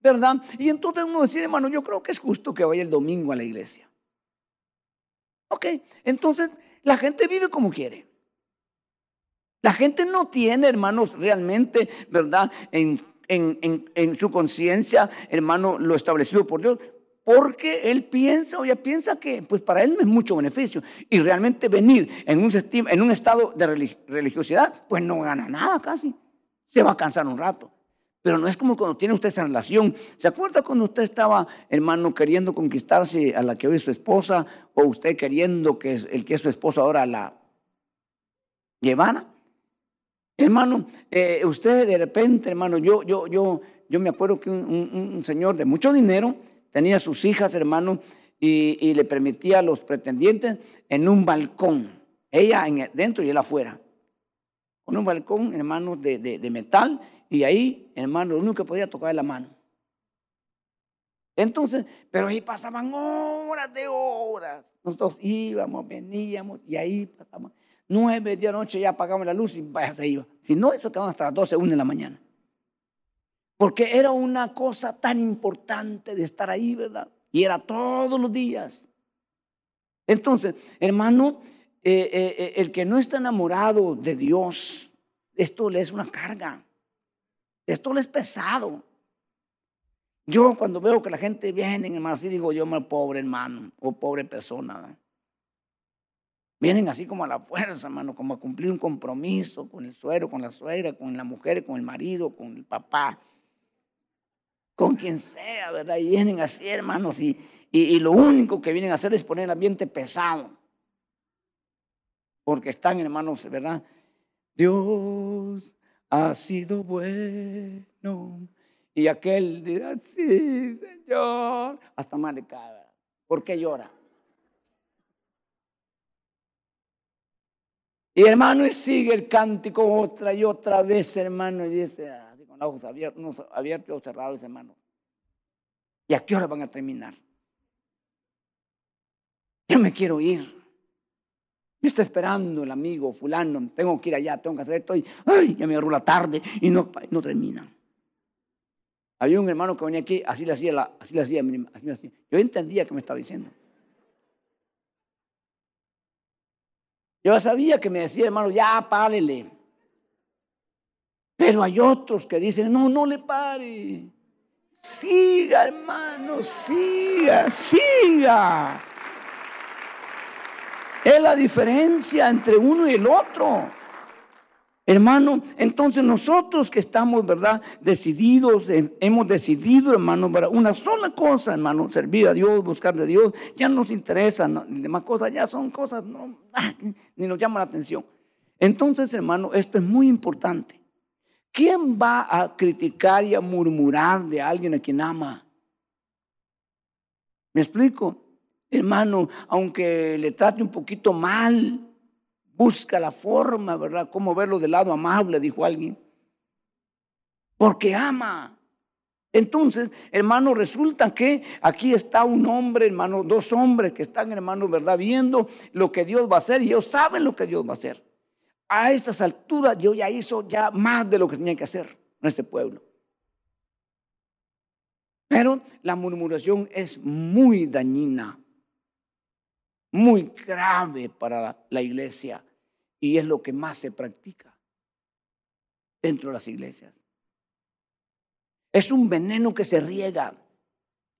¿verdad? 0.00 0.36
Y 0.58 0.68
entonces 0.68 1.04
uno 1.04 1.22
decide, 1.22 1.44
hermano, 1.44 1.68
yo 1.68 1.82
creo 1.82 2.02
que 2.02 2.12
es 2.12 2.18
justo 2.18 2.52
que 2.52 2.64
vaya 2.64 2.82
el 2.82 2.90
domingo 2.90 3.32
a 3.32 3.36
la 3.36 3.44
iglesia. 3.44 3.88
Ok, 5.48 5.66
entonces 6.04 6.50
la 6.82 6.96
gente 6.96 7.26
vive 7.26 7.48
como 7.48 7.70
quiere. 7.70 8.06
La 9.62 9.72
gente 9.72 10.04
no 10.04 10.28
tiene, 10.28 10.68
hermanos, 10.68 11.18
realmente, 11.18 11.88
¿verdad? 12.10 12.50
En, 12.70 13.00
en, 13.28 13.90
en, 13.94 14.18
su 14.18 14.30
conciencia, 14.30 15.10
hermano, 15.30 15.78
lo 15.78 15.94
establecido 15.94 16.46
por 16.46 16.60
Dios 16.60 16.78
porque 17.24 17.90
él 17.90 18.04
piensa 18.04 18.58
o 18.58 18.64
ella 18.64 18.76
piensa 18.76 19.20
que 19.20 19.42
pues 19.42 19.60
para 19.60 19.82
él 19.82 19.94
no 19.94 20.00
es 20.00 20.06
mucho 20.06 20.36
beneficio. 20.36 20.82
Y 21.10 21.20
realmente 21.20 21.68
venir 21.68 22.24
en 22.24 22.38
un, 22.42 22.50
en 22.72 23.02
un 23.02 23.10
estado 23.10 23.52
de 23.54 23.66
religiosidad, 24.06 24.86
pues 24.88 25.02
no 25.02 25.20
gana 25.20 25.46
nada 25.46 25.78
casi. 25.82 26.14
Se 26.68 26.82
va 26.82 26.92
a 26.92 26.96
cansar 26.96 27.26
un 27.26 27.36
rato. 27.36 27.70
Pero 28.22 28.38
no 28.38 28.46
es 28.46 28.56
como 28.56 28.76
cuando 28.76 28.96
tiene 28.96 29.14
usted 29.14 29.28
esa 29.28 29.42
relación. 29.42 29.94
¿Se 30.18 30.28
acuerda 30.28 30.62
cuando 30.62 30.84
usted 30.84 31.02
estaba, 31.02 31.46
hermano, 31.68 32.14
queriendo 32.14 32.54
conquistarse 32.54 33.34
a 33.34 33.42
la 33.42 33.56
que 33.56 33.68
hoy 33.68 33.76
es 33.76 33.82
su 33.82 33.90
esposa 33.90 34.46
o 34.74 34.84
usted 34.84 35.16
queriendo 35.16 35.78
que 35.78 35.94
el 35.94 36.24
que 36.24 36.34
es 36.34 36.40
su 36.40 36.48
esposa 36.48 36.82
ahora 36.82 37.06
la 37.06 37.34
llevara? 38.80 39.26
Hermano, 40.36 40.86
eh, 41.10 41.42
usted 41.44 41.86
de 41.86 41.98
repente, 41.98 42.50
hermano, 42.50 42.78
yo, 42.78 43.02
yo, 43.02 43.26
yo, 43.26 43.60
yo 43.88 44.00
me 44.00 44.10
acuerdo 44.10 44.38
que 44.38 44.50
un 44.50 45.22
señor 45.24 45.56
de 45.56 45.64
mucho 45.64 45.92
dinero 45.92 46.36
tenía 46.70 47.00
sus 47.00 47.24
hijas, 47.24 47.54
hermano, 47.54 48.00
y, 48.40 48.94
le 48.94 49.04
permitía 49.04 49.58
a 49.58 49.62
los 49.62 49.80
pretendientes 49.80 50.58
en 50.88 51.08
un 51.08 51.24
balcón, 51.24 51.90
ella 52.30 52.66
en, 52.66 52.88
dentro 52.94 53.24
y 53.24 53.30
él 53.30 53.36
afuera, 53.36 53.80
con 54.88 54.96
un 54.96 55.04
balcón, 55.04 55.52
hermano, 55.52 55.96
de, 55.96 56.18
de, 56.18 56.50
metal, 56.50 56.98
y 57.28 57.44
ahí, 57.44 57.92
hermano, 57.94 58.38
lo 58.38 58.54
que 58.54 58.64
podía 58.64 58.88
tocar 58.88 59.14
la 59.14 59.22
mano. 59.22 59.50
Entonces, 61.36 61.84
pero 62.10 62.28
ahí 62.28 62.40
pasaban 62.40 62.90
horas 62.94 63.74
de 63.74 63.86
horas. 63.86 64.74
Nosotros 64.82 65.18
íbamos, 65.20 65.86
veníamos, 65.86 66.60
y 66.66 66.76
ahí 66.76 67.04
pasaban 67.04 67.52
nueve 67.86 68.34
de 68.34 68.50
noche, 68.50 68.80
ya 68.80 68.88
apagamos 68.88 69.26
la 69.26 69.34
luz 69.34 69.56
y 69.56 69.60
vaya, 69.60 69.94
se 69.94 70.08
iba. 70.08 70.26
Si 70.40 70.56
no, 70.56 70.72
eso 70.72 70.90
quedaba 70.90 71.10
hasta 71.10 71.24
las 71.24 71.34
doce, 71.34 71.54
una 71.54 71.72
de 71.72 71.76
la 71.76 71.84
mañana. 71.84 72.18
Porque 73.58 73.98
era 73.98 74.10
una 74.10 74.54
cosa 74.54 74.98
tan 74.98 75.20
importante 75.20 76.14
de 76.14 76.22
estar 76.22 76.48
ahí, 76.48 76.74
¿verdad? 76.74 77.08
Y 77.30 77.44
era 77.44 77.58
todos 77.58 78.18
los 78.18 78.32
días. 78.32 78.86
Entonces, 80.06 80.54
hermano, 80.80 81.42
eh, 81.82 82.10
eh, 82.12 82.36
eh, 82.38 82.52
el 82.56 82.72
que 82.72 82.84
no 82.84 82.98
está 82.98 83.18
enamorado 83.18 83.94
de 83.94 84.16
Dios, 84.16 84.90
esto 85.34 85.70
le 85.70 85.80
es 85.80 85.92
una 85.92 86.06
carga. 86.06 86.62
Esto 87.66 87.92
le 87.92 88.00
es 88.00 88.06
pesado. 88.06 88.82
Yo 90.26 90.54
cuando 90.56 90.80
veo 90.80 91.02
que 91.02 91.10
la 91.10 91.18
gente 91.18 91.52
viene, 91.52 91.88
hermano, 91.88 92.14
así 92.14 92.28
digo 92.28 92.52
yo, 92.52 92.66
pobre 92.88 93.20
hermano 93.20 93.70
o 93.80 93.92
pobre 93.92 94.24
persona. 94.24 94.96
Vienen 96.60 96.88
así 96.88 97.06
como 97.06 97.24
a 97.24 97.28
la 97.28 97.38
fuerza, 97.38 97.86
hermano, 97.86 98.14
como 98.14 98.34
a 98.34 98.40
cumplir 98.40 98.70
un 98.70 98.78
compromiso 98.78 99.68
con 99.68 99.84
el 99.84 99.94
suero, 99.94 100.28
con 100.28 100.42
la 100.42 100.50
suegra, 100.50 100.92
con 100.92 101.16
la 101.16 101.24
mujer, 101.24 101.64
con 101.64 101.76
el 101.76 101.82
marido, 101.82 102.34
con 102.34 102.56
el 102.56 102.64
papá 102.64 103.18
con 104.78 104.94
quien 104.94 105.18
sea, 105.18 105.72
¿verdad? 105.72 105.96
Y 105.96 106.08
vienen 106.08 106.38
así, 106.38 106.68
hermanos, 106.68 107.18
y, 107.18 107.36
y, 107.72 107.98
lo 107.98 108.12
único 108.12 108.60
que 108.60 108.72
vienen 108.72 108.92
a 108.92 108.94
hacer 108.94 109.12
es 109.12 109.24
poner 109.24 109.46
el 109.46 109.50
ambiente 109.50 109.88
pesado. 109.88 110.48
Porque 112.48 112.70
están, 112.70 112.98
hermanos, 112.98 113.46
¿verdad? 113.50 113.82
Dios 114.54 115.76
ha 116.08 116.32
sido 116.32 116.82
bueno. 116.82 118.48
Y 118.94 119.06
aquel 119.06 119.62
dirá, 119.62 119.98
sí, 120.00 120.74
Señor. 120.74 121.78
Hasta 121.94 122.16
cae. 122.46 122.86
¿Por 123.26 123.44
qué 123.44 123.60
llora? 123.60 123.90
Y 128.14 128.22
hermano, 128.22 128.64
y 128.64 128.72
sigue 128.72 129.12
el 129.12 129.28
cántico 129.28 129.84
otra 130.00 130.32
y 130.32 130.42
otra 130.42 130.82
vez, 130.82 131.18
hermano, 131.18 131.66
y 131.66 131.68
dice, 131.68 132.08
ah, 132.08 132.34
con 132.48 132.58
los 132.58 132.66
ojos 132.66 132.84
abiertos, 132.84 133.46
abiertos 133.52 133.94
o 133.94 134.00
cerrados, 134.00 134.42
hermano. 134.42 134.74
¿Y 136.06 136.14
a 136.14 136.24
qué 136.24 136.34
hora 136.34 136.46
van 136.46 136.62
a 136.62 136.70
terminar? 136.70 137.12
Yo 139.68 139.78
me 139.78 139.92
quiero 139.92 140.18
ir. 140.18 140.57
Me 141.80 141.88
está 141.88 142.02
esperando 142.02 142.64
el 142.64 142.70
amigo 142.70 143.12
fulano, 143.12 143.70
tengo 143.74 144.00
que 144.00 144.08
ir 144.08 144.14
allá, 144.16 144.36
tengo 144.38 144.56
que 144.56 144.62
hacer 144.62 144.74
esto, 144.74 144.96
y 144.96 145.04
ay, 145.26 145.54
ya 145.54 145.66
me 145.66 145.74
agarró 145.74 145.90
la 145.90 146.00
tarde 146.00 146.42
y 146.60 146.70
no, 146.70 146.90
no 147.10 147.22
termina. 147.22 147.72
Había 149.20 149.40
un 149.40 149.48
hermano 149.48 149.76
que 149.76 149.84
venía 149.84 150.00
aquí, 150.00 150.22
así 150.26 150.44
le 150.44 150.52
hacía, 150.52 150.72
la, 150.72 150.92
así 151.00 151.14
le 151.14 151.22
hacía, 151.22 151.42
así 151.74 151.86
le. 151.86 152.12
Yo 152.30 152.38
entendía 152.38 152.84
que 152.84 152.94
me 152.94 153.00
estaba 153.00 153.18
diciendo. 153.18 153.50
Yo 157.24 157.38
sabía 157.40 157.80
que 157.80 157.90
me 157.90 158.00
decía, 158.00 158.26
hermano, 158.26 158.50
ya 158.50 158.86
párele. 158.88 159.50
Pero 161.36 161.62
hay 161.62 161.78
otros 161.78 162.26
que 162.26 162.38
dicen, 162.38 162.72
no, 162.72 162.88
no 162.88 163.06
le 163.06 163.18
pare. 163.18 164.08
Siga, 164.70 165.66
hermano, 165.66 166.42
siga, 166.42 167.50
siga. 167.50 168.80
Es 171.04 171.20
la 171.20 171.36
diferencia 171.36 172.28
entre 172.28 172.56
uno 172.56 172.88
y 172.88 172.94
el 172.94 173.06
otro. 173.06 173.70
Hermano, 174.88 175.42
entonces 175.58 176.02
nosotros 176.02 176.70
que 176.70 176.78
estamos, 176.78 177.26
¿verdad? 177.26 177.60
Decididos, 177.78 178.66
hemos 178.68 179.26
decidido, 179.26 179.92
hermano, 179.92 180.32
para 180.32 180.48
una 180.48 180.72
sola 180.72 181.10
cosa, 181.10 181.52
hermano, 181.52 181.90
servir 181.90 182.26
a 182.26 182.32
Dios, 182.32 182.64
buscar 182.64 182.94
de 182.94 183.04
Dios, 183.04 183.34
ya 183.54 183.68
no 183.68 183.74
nos 183.74 183.90
interesa, 183.90 184.48
¿no? 184.48 184.64
demás 184.66 185.02
cosas 185.02 185.30
ya 185.30 185.46
son 185.46 185.70
cosas, 185.70 186.02
ni 187.16 187.26
nos 187.26 187.38
llaman 187.38 187.60
la 187.60 187.64
atención. 187.64 188.02
Entonces, 188.58 189.12
hermano, 189.12 189.52
esto 189.52 189.76
es 189.76 189.84
muy 189.84 190.08
importante. 190.08 190.80
¿Quién 191.52 191.98
va 192.00 192.26
a 192.26 192.56
criticar 192.56 193.24
y 193.24 193.34
a 193.34 193.42
murmurar 193.42 194.24
de 194.24 194.40
alguien 194.40 194.72
a 194.72 194.78
quien 194.78 195.02
ama? 195.02 195.44
¿Me 197.52 197.60
explico? 197.60 198.16
Hermano, 198.70 199.28
aunque 199.48 200.18
le 200.18 200.32
trate 200.32 200.62
un 200.62 200.70
poquito 200.70 201.12
mal, 201.12 201.88
Busca 202.58 202.98
la 202.98 203.12
forma, 203.12 203.76
¿verdad? 203.76 204.10
Cómo 204.10 204.34
verlo 204.34 204.58
del 204.58 204.72
lado 204.72 204.92
amable, 204.92 205.38
dijo 205.38 205.64
alguien. 205.64 205.96
Porque 207.56 207.94
ama. 207.94 208.58
Entonces, 209.32 209.90
hermano, 210.10 210.54
resulta 210.54 211.14
que 211.14 211.44
aquí 211.62 211.94
está 211.94 212.24
un 212.24 212.44
hombre, 212.46 212.86
hermano, 212.86 213.22
dos 213.22 213.52
hombres 213.52 213.92
que 213.92 214.02
están, 214.02 214.32
hermano, 214.32 214.66
¿verdad? 214.66 214.98
Viendo 214.98 215.46
lo 215.70 215.92
que 215.92 216.04
Dios 216.04 216.28
va 216.28 216.34
a 216.34 216.38
hacer 216.38 216.60
y 216.60 216.66
ellos 216.66 216.88
saben 216.88 217.22
lo 217.22 217.36
que 217.36 217.46
Dios 217.46 217.64
va 217.64 217.74
a 217.74 217.76
hacer. 217.76 218.04
A 218.68 218.90
estas 218.90 219.20
alturas 219.20 219.78
yo 219.78 219.94
ya 219.94 220.10
hizo 220.10 220.48
ya 220.48 220.72
más 220.72 221.08
de 221.08 221.18
lo 221.20 221.28
que 221.28 221.36
tenía 221.36 221.54
que 221.54 221.62
hacer 221.62 221.96
en 222.20 222.26
este 222.26 222.42
pueblo. 222.42 222.82
Pero 225.28 225.60
la 225.82 225.94
murmuración 225.94 226.68
es 226.72 226.98
muy 226.98 227.66
dañina, 227.66 228.36
muy 229.92 230.32
grave 230.46 231.08
para 231.08 231.66
la 231.70 231.82
iglesia. 231.82 232.44
Y 233.00 233.16
es 233.16 233.24
lo 233.24 233.42
que 233.42 233.52
más 233.52 233.78
se 233.78 233.92
practica 233.92 234.56
dentro 236.02 236.30
de 236.30 236.34
las 236.34 236.48
iglesias. 236.48 236.92
Es 238.72 238.92
un 238.92 239.08
veneno 239.08 239.54
que 239.54 239.64
se 239.64 239.80
riega 239.80 240.34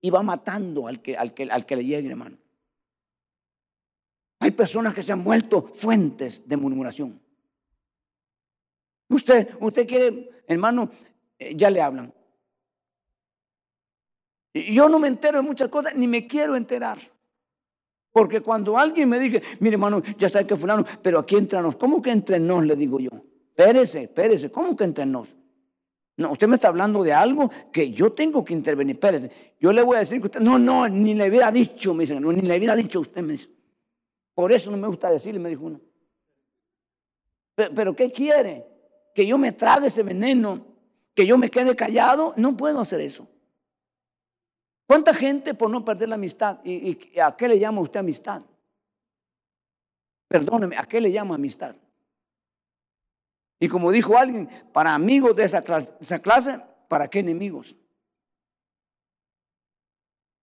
y 0.01 0.09
va 0.09 0.23
matando 0.23 0.87
al 0.87 1.01
que, 1.01 1.17
al 1.17 1.33
que, 1.33 1.43
al 1.43 1.65
que 1.65 1.75
le 1.75 1.85
llegue, 1.85 2.09
hermano. 2.09 2.37
Hay 4.39 4.51
personas 4.51 4.93
que 4.93 5.03
se 5.03 5.11
han 5.11 5.23
vuelto 5.23 5.63
fuentes 5.63 6.47
de 6.47 6.57
murmuración. 6.57 7.19
Usted, 9.09 9.49
usted 9.59 9.87
quiere, 9.87 10.43
hermano, 10.47 10.89
eh, 11.37 11.55
ya 11.55 11.69
le 11.69 11.81
hablan. 11.81 12.13
Yo 14.53 14.87
no 14.87 14.99
me 14.99 15.07
entero 15.07 15.37
de 15.37 15.47
muchas 15.47 15.69
cosas, 15.69 15.95
ni 15.95 16.07
me 16.07 16.27
quiero 16.27 16.55
enterar. 16.55 16.99
Porque 18.19 18.41
cuando 18.41 18.77
alguien 18.77 19.07
me 19.07 19.17
dice, 19.17 19.41
mire 19.61 19.75
hermano, 19.75 20.03
ya 20.17 20.27
sabe 20.27 20.45
que 20.45 20.57
fulano, 20.57 20.85
pero 21.01 21.19
aquí 21.19 21.37
entre 21.37 21.61
nos, 21.61 21.77
¿cómo 21.77 22.01
que 22.01 22.11
entre 22.11 22.37
nos? 22.37 22.65
Le 22.65 22.75
digo 22.75 22.99
yo. 22.99 23.11
Espérese, 23.55 24.03
espérese, 24.03 24.51
¿cómo 24.51 24.75
que 24.75 24.83
entre 24.83 25.05
nos? 25.05 25.29
No, 26.17 26.33
usted 26.33 26.49
me 26.49 26.55
está 26.55 26.67
hablando 26.67 27.01
de 27.01 27.13
algo 27.13 27.49
que 27.71 27.91
yo 27.91 28.11
tengo 28.11 28.43
que 28.43 28.53
intervenir. 28.53 28.97
Espérese, 28.97 29.31
yo 29.57 29.71
le 29.71 29.81
voy 29.83 29.95
a 29.95 29.99
decir 29.99 30.19
que 30.19 30.25
usted, 30.25 30.41
no, 30.41 30.59
no, 30.59 30.89
ni 30.89 31.13
le 31.13 31.29
hubiera 31.29 31.49
dicho, 31.49 31.93
me 31.93 32.03
dicen, 32.03 32.21
no, 32.21 32.33
ni 32.33 32.41
le 32.41 32.57
hubiera 32.57 32.75
dicho 32.75 32.99
usted, 32.99 33.21
me 33.21 33.31
dice. 33.31 33.47
Por 34.33 34.51
eso 34.51 34.69
no 34.69 34.75
me 34.75 34.89
gusta 34.89 35.09
decirle, 35.09 35.39
me 35.39 35.47
dijo 35.47 35.63
uno. 35.63 35.79
Pero, 37.55 37.73
pero 37.73 37.95
¿qué 37.95 38.11
quiere? 38.11 38.65
Que 39.15 39.25
yo 39.25 39.37
me 39.37 39.53
trague 39.53 39.87
ese 39.87 40.03
veneno, 40.03 40.65
que 41.15 41.25
yo 41.25 41.37
me 41.37 41.49
quede 41.49 41.73
callado. 41.73 42.33
No 42.35 42.57
puedo 42.57 42.81
hacer 42.81 42.99
eso. 42.99 43.29
¿Cuánta 44.89 45.13
gente 45.13 45.53
por 45.53 45.69
no 45.69 45.85
perder 45.85 46.09
la 46.09 46.15
amistad? 46.15 46.65
¿Y, 46.65 47.19
a 47.19 47.37
qué 47.37 47.47
le 47.47 47.59
llama 47.59 47.79
usted 47.79 47.99
amistad? 47.99 48.41
Perdóneme, 50.27 50.75
¿a 50.77 50.83
qué 50.85 50.99
le 50.99 51.11
llama 51.11 51.35
amistad? 51.35 51.75
Y 53.59 53.67
como 53.67 53.91
dijo 53.91 54.17
alguien, 54.17 54.49
para 54.73 54.95
amigos 54.95 55.35
de 55.35 55.43
esa 55.43 55.61
clase, 55.61 55.93
esa 56.01 56.17
clase, 56.17 56.59
¿para 56.87 57.07
qué 57.07 57.19
enemigos? 57.19 57.77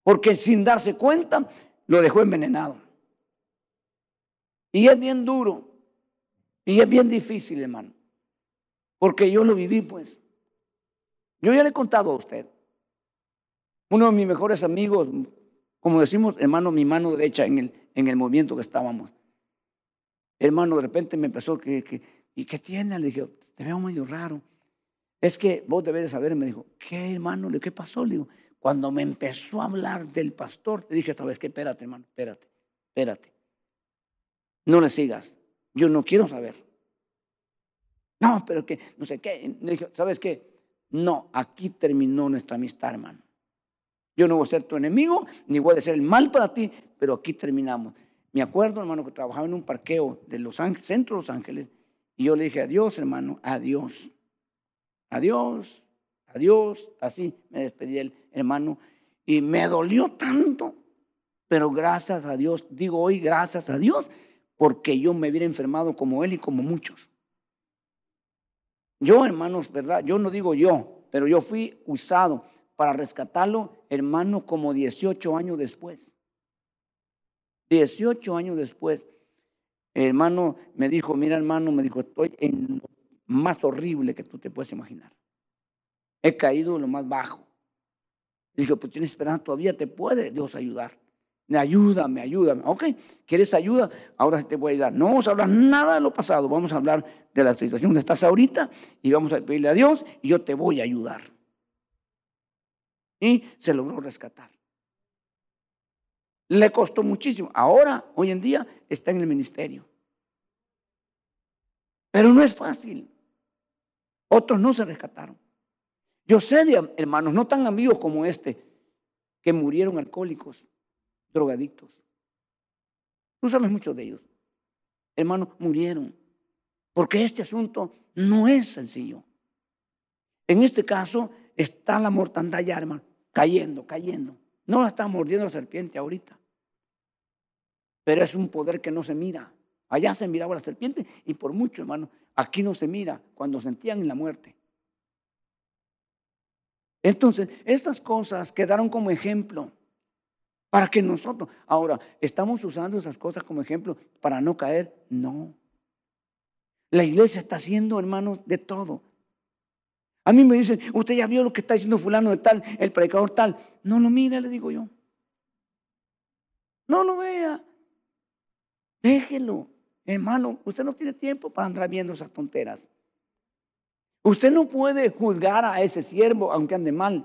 Porque 0.05 0.37
sin 0.37 0.63
darse 0.63 0.95
cuenta, 0.95 1.51
lo 1.89 2.01
dejó 2.01 2.23
envenenado. 2.23 2.81
Y 4.71 4.87
es 4.87 4.97
bien 4.97 5.25
duro. 5.25 5.73
Y 6.65 6.81
es 6.81 6.89
bien 6.89 7.09
difícil, 7.09 7.63
hermano. 7.63 7.93
Porque 9.01 9.29
yo 9.29 9.43
lo 9.43 9.57
viví, 9.57 9.83
pues. 9.83 10.21
Yo 11.41 11.53
ya 11.53 11.65
le 11.65 11.71
he 11.71 11.73
contado 11.73 12.13
a 12.13 12.15
usted. 12.15 12.47
Uno 13.91 14.07
de 14.07 14.13
mis 14.13 14.27
mejores 14.27 14.65
amigos, 14.65 15.09
como 15.81 16.01
decimos, 16.01 16.35
hermano, 16.39 16.73
mi 16.73 16.85
mano 16.85 17.13
derecha 17.13 17.47
en 17.47 17.59
el, 17.59 17.73
en 17.95 18.09
el 18.09 18.17
movimiento 18.17 18.57
que 18.57 18.63
estábamos. 18.63 19.13
Hermano, 20.39 20.77
de 20.77 20.83
repente 20.83 21.17
me 21.17 21.27
empezó, 21.27 21.57
que, 21.59 22.03
¿y 22.35 22.45
qué 22.45 22.59
tiene? 22.59 22.99
Le 22.99 23.07
dije, 23.07 23.29
te 23.55 23.65
veo 23.65 23.79
medio 23.79 24.05
raro. 24.05 24.43
Es 25.21 25.39
que 25.39 25.65
vos 25.67 25.83
debes 25.85 26.03
de 26.03 26.09
saber, 26.09 26.35
me 26.35 26.47
dijo, 26.47 26.67
¿qué 26.79 27.13
hermano? 27.13 27.49
¿Qué 27.61 27.73
pasó? 27.73 28.05
Le 28.05 28.13
digo, 28.13 28.29
cuando 28.59 28.91
me 28.91 29.03
empezó 29.03 29.63
a 29.63 29.67
hablar 29.67 30.07
del 30.09 30.33
pastor, 30.33 30.87
le 30.91 30.97
dije 30.97 31.13
otra 31.13 31.27
vez 31.27 31.39
que 31.39 31.47
espérate, 31.47 31.85
hermano, 31.85 32.05
espérate, 32.05 32.49
espérate. 32.89 33.33
No 34.67 34.81
le 34.81 34.89
sigas, 34.89 35.35
yo 35.73 35.89
no 35.89 36.05
quiero 36.05 36.27
saber. 36.27 36.55
No, 38.19 38.45
pero 38.47 38.67
que, 38.67 38.79
no 38.97 39.07
sé 39.07 39.21
qué. 39.21 39.57
Le 39.61 39.73
dije, 39.73 39.89
¿sabes 39.95 40.19
qué? 40.19 40.61
No, 40.91 41.31
aquí 41.33 41.71
terminó 41.71 42.29
nuestra 42.29 42.57
amistad, 42.57 42.91
hermano. 42.91 43.21
Yo 44.17 44.27
no 44.27 44.37
voy 44.37 44.45
a 44.45 44.47
ser 44.47 44.63
tu 44.63 44.77
enemigo, 44.77 45.27
ni 45.47 45.59
voy 45.59 45.75
a 45.75 45.79
hacer 45.79 45.95
el 45.95 46.03
mal 46.03 46.31
para 46.31 46.53
ti, 46.53 46.71
pero 46.99 47.15
aquí 47.15 47.35
terminamos. 47.35 47.93
Me 48.33 48.43
acuerdo, 48.43 48.81
hermano, 48.81 49.05
que 49.05 49.13
trabajaba 49.13 49.47
en 49.47 49.55
un 49.55 49.63
parqueo 49.63 50.21
de 50.27 50.39
Los 50.39 50.59
Ángeles, 50.61 50.87
centro 50.87 51.17
de 51.17 51.23
Los 51.23 51.31
Ángeles, 51.31 51.69
y 52.17 52.25
yo 52.25 52.37
le 52.37 52.45
dije, 52.45 52.63
adiós, 52.63 52.99
hermano, 52.99 53.39
adiós. 53.43 54.09
Adiós, 55.11 55.85
adiós. 56.29 56.91
Así 57.01 57.35
me 57.51 57.61
despedí 57.61 57.99
el 57.99 58.13
hermano. 58.33 58.79
Y 59.27 59.43
me 59.43 59.67
dolió 59.67 60.09
tanto, 60.13 60.75
pero 61.49 61.71
gracias 61.71 62.25
a 62.25 62.37
Dios, 62.37 62.65
digo 62.71 63.01
hoy 63.01 63.21
gracias 63.21 63.69
a 63.69 63.79
Dios, 63.79 64.07
porque 64.57 64.99
yo 64.99 65.13
me 65.13 65.29
hubiera 65.29 65.45
enfermado 65.45 65.95
como 65.95 66.25
él 66.25 66.33
y 66.33 66.39
como 66.39 66.63
muchos. 66.63 67.11
Yo, 68.99 69.27
hermanos, 69.27 69.71
¿verdad? 69.71 70.03
Yo 70.03 70.19
no 70.19 70.31
digo 70.31 70.55
yo, 70.55 71.03
pero 71.11 71.27
yo 71.27 71.43
fui 71.43 71.83
usado 71.85 72.45
para 72.77 72.93
rescatarlo, 72.93 73.85
hermano, 73.89 74.47
como 74.47 74.73
18 74.73 75.37
años 75.37 75.59
después. 75.59 76.15
18 77.71 78.37
años 78.37 78.57
después, 78.57 79.07
hermano 79.95 80.57
me 80.75 80.89
dijo, 80.89 81.15
mira 81.15 81.37
hermano, 81.37 81.73
me 81.73 81.83
dijo, 81.83 82.01
estoy 82.01 82.35
en 82.39 82.81
lo 82.83 82.89
más 83.27 83.65
horrible 83.65 84.15
que 84.15 84.23
tú 84.23 84.39
te 84.39 84.51
puedes 84.51 84.71
imaginar. 84.73 85.13
He 86.23 86.37
caído 86.37 86.77
en 86.77 86.83
lo 86.83 86.89
más 86.89 87.09
bajo. 87.09 87.47
Dijo, 88.55 88.77
pues 88.77 88.93
tienes 88.93 89.11
esperanza, 89.11 89.45
todavía 89.45 89.77
te 89.77 89.87
puede 89.87 90.31
Dios 90.31 90.55
ayudar. 90.55 90.99
Ayúdame, 91.55 92.21
ayúdame. 92.21 92.63
Ok, 92.65 92.85
¿quieres 93.25 93.55
ayuda? 93.55 93.91
Ahora 94.17 94.43
te 94.43 94.57
voy 94.57 94.73
a 94.73 94.75
ayudar. 94.75 94.93
No 94.93 95.07
vamos 95.07 95.29
a 95.29 95.33
hablar 95.33 95.49
nada 95.49 95.95
de 95.95 96.01
lo 96.01 96.13
pasado, 96.13 96.49
vamos 96.49 96.73
a 96.73 96.77
hablar 96.77 97.05
de 97.33 97.45
la 97.45 97.55
situación 97.55 97.91
donde 97.91 98.01
estás 98.01 98.25
ahorita 98.25 98.71
y 99.03 99.13
vamos 99.13 99.33
a 99.33 99.41
pedirle 99.41 99.69
a 99.69 99.75
Dios 99.75 100.05
y 100.23 100.29
yo 100.29 100.43
te 100.43 100.55
voy 100.55 100.81
a 100.81 100.85
ayudar. 100.85 101.36
Y 103.21 103.45
se 103.59 103.75
logró 103.75 104.01
rescatar. 104.01 104.51
Le 106.49 106.71
costó 106.71 107.03
muchísimo. 107.03 107.51
Ahora, 107.55 108.05
hoy 108.15 108.31
en 108.31 108.41
día, 108.41 108.67
está 108.89 109.11
en 109.11 109.21
el 109.21 109.27
ministerio. 109.27 109.85
Pero 112.11 112.33
no 112.33 112.43
es 112.43 112.55
fácil. 112.55 113.11
Otros 114.29 114.61
no 114.61 114.73
se 114.73 114.85
rescataron. 114.85 115.39
Yo 116.25 116.41
sé 116.41 116.65
de 116.65 116.93
hermanos 116.97 117.33
no 117.33 117.47
tan 117.47 117.67
amigos 117.67 117.99
como 117.99 118.25
este 118.25 118.65
que 119.41 119.53
murieron 119.53 119.99
alcohólicos, 119.99 120.67
drogadictos. 121.33 121.91
Tú 123.41 123.49
sabes 123.49 123.71
muchos 123.71 123.95
de 123.95 124.03
ellos. 124.03 124.21
Hermanos, 125.15 125.49
murieron. 125.59 126.15
Porque 126.93 127.23
este 127.23 127.43
asunto 127.43 127.93
no 128.15 128.49
es 128.49 128.69
sencillo. 128.69 129.23
En 130.49 130.63
este 130.63 130.85
caso 130.85 131.31
está 131.57 131.99
la 131.99 132.11
mortandad 132.11 132.61
ya, 132.61 132.77
hermano, 132.79 133.03
cayendo, 133.33 133.87
cayendo. 133.87 134.37
No 134.67 134.83
la 134.83 134.89
está 134.89 135.07
mordiendo 135.07 135.45
la 135.45 135.51
serpiente 135.51 135.99
ahorita. 135.99 136.39
Pero 138.05 138.23
es 138.23 138.35
un 138.35 138.49
poder 138.49 138.81
que 138.81 138.91
no 138.91 139.03
se 139.03 139.15
mira. 139.15 139.53
Allá 139.89 140.15
se 140.15 140.29
miraba 140.29 140.55
la 140.55 140.63
serpiente 140.63 141.07
y 141.25 141.35
por 141.35 141.53
mucho, 141.53 141.83
hermano, 141.83 142.11
aquí 142.35 142.63
no 142.63 142.75
se 142.75 142.87
mira 142.87 143.21
cuando 143.35 143.61
sentían 143.61 144.01
en 144.01 144.09
la 144.09 144.15
muerte. 144.15 144.55
Entonces, 147.03 147.49
estas 147.65 148.01
cosas 148.01 148.51
quedaron 148.51 148.89
como 148.89 149.11
ejemplo 149.11 149.71
para 150.71 150.89
que 150.89 151.03
nosotros, 151.03 151.49
ahora, 151.67 152.01
¿estamos 152.21 152.65
usando 152.65 152.99
esas 152.99 153.17
cosas 153.17 153.45
como 153.45 153.63
ejemplo 153.63 153.97
para 154.21 154.41
no 154.41 154.57
caer? 154.57 155.07
No. 155.09 155.55
La 156.91 157.05
iglesia 157.05 157.41
está 157.41 157.57
haciendo, 157.57 157.99
hermanos, 157.99 158.41
de 158.47 158.59
todo. 158.59 159.03
A 160.27 160.33
mí 160.33 160.43
me 160.43 160.57
dicen, 160.57 160.81
usted 160.93 161.15
ya 161.15 161.29
vio 161.29 161.45
lo 161.45 161.53
que 161.53 161.61
está 161.61 161.75
diciendo 161.75 161.99
fulano 161.99 162.31
de 162.31 162.39
tal, 162.39 162.61
el 162.81 162.91
predicador 162.91 163.31
tal. 163.31 163.57
No 163.85 164.01
lo 164.01 164.11
mire, 164.11 164.41
le 164.41 164.49
digo 164.49 164.73
yo. 164.73 164.89
No 166.89 167.05
lo 167.05 167.19
vea. 167.19 167.63
Déjelo. 169.01 169.69
Hermano, 170.05 170.59
usted 170.65 170.83
no 170.83 170.95
tiene 170.95 171.13
tiempo 171.13 171.49
para 171.49 171.69
andar 171.69 171.89
viendo 171.89 172.13
esas 172.13 172.29
tonteras. 172.29 172.85
Usted 174.25 174.51
no 174.51 174.67
puede 174.67 175.11
juzgar 175.11 175.65
a 175.65 175.81
ese 175.81 176.03
siervo 176.03 176.51
aunque 176.51 176.75
ande 176.75 176.91
mal, 176.91 177.25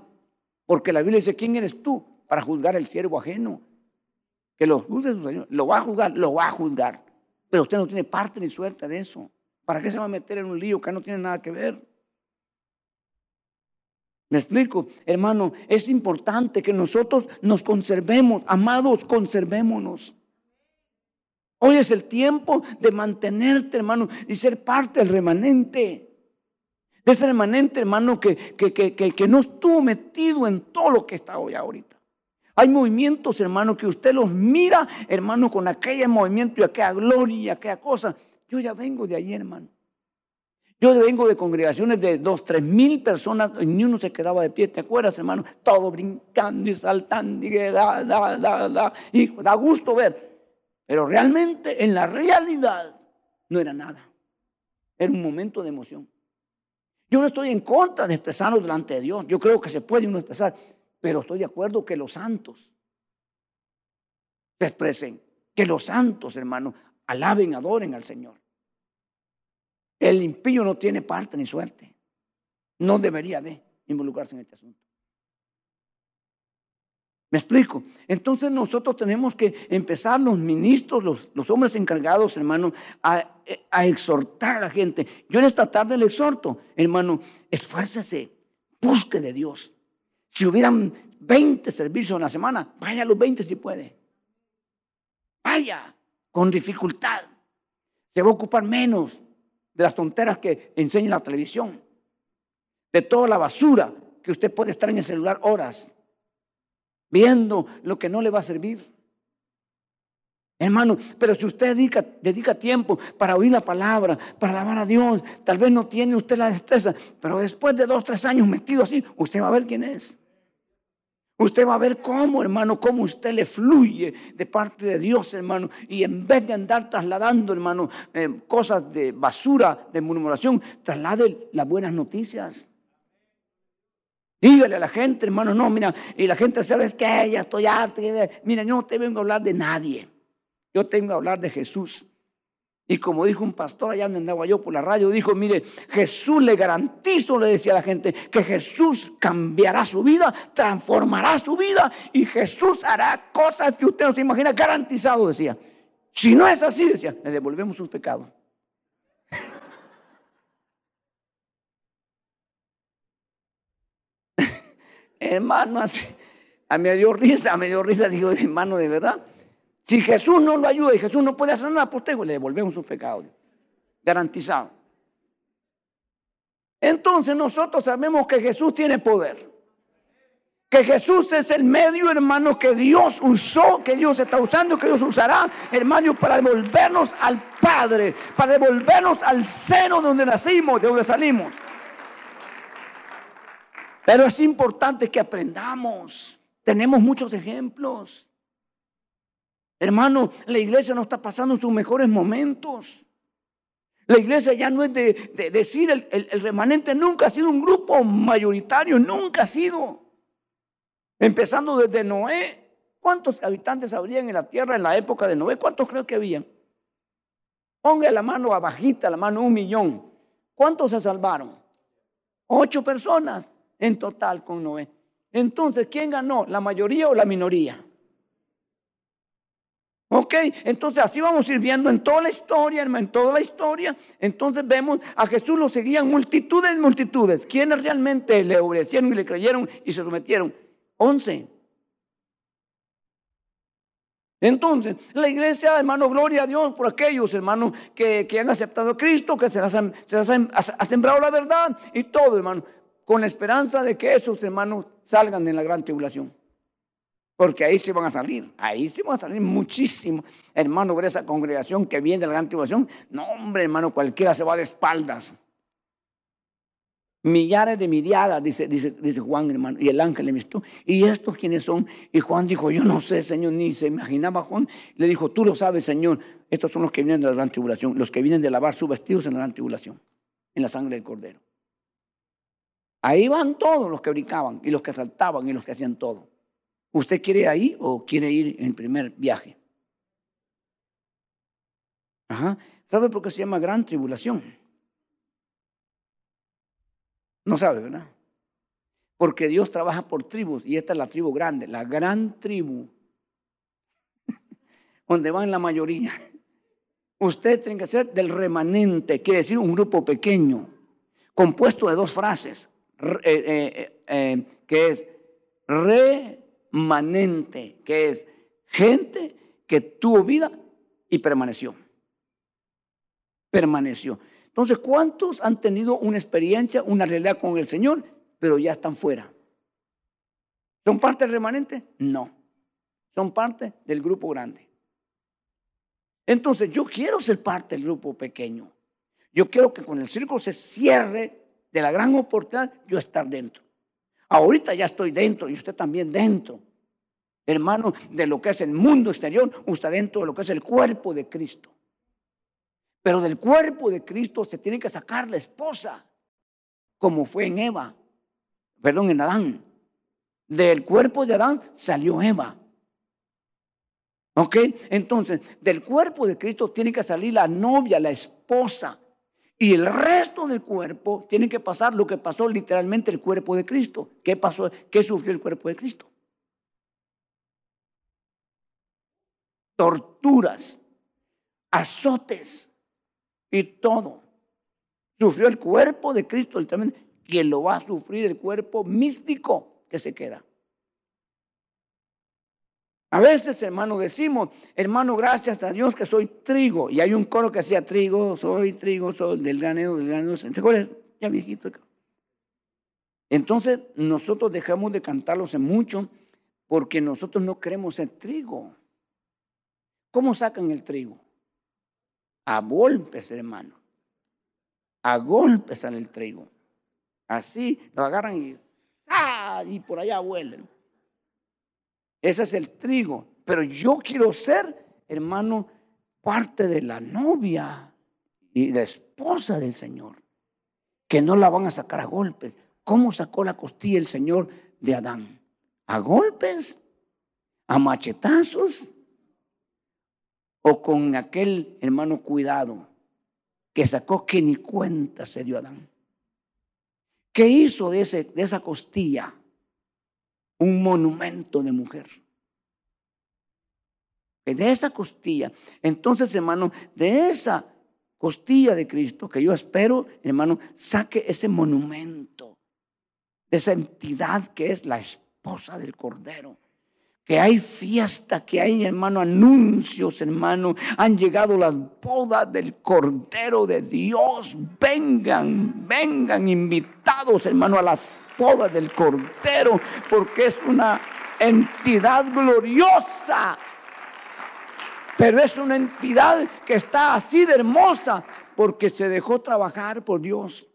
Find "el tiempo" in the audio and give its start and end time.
21.90-22.62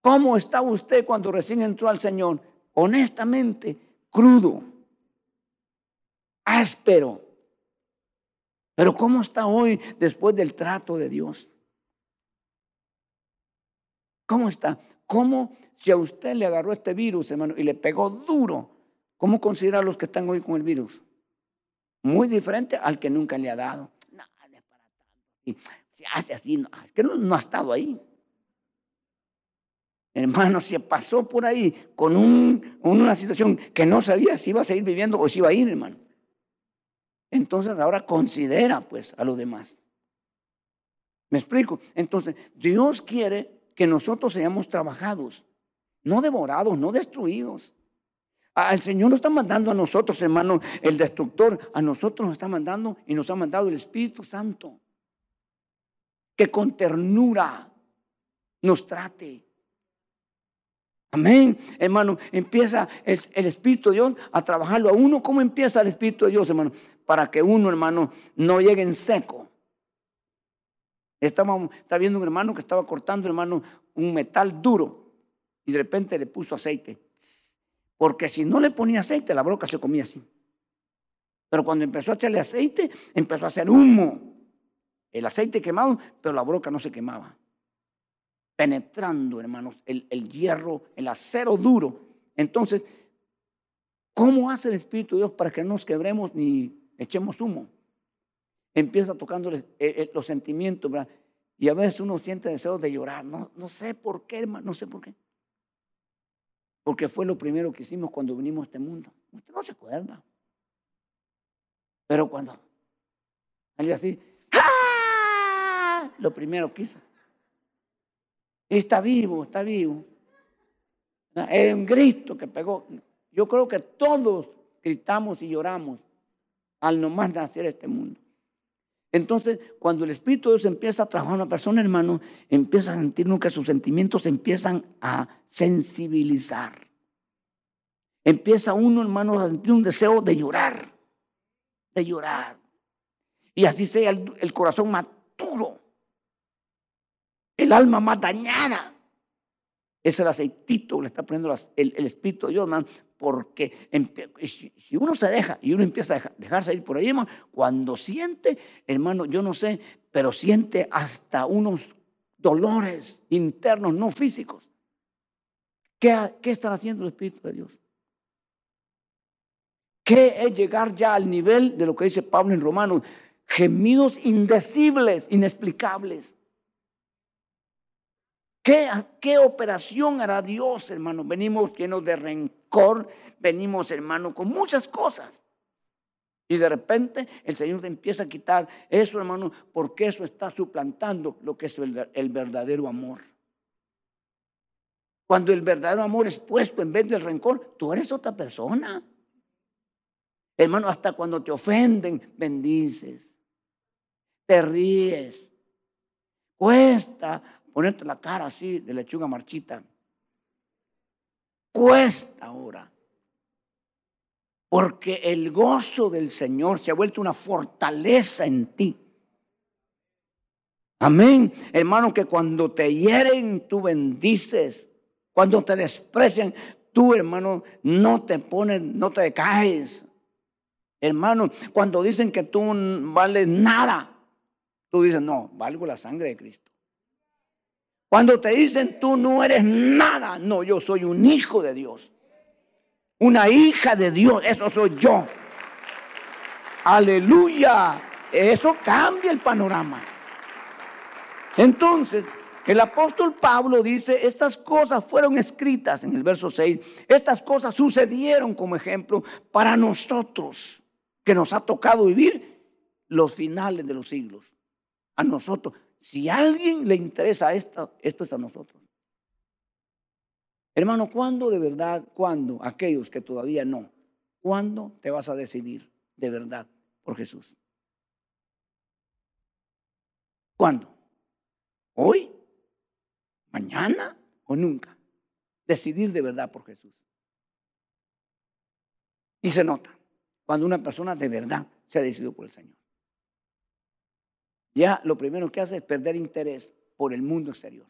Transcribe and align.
¿Cómo 0.00 0.36
está 0.36 0.62
usted 0.62 1.04
cuando 1.04 1.30
recién 1.30 1.62
entró 1.62 1.88
al 1.88 2.00
Señor? 2.00 2.40
Honestamente, 2.74 3.76
crudo, 4.10 4.62
áspero. 6.44 7.20
Pero 8.74 8.94
¿cómo 8.94 9.20
está 9.20 9.46
hoy 9.46 9.76
después 9.98 10.34
del 10.34 10.54
trato 10.54 10.96
de 10.96 11.08
Dios? 11.10 11.50
¿Cómo 14.24 14.48
está? 14.48 14.78
¿Cómo 15.06 15.56
si 15.80 15.90
a 15.90 15.96
usted 15.96 16.34
le 16.34 16.44
agarró 16.44 16.72
este 16.72 16.92
virus, 16.92 17.30
hermano, 17.30 17.54
y 17.56 17.62
le 17.62 17.74
pegó 17.74 18.10
duro, 18.10 18.70
cómo 19.16 19.40
considera 19.40 19.78
a 19.78 19.82
los 19.82 19.96
que 19.96 20.04
están 20.04 20.28
hoy 20.28 20.42
con 20.42 20.56
el 20.56 20.62
virus? 20.62 21.02
Muy 22.02 22.28
diferente 22.28 22.76
al 22.76 22.98
que 22.98 23.08
nunca 23.08 23.38
le 23.38 23.50
ha 23.50 23.56
dado. 23.56 23.90
No, 24.12 24.22
es 24.22 24.62
para 24.62 24.84
tanto. 24.84 25.06
Y 25.44 25.54
se 25.96 26.04
hace 26.12 26.34
así, 26.34 26.58
no, 26.58 26.68
que 26.94 27.02
no, 27.02 27.34
ha 27.34 27.38
estado 27.38 27.72
ahí. 27.72 27.98
hermano, 30.12 30.60
se 30.60 30.80
pasó 30.80 31.26
por 31.26 31.46
ahí 31.46 31.88
con 31.96 32.14
una 32.82 33.14
situación 33.14 33.56
que 33.72 33.86
no 33.86 34.02
sabía 34.02 34.36
si 34.36 34.50
iba 34.50 34.60
a 34.60 34.64
seguir 34.64 34.84
viviendo 34.84 35.18
o 35.18 35.28
si 35.30 35.38
iba 35.38 35.48
a 35.48 35.52
ir, 35.54 35.66
hermano. 35.66 35.96
Entonces 37.30 37.78
ahora 37.78 38.04
considera 38.04 38.82
pues 38.82 39.14
a 39.16 39.24
los 39.24 39.38
demás. 39.38 39.78
¿Me 41.30 41.38
explico? 41.38 41.80
Entonces, 41.94 42.34
Dios 42.54 43.00
quiere 43.00 43.62
que 43.74 43.86
nosotros 43.86 44.34
seamos 44.34 44.68
trabajados, 44.68 45.44
no 46.04 46.20
devorados, 46.20 46.78
no 46.78 46.92
destruidos. 46.92 47.72
El 48.70 48.80
Señor 48.80 49.10
nos 49.10 49.18
está 49.18 49.30
mandando 49.30 49.70
a 49.70 49.74
nosotros, 49.74 50.20
hermano, 50.22 50.60
el 50.82 50.98
destructor, 50.98 51.58
a 51.72 51.80
nosotros 51.80 52.26
nos 52.26 52.34
está 52.34 52.48
mandando 52.48 52.96
y 53.06 53.14
nos 53.14 53.30
ha 53.30 53.36
mandado 53.36 53.68
el 53.68 53.74
Espíritu 53.74 54.22
Santo, 54.22 54.78
que 56.36 56.50
con 56.50 56.76
ternura 56.76 57.72
nos 58.62 58.86
trate. 58.86 59.44
Amén, 61.12 61.58
hermano. 61.78 62.18
Empieza 62.32 62.88
el, 63.04 63.18
el, 63.32 63.46
Espíritu 63.46 63.90
de 63.90 63.96
Dios 63.96 64.14
a 64.30 64.42
trabajarlo 64.42 64.90
a 64.90 64.92
uno. 64.92 65.22
¿Cómo 65.22 65.40
empieza 65.40 65.80
el 65.80 65.88
Espíritu 65.88 66.24
de 66.24 66.32
Dios, 66.32 66.48
hermano? 66.50 66.72
Para 67.04 67.30
que 67.30 67.42
uno, 67.42 67.68
hermano, 67.68 68.12
no 68.36 68.60
llegue 68.60 68.82
en 68.82 68.94
seco. 68.94 69.48
Estaba, 71.20 71.56
estaba 71.74 71.98
viendo 71.98 72.18
un 72.18 72.24
hermano 72.24 72.54
que 72.54 72.60
estaba 72.60 72.86
cortando, 72.86 73.26
hermano, 73.26 73.62
un 73.94 74.14
metal 74.14 74.62
duro 74.62 75.09
y 75.64 75.72
de 75.72 75.78
repente 75.78 76.18
le 76.18 76.26
puso 76.26 76.54
aceite. 76.54 76.98
Porque 77.96 78.28
si 78.28 78.44
no 78.44 78.60
le 78.60 78.70
ponía 78.70 79.00
aceite, 79.00 79.34
la 79.34 79.42
broca 79.42 79.66
se 79.66 79.78
comía 79.78 80.02
así. 80.02 80.22
Pero 81.48 81.64
cuando 81.64 81.84
empezó 81.84 82.12
a 82.12 82.14
echarle 82.14 82.40
aceite, 82.40 82.90
empezó 83.14 83.44
a 83.44 83.48
hacer 83.48 83.68
humo. 83.68 84.20
El 85.12 85.26
aceite 85.26 85.60
quemado, 85.60 85.98
pero 86.20 86.34
la 86.34 86.42
broca 86.42 86.70
no 86.70 86.78
se 86.78 86.90
quemaba 86.90 87.36
penetrando, 88.60 89.40
hermanos, 89.40 89.78
el, 89.86 90.28
hierro, 90.28 90.82
el 90.94 91.08
acero 91.08 91.56
duro. 91.56 91.98
Entonces, 92.36 92.82
¿cómo 94.12 94.50
hace 94.50 94.68
el 94.68 94.74
Espíritu 94.74 95.16
de 95.16 95.20
Dios 95.20 95.30
para 95.30 95.50
que 95.50 95.62
no 95.62 95.70
nos 95.70 95.86
quebremos 95.86 96.34
ni 96.34 96.78
echemos 96.98 97.40
humo? 97.40 97.68
Empieza 98.74 99.14
tocando 99.14 99.50
los 100.12 100.26
sentimientos, 100.26 100.90
¿verdad? 100.90 101.08
Y 101.56 101.70
a 101.70 101.74
veces 101.74 102.00
uno 102.00 102.18
siente 102.18 102.50
deseo 102.50 102.76
de 102.76 102.92
llorar. 102.92 103.24
No, 103.24 103.50
no 103.56 103.66
sé 103.66 103.94
por 103.94 104.26
qué, 104.26 104.40
hermano, 104.40 104.66
no 104.66 104.74
sé 104.74 104.86
por 104.86 105.00
qué. 105.00 105.14
Porque 106.82 107.08
fue 107.08 107.26
lo 107.26 107.36
primero 107.36 107.72
que 107.72 107.82
hicimos 107.82 108.10
cuando 108.10 108.34
vinimos 108.34 108.62
a 108.62 108.66
este 108.66 108.78
mundo. 108.78 109.10
Usted 109.32 109.54
no 109.54 109.62
se 109.62 109.72
acuerda. 109.72 110.22
Pero 112.06 112.28
cuando 112.28 112.56
salió 113.76 113.94
así, 113.94 114.18
¡ah! 114.52 116.10
lo 116.18 116.32
primero 116.32 116.72
que 116.72 116.86
está 118.68 119.00
vivo, 119.00 119.42
está 119.42 119.62
vivo. 119.62 120.04
Es 121.34 121.74
un 121.74 121.86
grito 121.86 122.36
que 122.36 122.46
pegó. 122.46 122.86
Yo 123.30 123.46
creo 123.46 123.68
que 123.68 123.78
todos 123.78 124.48
gritamos 124.82 125.42
y 125.42 125.48
lloramos 125.48 126.00
al 126.80 127.00
nomás 127.00 127.32
nacer 127.32 127.66
este 127.66 127.86
mundo. 127.86 128.20
Entonces, 129.12 129.58
cuando 129.78 130.04
el 130.04 130.10
Espíritu 130.10 130.50
de 130.50 130.56
Dios 130.56 130.66
empieza 130.66 131.02
a 131.02 131.06
trabajar 131.06 131.34
en 131.34 131.40
una 131.40 131.48
persona, 131.48 131.80
hermano, 131.80 132.20
empieza 132.48 132.92
a 132.92 132.96
sentir 132.96 133.26
que 133.40 133.50
sus 133.50 133.66
sentimientos 133.66 134.26
empiezan 134.26 134.86
a 135.00 135.28
sensibilizar. 135.46 136.86
Empieza 138.24 138.74
uno, 138.74 139.02
hermano, 139.02 139.40
a 139.40 139.48
sentir 139.48 139.72
un 139.72 139.82
deseo 139.82 140.20
de 140.20 140.36
llorar, 140.36 140.80
de 141.94 142.04
llorar. 142.04 142.58
Y 143.54 143.64
así 143.64 143.86
sea 143.86 144.10
el, 144.10 144.32
el 144.38 144.52
corazón 144.52 144.90
maturo 144.90 145.80
el 147.60 147.72
alma 147.72 148.00
más 148.00 148.20
dañada. 148.20 148.89
Es 150.02 150.18
el 150.18 150.28
aceitito 150.28 150.96
que 150.96 151.02
le 151.02 151.08
está 151.08 151.22
poniendo 151.22 151.54
el, 151.76 152.06
Espíritu 152.06 152.46
de 152.46 152.54
Dios, 152.54 152.62
hermano, 152.62 152.86
porque 153.18 153.90
si, 154.42 154.96
uno 154.96 155.14
se 155.14 155.28
deja 155.28 155.58
y 155.60 155.74
uno 155.74 155.82
empieza 155.82 156.16
a 156.16 156.32
dejarse 156.38 156.72
ir 156.72 156.82
por 156.82 156.96
ahí, 156.96 157.08
hermano, 157.08 157.28
cuando 157.50 157.96
siente, 157.96 158.56
hermano, 158.86 159.26
yo 159.26 159.42
no 159.42 159.52
sé, 159.52 159.78
pero 160.10 160.32
siente 160.32 160.88
hasta 160.90 161.44
unos 161.44 161.90
dolores 162.38 163.22
internos, 163.28 163.92
no 163.92 164.10
físicos. 164.10 164.70
¿Qué, 165.98 166.16
qué 166.40 166.50
está 166.50 166.72
haciendo 166.72 167.02
el 167.02 167.10
Espíritu 167.10 167.46
de 167.46 167.52
Dios? 167.52 167.78
¿Qué 170.02 170.34
es 170.40 170.54
llegar 170.54 170.94
ya 170.94 171.14
al 171.14 171.28
nivel 171.28 171.76
de 171.76 171.86
lo 171.86 171.94
que 171.94 172.04
dice 172.04 172.22
Pablo 172.22 172.54
en 172.54 172.60
Romanos? 172.60 173.02
Gemidos 173.46 174.18
indecibles, 174.24 175.28
inexplicables. 175.30 176.34
¿Qué, 178.62 179.38
operación 179.38 180.20
hará 180.20 180.42
Dios, 180.42 180.90
hermano? 180.90 181.24
Venimos 181.24 181.72
llenos 181.72 182.04
de 182.04 182.16
rencor, 182.16 183.08
venimos, 183.38 183.90
hermano, 183.90 184.34
con 184.34 184.48
muchas 184.48 184.86
cosas. 184.86 185.42
Y 186.46 186.58
de 186.58 186.68
repente 186.68 187.28
el 187.44 187.54
Señor 187.54 187.80
te 187.80 187.86
empieza 187.86 188.24
a 188.24 188.28
quitar 188.28 188.68
eso, 188.90 189.18
hermano, 189.18 189.50
porque 189.72 190.06
eso 190.06 190.24
está 190.24 190.50
suplantando 190.50 191.38
lo 191.42 191.56
que 191.56 191.66
es 191.66 191.78
el, 191.78 192.28
verdadero 192.28 192.86
amor. 192.88 193.22
Cuando 195.26 195.52
el 195.52 195.62
verdadero 195.62 196.02
amor 196.02 196.26
es 196.26 196.38
puesto 196.38 196.82
en 196.82 196.92
vez 196.92 197.08
del 197.08 197.20
rencor, 197.20 197.76
tú 197.78 197.92
eres 197.92 198.10
otra 198.10 198.36
persona. 198.36 199.02
Hermano, 200.56 200.88
hasta 200.88 201.12
cuando 201.12 201.42
te 201.42 201.52
ofenden, 201.52 202.34
bendices, 202.36 203.32
te 204.44 204.60
ríes. 204.60 205.48
Cuesta 206.56 207.59
ponerte 207.72 208.04
la 208.04 208.20
cara 208.20 208.46
así 208.46 208.80
de 208.80 208.94
lechuga 208.94 209.26
marchita. 209.26 209.82
Cuesta 211.72 212.46
ahora. 212.46 212.90
Porque 214.68 215.20
el 215.24 215.50
gozo 215.50 216.10
del 216.10 216.30
Señor 216.30 216.78
se 216.78 216.90
ha 216.90 216.94
vuelto 216.94 217.20
una 217.20 217.32
fortaleza 217.32 218.46
en 218.46 218.66
ti. 218.66 218.96
Amén. 221.00 221.52
Hermano, 221.72 222.12
que 222.12 222.26
cuando 222.26 222.70
te 222.70 222.94
hieren, 222.94 223.66
tú 223.68 223.82
bendices. 223.82 224.88
Cuando 225.32 225.62
te 225.62 225.74
desprecian, 225.74 226.54
tú, 226.92 227.14
hermano, 227.14 227.64
no 227.82 228.22
te 228.22 228.38
pones, 228.38 228.82
no 228.82 229.10
te 229.10 229.32
caes. 229.32 230.04
Hermano, 231.00 231.50
cuando 231.72 232.02
dicen 232.02 232.30
que 232.30 232.42
tú 232.42 232.62
vales 233.12 233.48
nada, 233.48 234.12
tú 234.90 235.02
dices, 235.02 235.22
no, 235.22 235.50
valgo 235.54 235.86
la 235.86 235.96
sangre 235.96 236.28
de 236.28 236.36
Cristo. 236.36 236.70
Cuando 238.10 238.40
te 238.40 238.50
dicen 238.50 238.98
tú 238.98 239.16
no 239.16 239.42
eres 239.44 239.62
nada, 239.62 240.36
no, 240.36 240.64
yo 240.64 240.80
soy 240.80 241.04
un 241.04 241.24
hijo 241.24 241.62
de 241.62 241.72
Dios. 241.72 242.12
Una 243.20 243.48
hija 243.48 243.94
de 243.94 244.10
Dios, 244.10 244.42
eso 244.44 244.68
soy 244.68 244.96
yo. 244.96 245.24
Aleluya. 246.84 248.02
Eso 248.32 248.76
cambia 248.84 249.30
el 249.30 249.38
panorama. 249.38 250.02
Entonces, 251.56 252.24
el 252.66 252.80
apóstol 252.80 253.34
Pablo 253.34 253.80
dice, 253.80 254.26
estas 254.26 254.56
cosas 254.56 255.04
fueron 255.04 255.38
escritas 255.38 256.02
en 256.02 256.14
el 256.14 256.24
verso 256.24 256.50
6, 256.50 257.06
estas 257.08 257.42
cosas 257.42 257.74
sucedieron 257.74 258.54
como 258.54 258.74
ejemplo 258.76 259.22
para 259.52 259.76
nosotros, 259.76 260.82
que 261.24 261.34
nos 261.34 261.52
ha 261.52 261.60
tocado 261.60 262.06
vivir 262.06 262.60
los 263.08 263.34
finales 263.34 263.86
de 263.86 263.94
los 263.94 264.08
siglos. 264.08 264.52
A 265.16 265.24
nosotros, 265.24 265.74
si 266.00 266.28
a 266.28 266.36
alguien 266.36 266.88
le 266.88 266.94
interesa 266.94 267.52
esto, 267.52 267.92
esto 268.00 268.24
es 268.24 268.32
a 268.32 268.38
nosotros. 268.38 268.82
Hermano, 270.74 271.10
¿cuándo 271.10 271.50
de 271.50 271.58
verdad, 271.58 272.04
cuándo, 272.14 272.58
aquellos 272.62 273.10
que 273.10 273.20
todavía 273.20 273.64
no, 273.64 273.90
cuándo 274.40 274.96
te 275.02 275.10
vas 275.10 275.28
a 275.28 275.34
decidir 275.34 275.90
de 276.16 276.30
verdad 276.30 276.66
por 277.02 277.16
Jesús? 277.16 277.54
¿Cuándo? 280.56 280.94
¿Hoy? 281.94 282.30
¿Mañana 283.50 284.16
o 284.44 284.56
nunca? 284.56 284.96
Decidir 285.66 286.12
de 286.12 286.22
verdad 286.22 286.50
por 286.50 286.64
Jesús. 286.64 286.94
Y 289.42 289.50
se 289.50 289.64
nota 289.64 289.96
cuando 290.46 290.66
una 290.66 290.82
persona 290.82 291.14
de 291.14 291.28
verdad 291.28 291.66
se 291.88 291.98
ha 291.98 292.02
decidido 292.02 292.32
por 292.32 292.46
el 292.46 292.52
Señor 292.52 292.79
ya 294.74 295.00
lo 295.04 295.16
primero 295.16 295.50
que 295.50 295.60
hace 295.60 295.76
es 295.76 295.82
perder 295.82 296.16
interés 296.16 296.74
por 296.96 297.12
el 297.12 297.22
mundo 297.22 297.50
exterior. 297.50 297.86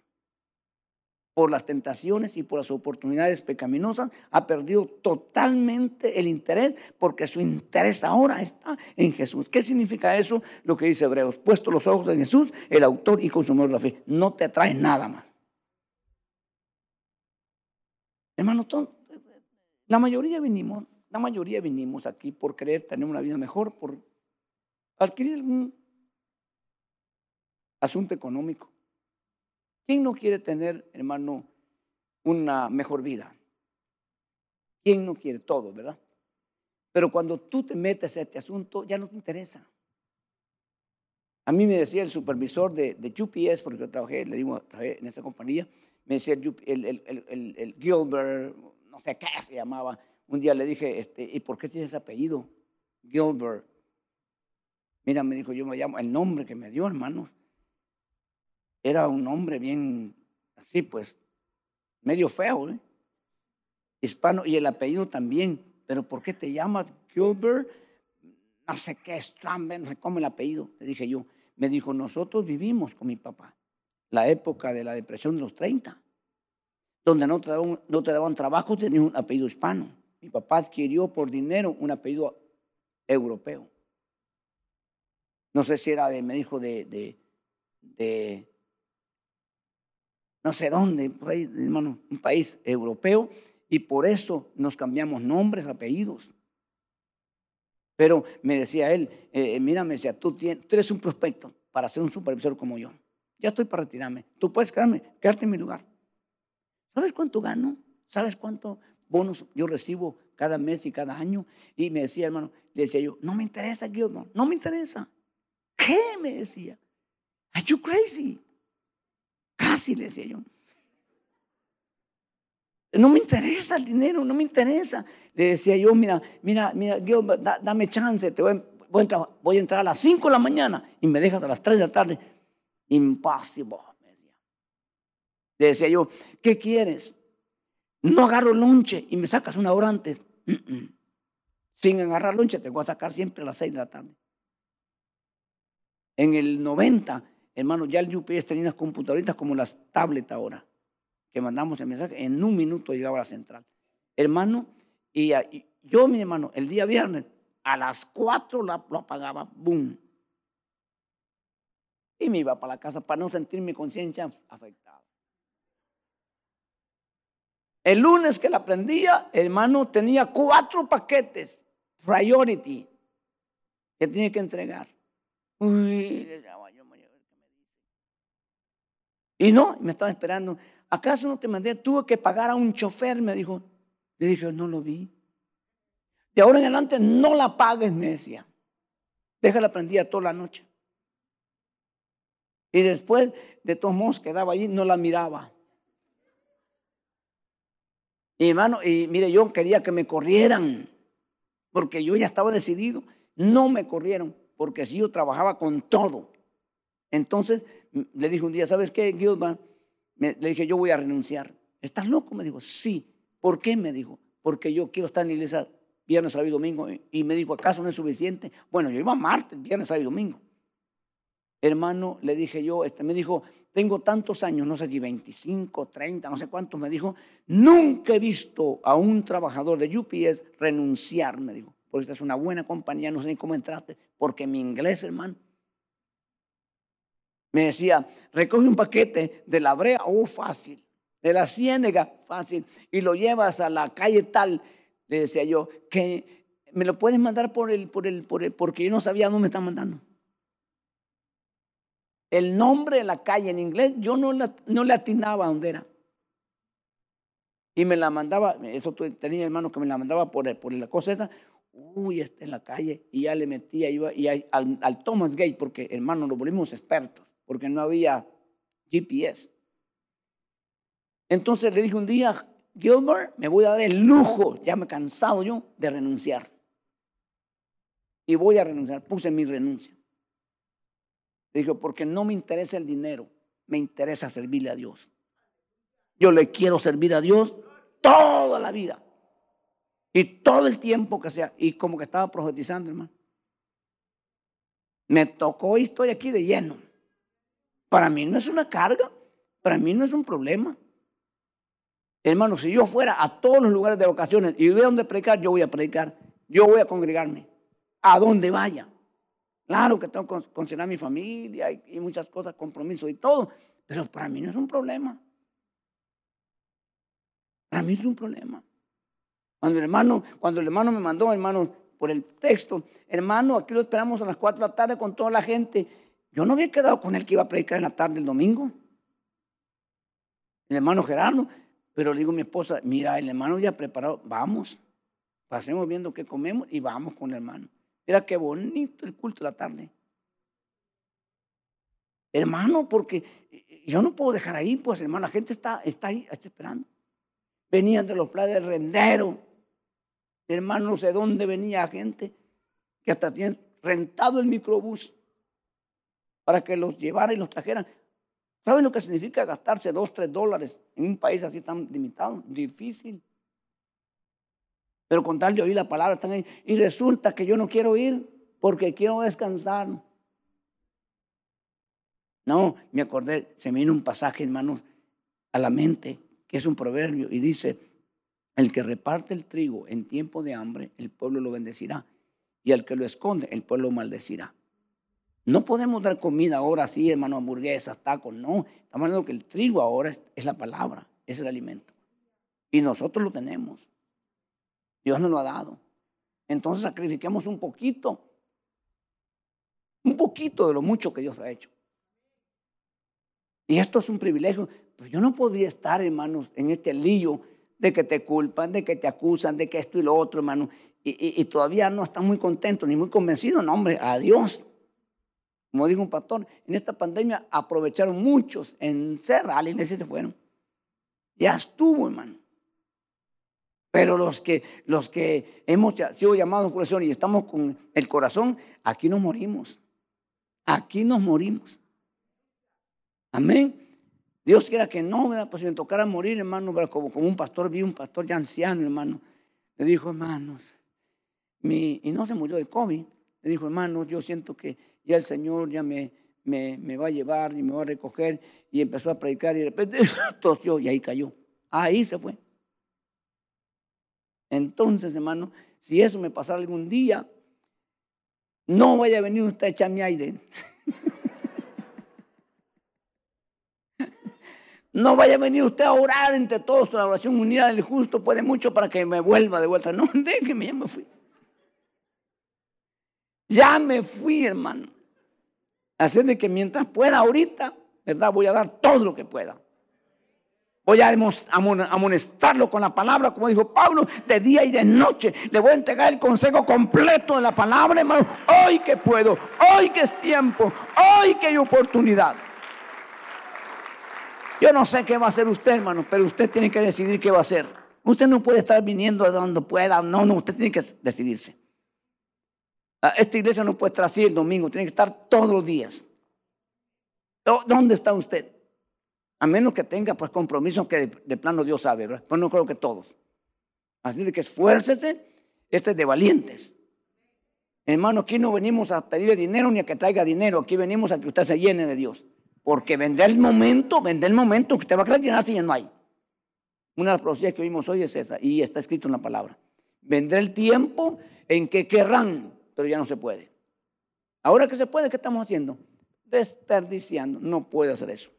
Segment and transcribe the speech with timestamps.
[1.34, 7.40] Por las tentaciones y por las oportunidades pecaminosas, ha perdido totalmente el interés porque su
[7.40, 9.48] interés ahora está en Jesús.
[9.48, 10.42] ¿Qué significa eso?
[10.64, 13.80] Lo que dice Hebreos, puesto los ojos en Jesús, el autor y consumidor de la
[13.80, 14.02] fe.
[14.06, 15.24] No te trae nada más.
[18.36, 18.66] Hermano,
[19.86, 23.98] la mayoría vinimos, la mayoría vinimos aquí por querer tener una vida mejor, por
[24.98, 25.79] adquirir un
[27.80, 28.70] asunto económico.
[29.86, 31.50] ¿Quién no quiere tener, hermano,
[32.24, 33.34] una mejor vida.
[34.82, 35.98] ¿Quién no quiere todo, verdad?
[36.92, 39.66] Pero cuando tú te metes a este asunto, ya no te interesa.
[41.44, 44.98] A mí me decía el supervisor de, de UPS, porque yo trabajé, le digo, trabajé
[44.98, 45.68] en esa compañía,
[46.04, 48.56] me decía el, Gilbert,
[48.88, 49.98] no sé qué se llamaba.
[50.28, 52.48] Un día le dije, este, ¿y por qué tienes ese apellido?
[53.08, 53.64] Gilbert.
[55.04, 57.32] Mira, me dijo, yo me llamo, el nombre que me dio, hermanos,
[58.82, 60.14] era un nombre bien,
[60.56, 61.16] así pues,
[62.02, 62.78] medio feo, ¿eh?
[64.00, 65.60] hispano, y el apellido también.
[65.86, 67.68] Pero ¿por qué te llamas Gilbert?
[68.66, 70.70] No sé qué, Stramben, no sé cómo el apellido.
[70.78, 71.26] Le dije yo.
[71.56, 73.54] Me dijo, nosotros vivimos con mi papá
[74.10, 76.00] la época de la depresión de los 30,
[77.04, 79.88] donde no te daban, no te daban trabajo, tenías un apellido hispano.
[80.20, 82.36] Mi papá adquirió por dinero un apellido
[83.06, 83.68] europeo.
[85.52, 87.16] No sé si era me dijo, de
[90.42, 93.30] no sé dónde, hermano, un país europeo,
[93.68, 96.30] y por eso nos cambiamos nombres, apellidos.
[97.96, 101.86] Pero me decía él, eh, mira, me decía, tú, tienes, tú eres un prospecto para
[101.86, 102.92] ser un supervisor como yo.
[103.38, 104.24] Ya estoy para retirarme.
[104.38, 105.86] Tú puedes quedarme, quedarte en mi lugar.
[106.94, 107.76] ¿Sabes cuánto gano?
[108.06, 111.46] ¿Sabes cuánto bonos yo recibo cada mes y cada año?
[111.76, 115.08] Y me decía, hermano, le decía yo, no me interesa, Gilmore, no me interesa.
[115.76, 116.00] ¿Qué?
[116.20, 116.78] Me decía.
[117.52, 118.40] Are you crazy?
[119.88, 120.38] Le decía yo.
[122.92, 125.04] No me interesa el dinero, no me interesa.
[125.34, 129.84] Le decía yo, mira, mira, mira, Gilbert, dame chance, te voy, voy, a entrar, a
[129.84, 132.18] las 5 de la mañana y me dejas a las 3 de la tarde.
[132.88, 134.32] Imposible, decía.
[135.58, 136.08] Le decía yo,
[136.42, 137.14] ¿qué quieres?
[138.02, 140.20] No agarro lonche y me sacas una hora antes.
[141.76, 144.14] Sin agarrar lonche te voy a sacar siempre a las 6 de la tarde.
[146.16, 147.22] En el 90,
[147.60, 150.64] hermano, ya el UPS tenía unas computadoritas como las tablets ahora
[151.32, 153.64] que mandamos el mensaje, en un minuto llegaba a la central.
[154.16, 154.66] Hermano,
[155.12, 155.32] y,
[155.82, 157.24] yo, mi hermano, el día viernes,
[157.62, 159.98] a las cuatro lo apagaba, boom.
[162.18, 165.02] Y me iba para la casa para no sentir mi conciencia afectada.
[167.82, 171.58] El lunes que la prendía, hermano, tenía cuatro paquetes,
[172.04, 172.86] priority,
[173.98, 174.86] que tenía que entregar.
[175.58, 177.10] Uy, le llamaba yo, me dice.
[179.40, 180.58] Y no, me estaba esperando.
[180.90, 181.74] ¿acaso no te mandé?
[181.74, 183.62] Tuve que pagar a un chofer, me dijo.
[184.18, 185.10] Le dije, no lo vi.
[186.34, 188.46] De ahora en adelante no la pagues, me decía.
[189.40, 190.66] Déjala prendida toda la noche.
[192.70, 193.32] Y después,
[193.64, 195.50] de todos modos, quedaba allí, no la miraba.
[198.36, 200.86] Y hermano, y mire, yo quería que me corrieran,
[201.72, 203.02] porque yo ya estaba decidido.
[203.36, 206.29] No me corrieron, porque si yo trabajaba con todo.
[207.10, 209.58] Entonces, le dije un día, ¿sabes qué, Gilman?
[210.16, 211.54] le dije, yo voy a renunciar.
[211.80, 212.34] ¿Estás loco?
[212.34, 213.06] Me dijo, sí.
[213.40, 213.76] ¿Por qué?
[213.76, 215.66] Me dijo, porque yo quiero estar en la iglesia
[216.06, 216.88] viernes, sábado y domingo.
[217.10, 218.50] Y me dijo, ¿acaso no es suficiente?
[218.70, 220.40] Bueno, yo iba martes, viernes, sábado y domingo.
[221.62, 223.42] Hermano, le dije yo, este, me dijo,
[223.72, 227.14] tengo tantos años, no sé si 25, 30, no sé cuántos, me dijo,
[227.46, 232.34] nunca he visto a un trabajador de UPS renunciar, me dijo, porque esta es una
[232.34, 235.36] buena compañía, no sé ni cómo entraste, porque mi inglés, hermano,
[237.52, 240.84] me decía, recoge un paquete de la brea, oh, fácil.
[241.20, 242.64] De la ciénega, fácil.
[242.90, 244.62] Y lo llevas a la calle tal,
[245.08, 248.84] le decía yo, que me lo puedes mandar por el, por el, por el, porque
[248.84, 250.00] yo no sabía dónde me están mandando.
[252.30, 255.86] El nombre de la calle en inglés, yo no, no le atinaba dónde era.
[257.74, 261.12] Y me la mandaba, eso tenía hermano que me la mandaba por, por la cosa
[261.12, 261.30] esta,
[261.72, 265.56] uy, está en la calle, y ya le metía, iba, y al, al Thomas Gate,
[265.58, 268.24] porque hermano, nos volvimos expertos porque no había
[268.92, 269.50] GPS.
[271.28, 272.46] Entonces le dije un día,
[272.78, 276.48] Gilbert, me voy a dar el lujo, ya me he cansado yo, de renunciar.
[278.24, 279.92] Y voy a renunciar, puse mi renuncia.
[281.52, 283.28] Le dije, porque no me interesa el dinero,
[283.66, 285.08] me interesa servirle a Dios.
[286.20, 287.56] Yo le quiero servir a Dios
[288.00, 289.02] toda la vida.
[290.12, 291.52] Y todo el tiempo que sea.
[291.58, 293.10] Y como que estaba profetizando, hermano.
[295.08, 296.89] Me tocó y estoy aquí de lleno.
[297.90, 299.10] Para mí no es una carga,
[299.60, 300.76] para mí no es un problema.
[302.22, 305.50] Hermano, si yo fuera a todos los lugares de vacaciones y hubiera donde predicar, yo
[305.50, 306.16] voy a predicar.
[306.46, 307.48] Yo voy a congregarme.
[308.02, 308.88] A donde vaya.
[309.66, 313.50] Claro que tengo que considerar mi familia y, muchas cosas, compromisos y todo.
[313.86, 315.18] Pero para mí no es un problema.
[317.68, 318.62] Para mí es un problema.
[319.58, 323.80] Cuando el hermano, cuando el hermano me mandó, hermano, por el texto, hermano, aquí lo
[323.80, 325.86] esperamos a las 4 de la tarde con toda la gente.
[326.32, 328.70] Yo no había quedado con él que iba a predicar en la tarde el domingo.
[330.68, 331.48] El hermano Gerardo,
[331.92, 334.80] Pero le digo a mi esposa, mira, el hermano ya preparado, vamos,
[335.48, 337.68] pasemos viendo qué comemos y vamos con el hermano.
[338.06, 339.90] Mira qué bonito el culto de la tarde.
[342.32, 343.24] Hermano, porque
[343.86, 346.86] yo no puedo dejar ahí, pues hermano, la gente está, está ahí, está esperando.
[347.70, 349.38] Venían de los planes del rendero.
[350.46, 352.32] Hermano, no sé dónde venía gente
[353.02, 355.12] que hasta tienen rentado el microbús
[356.50, 357.86] para que los llevara y los trajeran.
[358.64, 362.42] ¿Saben lo que significa gastarse dos, tres dólares en un país así tan limitado?
[362.44, 363.22] Difícil.
[365.06, 366.44] Pero con tal de oír la palabra están ahí.
[366.64, 368.28] Y resulta que yo no quiero ir
[368.58, 369.86] porque quiero descansar.
[372.46, 374.80] No, me acordé, se me vino un pasaje, hermanos,
[375.52, 376.18] a la mente,
[376.48, 377.78] que es un proverbio, y dice,
[378.56, 382.04] el que reparte el trigo en tiempo de hambre, el pueblo lo bendecirá,
[382.64, 384.52] y el que lo esconde, el pueblo lo maldecirá.
[385.44, 388.66] No podemos dar comida ahora así, hermano, hamburguesas, tacos, no.
[388.84, 391.92] Estamos hablando que el trigo ahora es, la palabra, es el alimento.
[392.70, 393.88] Y nosotros lo tenemos.
[395.04, 395.78] Dios nos lo ha dado.
[396.46, 398.20] Entonces sacrifiquemos un poquito,
[400.04, 401.70] un poquito de lo mucho que Dios ha hecho.
[403.66, 404.68] Y esto es un privilegio.
[404.96, 407.40] Pues yo no podría estar, hermanos, en este lío
[407.78, 410.68] de que te culpan, de que te acusan, de que esto y lo otro, hermano.
[411.02, 413.64] Y, y todavía no están muy contentos ni muy convencidos.
[413.64, 414.66] No, hombre, a Dios
[415.70, 420.34] como dijo un pastor, en esta pandemia aprovecharon muchos en cerrar iglesia se fueron.
[421.36, 422.34] Ya estuvo, hermano.
[423.90, 428.08] Pero los que, los que hemos sido llamados por el Señor y estamos con el
[428.08, 429.80] corazón, aquí nos morimos.
[430.66, 431.80] Aquí nos morimos.
[433.32, 433.74] Amén.
[434.44, 435.48] Dios quiera que no, ¿verdad?
[435.50, 438.82] Pues si me tocara morir, hermano, como, como un pastor, vi un pastor ya anciano,
[438.82, 439.20] hermano.
[439.76, 440.62] Le dijo, hermanos,
[441.62, 443.04] y no se murió de COVID.
[443.42, 446.12] Le dijo, hermanos, yo siento que ya el Señor ya me,
[446.44, 448.40] me, va a llevar y me va a recoger.
[448.70, 449.98] Y empezó a predicar y de repente
[450.40, 451.32] tosió y ahí cayó.
[451.70, 452.36] Ahí se fue.
[454.50, 457.28] Entonces, hermano, si eso me pasara algún día,
[458.66, 460.34] no vaya a venir usted a echarme aire.
[464.92, 468.42] No vaya a venir usted a orar entre todos la oración unida del justo puede
[468.42, 469.92] mucho para que me vuelva de vuelta.
[469.92, 471.06] No, déjeme, ya me fui.
[473.50, 474.86] Ya me fui, hermano.
[475.98, 477.74] Así de que mientras pueda ahorita,
[478.06, 478.32] ¿verdad?
[478.32, 479.60] Voy a dar todo lo que pueda.
[480.84, 485.34] Voy a amonestarlo con la palabra, como dijo Pablo, de día y de noche.
[485.50, 488.24] Le voy a entregar el consejo completo de la palabra, hermano.
[488.64, 489.36] Hoy que puedo,
[489.74, 490.72] hoy que es tiempo,
[491.18, 492.36] hoy que hay oportunidad.
[494.60, 497.32] Yo no sé qué va a hacer usted, hermano, pero usted tiene que decidir qué
[497.32, 497.66] va a hacer.
[498.04, 500.00] Usted no puede estar viniendo de donde pueda.
[500.02, 501.59] No, no, usted tiene que decidirse.
[503.02, 506.04] Ah, esta iglesia no puede estar así el domingo, tiene que estar todos los días.
[507.66, 508.52] ¿Dónde está usted?
[509.38, 512.24] A menos que tenga pues compromiso que de, plano Dios sabe, ¿verdad?
[512.28, 513.16] Pues no creo que todos.
[514.02, 515.24] Así de que esfuércese,
[515.70, 516.72] este es de valientes.
[517.86, 521.20] Hermano, aquí no venimos a pedirle dinero ni a que traiga dinero, aquí venimos a
[521.20, 522.24] que usted se llene de Dios.
[522.62, 525.62] Porque vendrá el momento, vendrá el momento que usted va a querer llenarse y ya
[525.62, 525.90] no hay.
[526.96, 529.56] Una de las profecías que vimos hoy es esa, y está escrito en la palabra.
[530.02, 531.18] Vendrá el tiempo
[531.48, 533.50] en que querrán pero ya no se puede.
[534.42, 535.78] Ahora que se puede, ¿qué estamos haciendo?
[536.24, 537.38] Desperdiciando.
[537.40, 538.30] No puede hacer eso.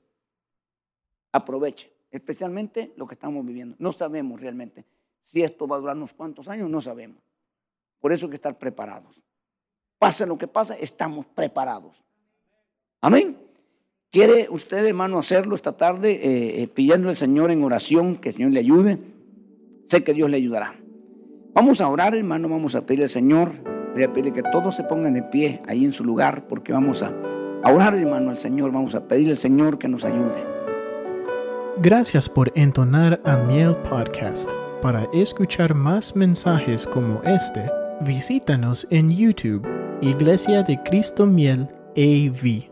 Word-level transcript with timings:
Aproveche, 1.32 1.92
especialmente 2.10 2.94
lo 2.98 3.08
que 3.08 3.14
estamos 3.14 3.46
viviendo. 3.46 3.76
No 3.80 3.92
sabemos 3.92 4.40
realmente 4.40 4.86
si 5.22 5.44
esto 5.44 5.68
va 5.68 5.78
a 5.78 5.80
durar 5.80 5.96
unos 5.96 6.14
cuantos 6.14 6.48
años, 6.48 6.70
no 6.70 6.82
sabemos. 6.82 7.22
Por 8.00 8.12
eso 8.12 8.26
hay 8.26 8.32
que 8.32 8.36
estar 8.36 8.58
preparados. 8.58 9.22
Pase 10.00 10.26
lo 10.26 10.38
que 10.38 10.48
pase, 10.48 10.78
estamos 10.82 11.28
preparados. 11.28 12.04
Amén. 13.02 13.38
¿Quiere 14.10 14.48
usted, 14.50 14.86
hermano, 14.86 15.20
hacerlo 15.20 15.56
esta 15.56 15.78
tarde 15.78 16.12
eh, 16.12 16.64
eh, 16.64 16.68
pidiendo 16.68 17.10
al 17.10 17.16
Señor 17.16 17.52
en 17.52 17.64
oración 17.64 18.18
que 18.18 18.30
el 18.30 18.36
Señor 18.36 18.52
le 18.52 18.60
ayude? 18.60 18.98
Sé 19.88 20.04
que 20.04 20.14
Dios 20.14 20.30
le 20.30 20.38
ayudará. 20.38 20.76
Vamos 21.54 21.80
a 21.82 21.88
orar, 21.88 22.16
hermano, 22.16 22.50
vamos 22.50 22.76
a 22.76 22.86
pedirle 22.86 23.06
al 23.06 23.10
Señor 23.10 23.52
Voy 23.94 24.04
a 24.04 24.14
pedirle 24.14 24.34
que 24.34 24.44
todos 24.44 24.76
se 24.76 24.84
pongan 24.84 25.14
de 25.14 25.24
pie 25.24 25.62
ahí 25.68 25.86
en 25.86 25.92
su 25.92 26.04
lugar 26.04 26.44
porque 26.48 26.72
vamos 26.72 27.04
a, 27.04 27.12
orar, 27.64 27.94
hermano, 27.96 28.30
al 28.30 28.38
Señor. 28.38 28.72
Vamos 28.72 28.96
a 28.96 29.06
pedirle 29.06 29.32
al 29.32 29.38
Señor 29.38 29.78
que 29.78 29.88
nos 29.88 30.06
ayude. 30.06 30.44
Gracias 31.82 32.30
por 32.30 32.52
entonar 32.56 33.20
a 33.26 33.38
Miel 33.38 33.76
Podcast. 33.90 34.50
Para 34.82 35.08
escuchar 35.14 35.76
más 35.76 36.16
mensajes 36.16 36.88
como 36.88 37.22
este, 37.24 37.70
visítanos 38.02 38.88
en 38.90 39.10
YouTube, 39.10 39.68
Iglesia 40.02 40.64
de 40.64 40.82
Cristo 40.84 41.26
Miel 41.28 41.70
AV. 41.96 42.71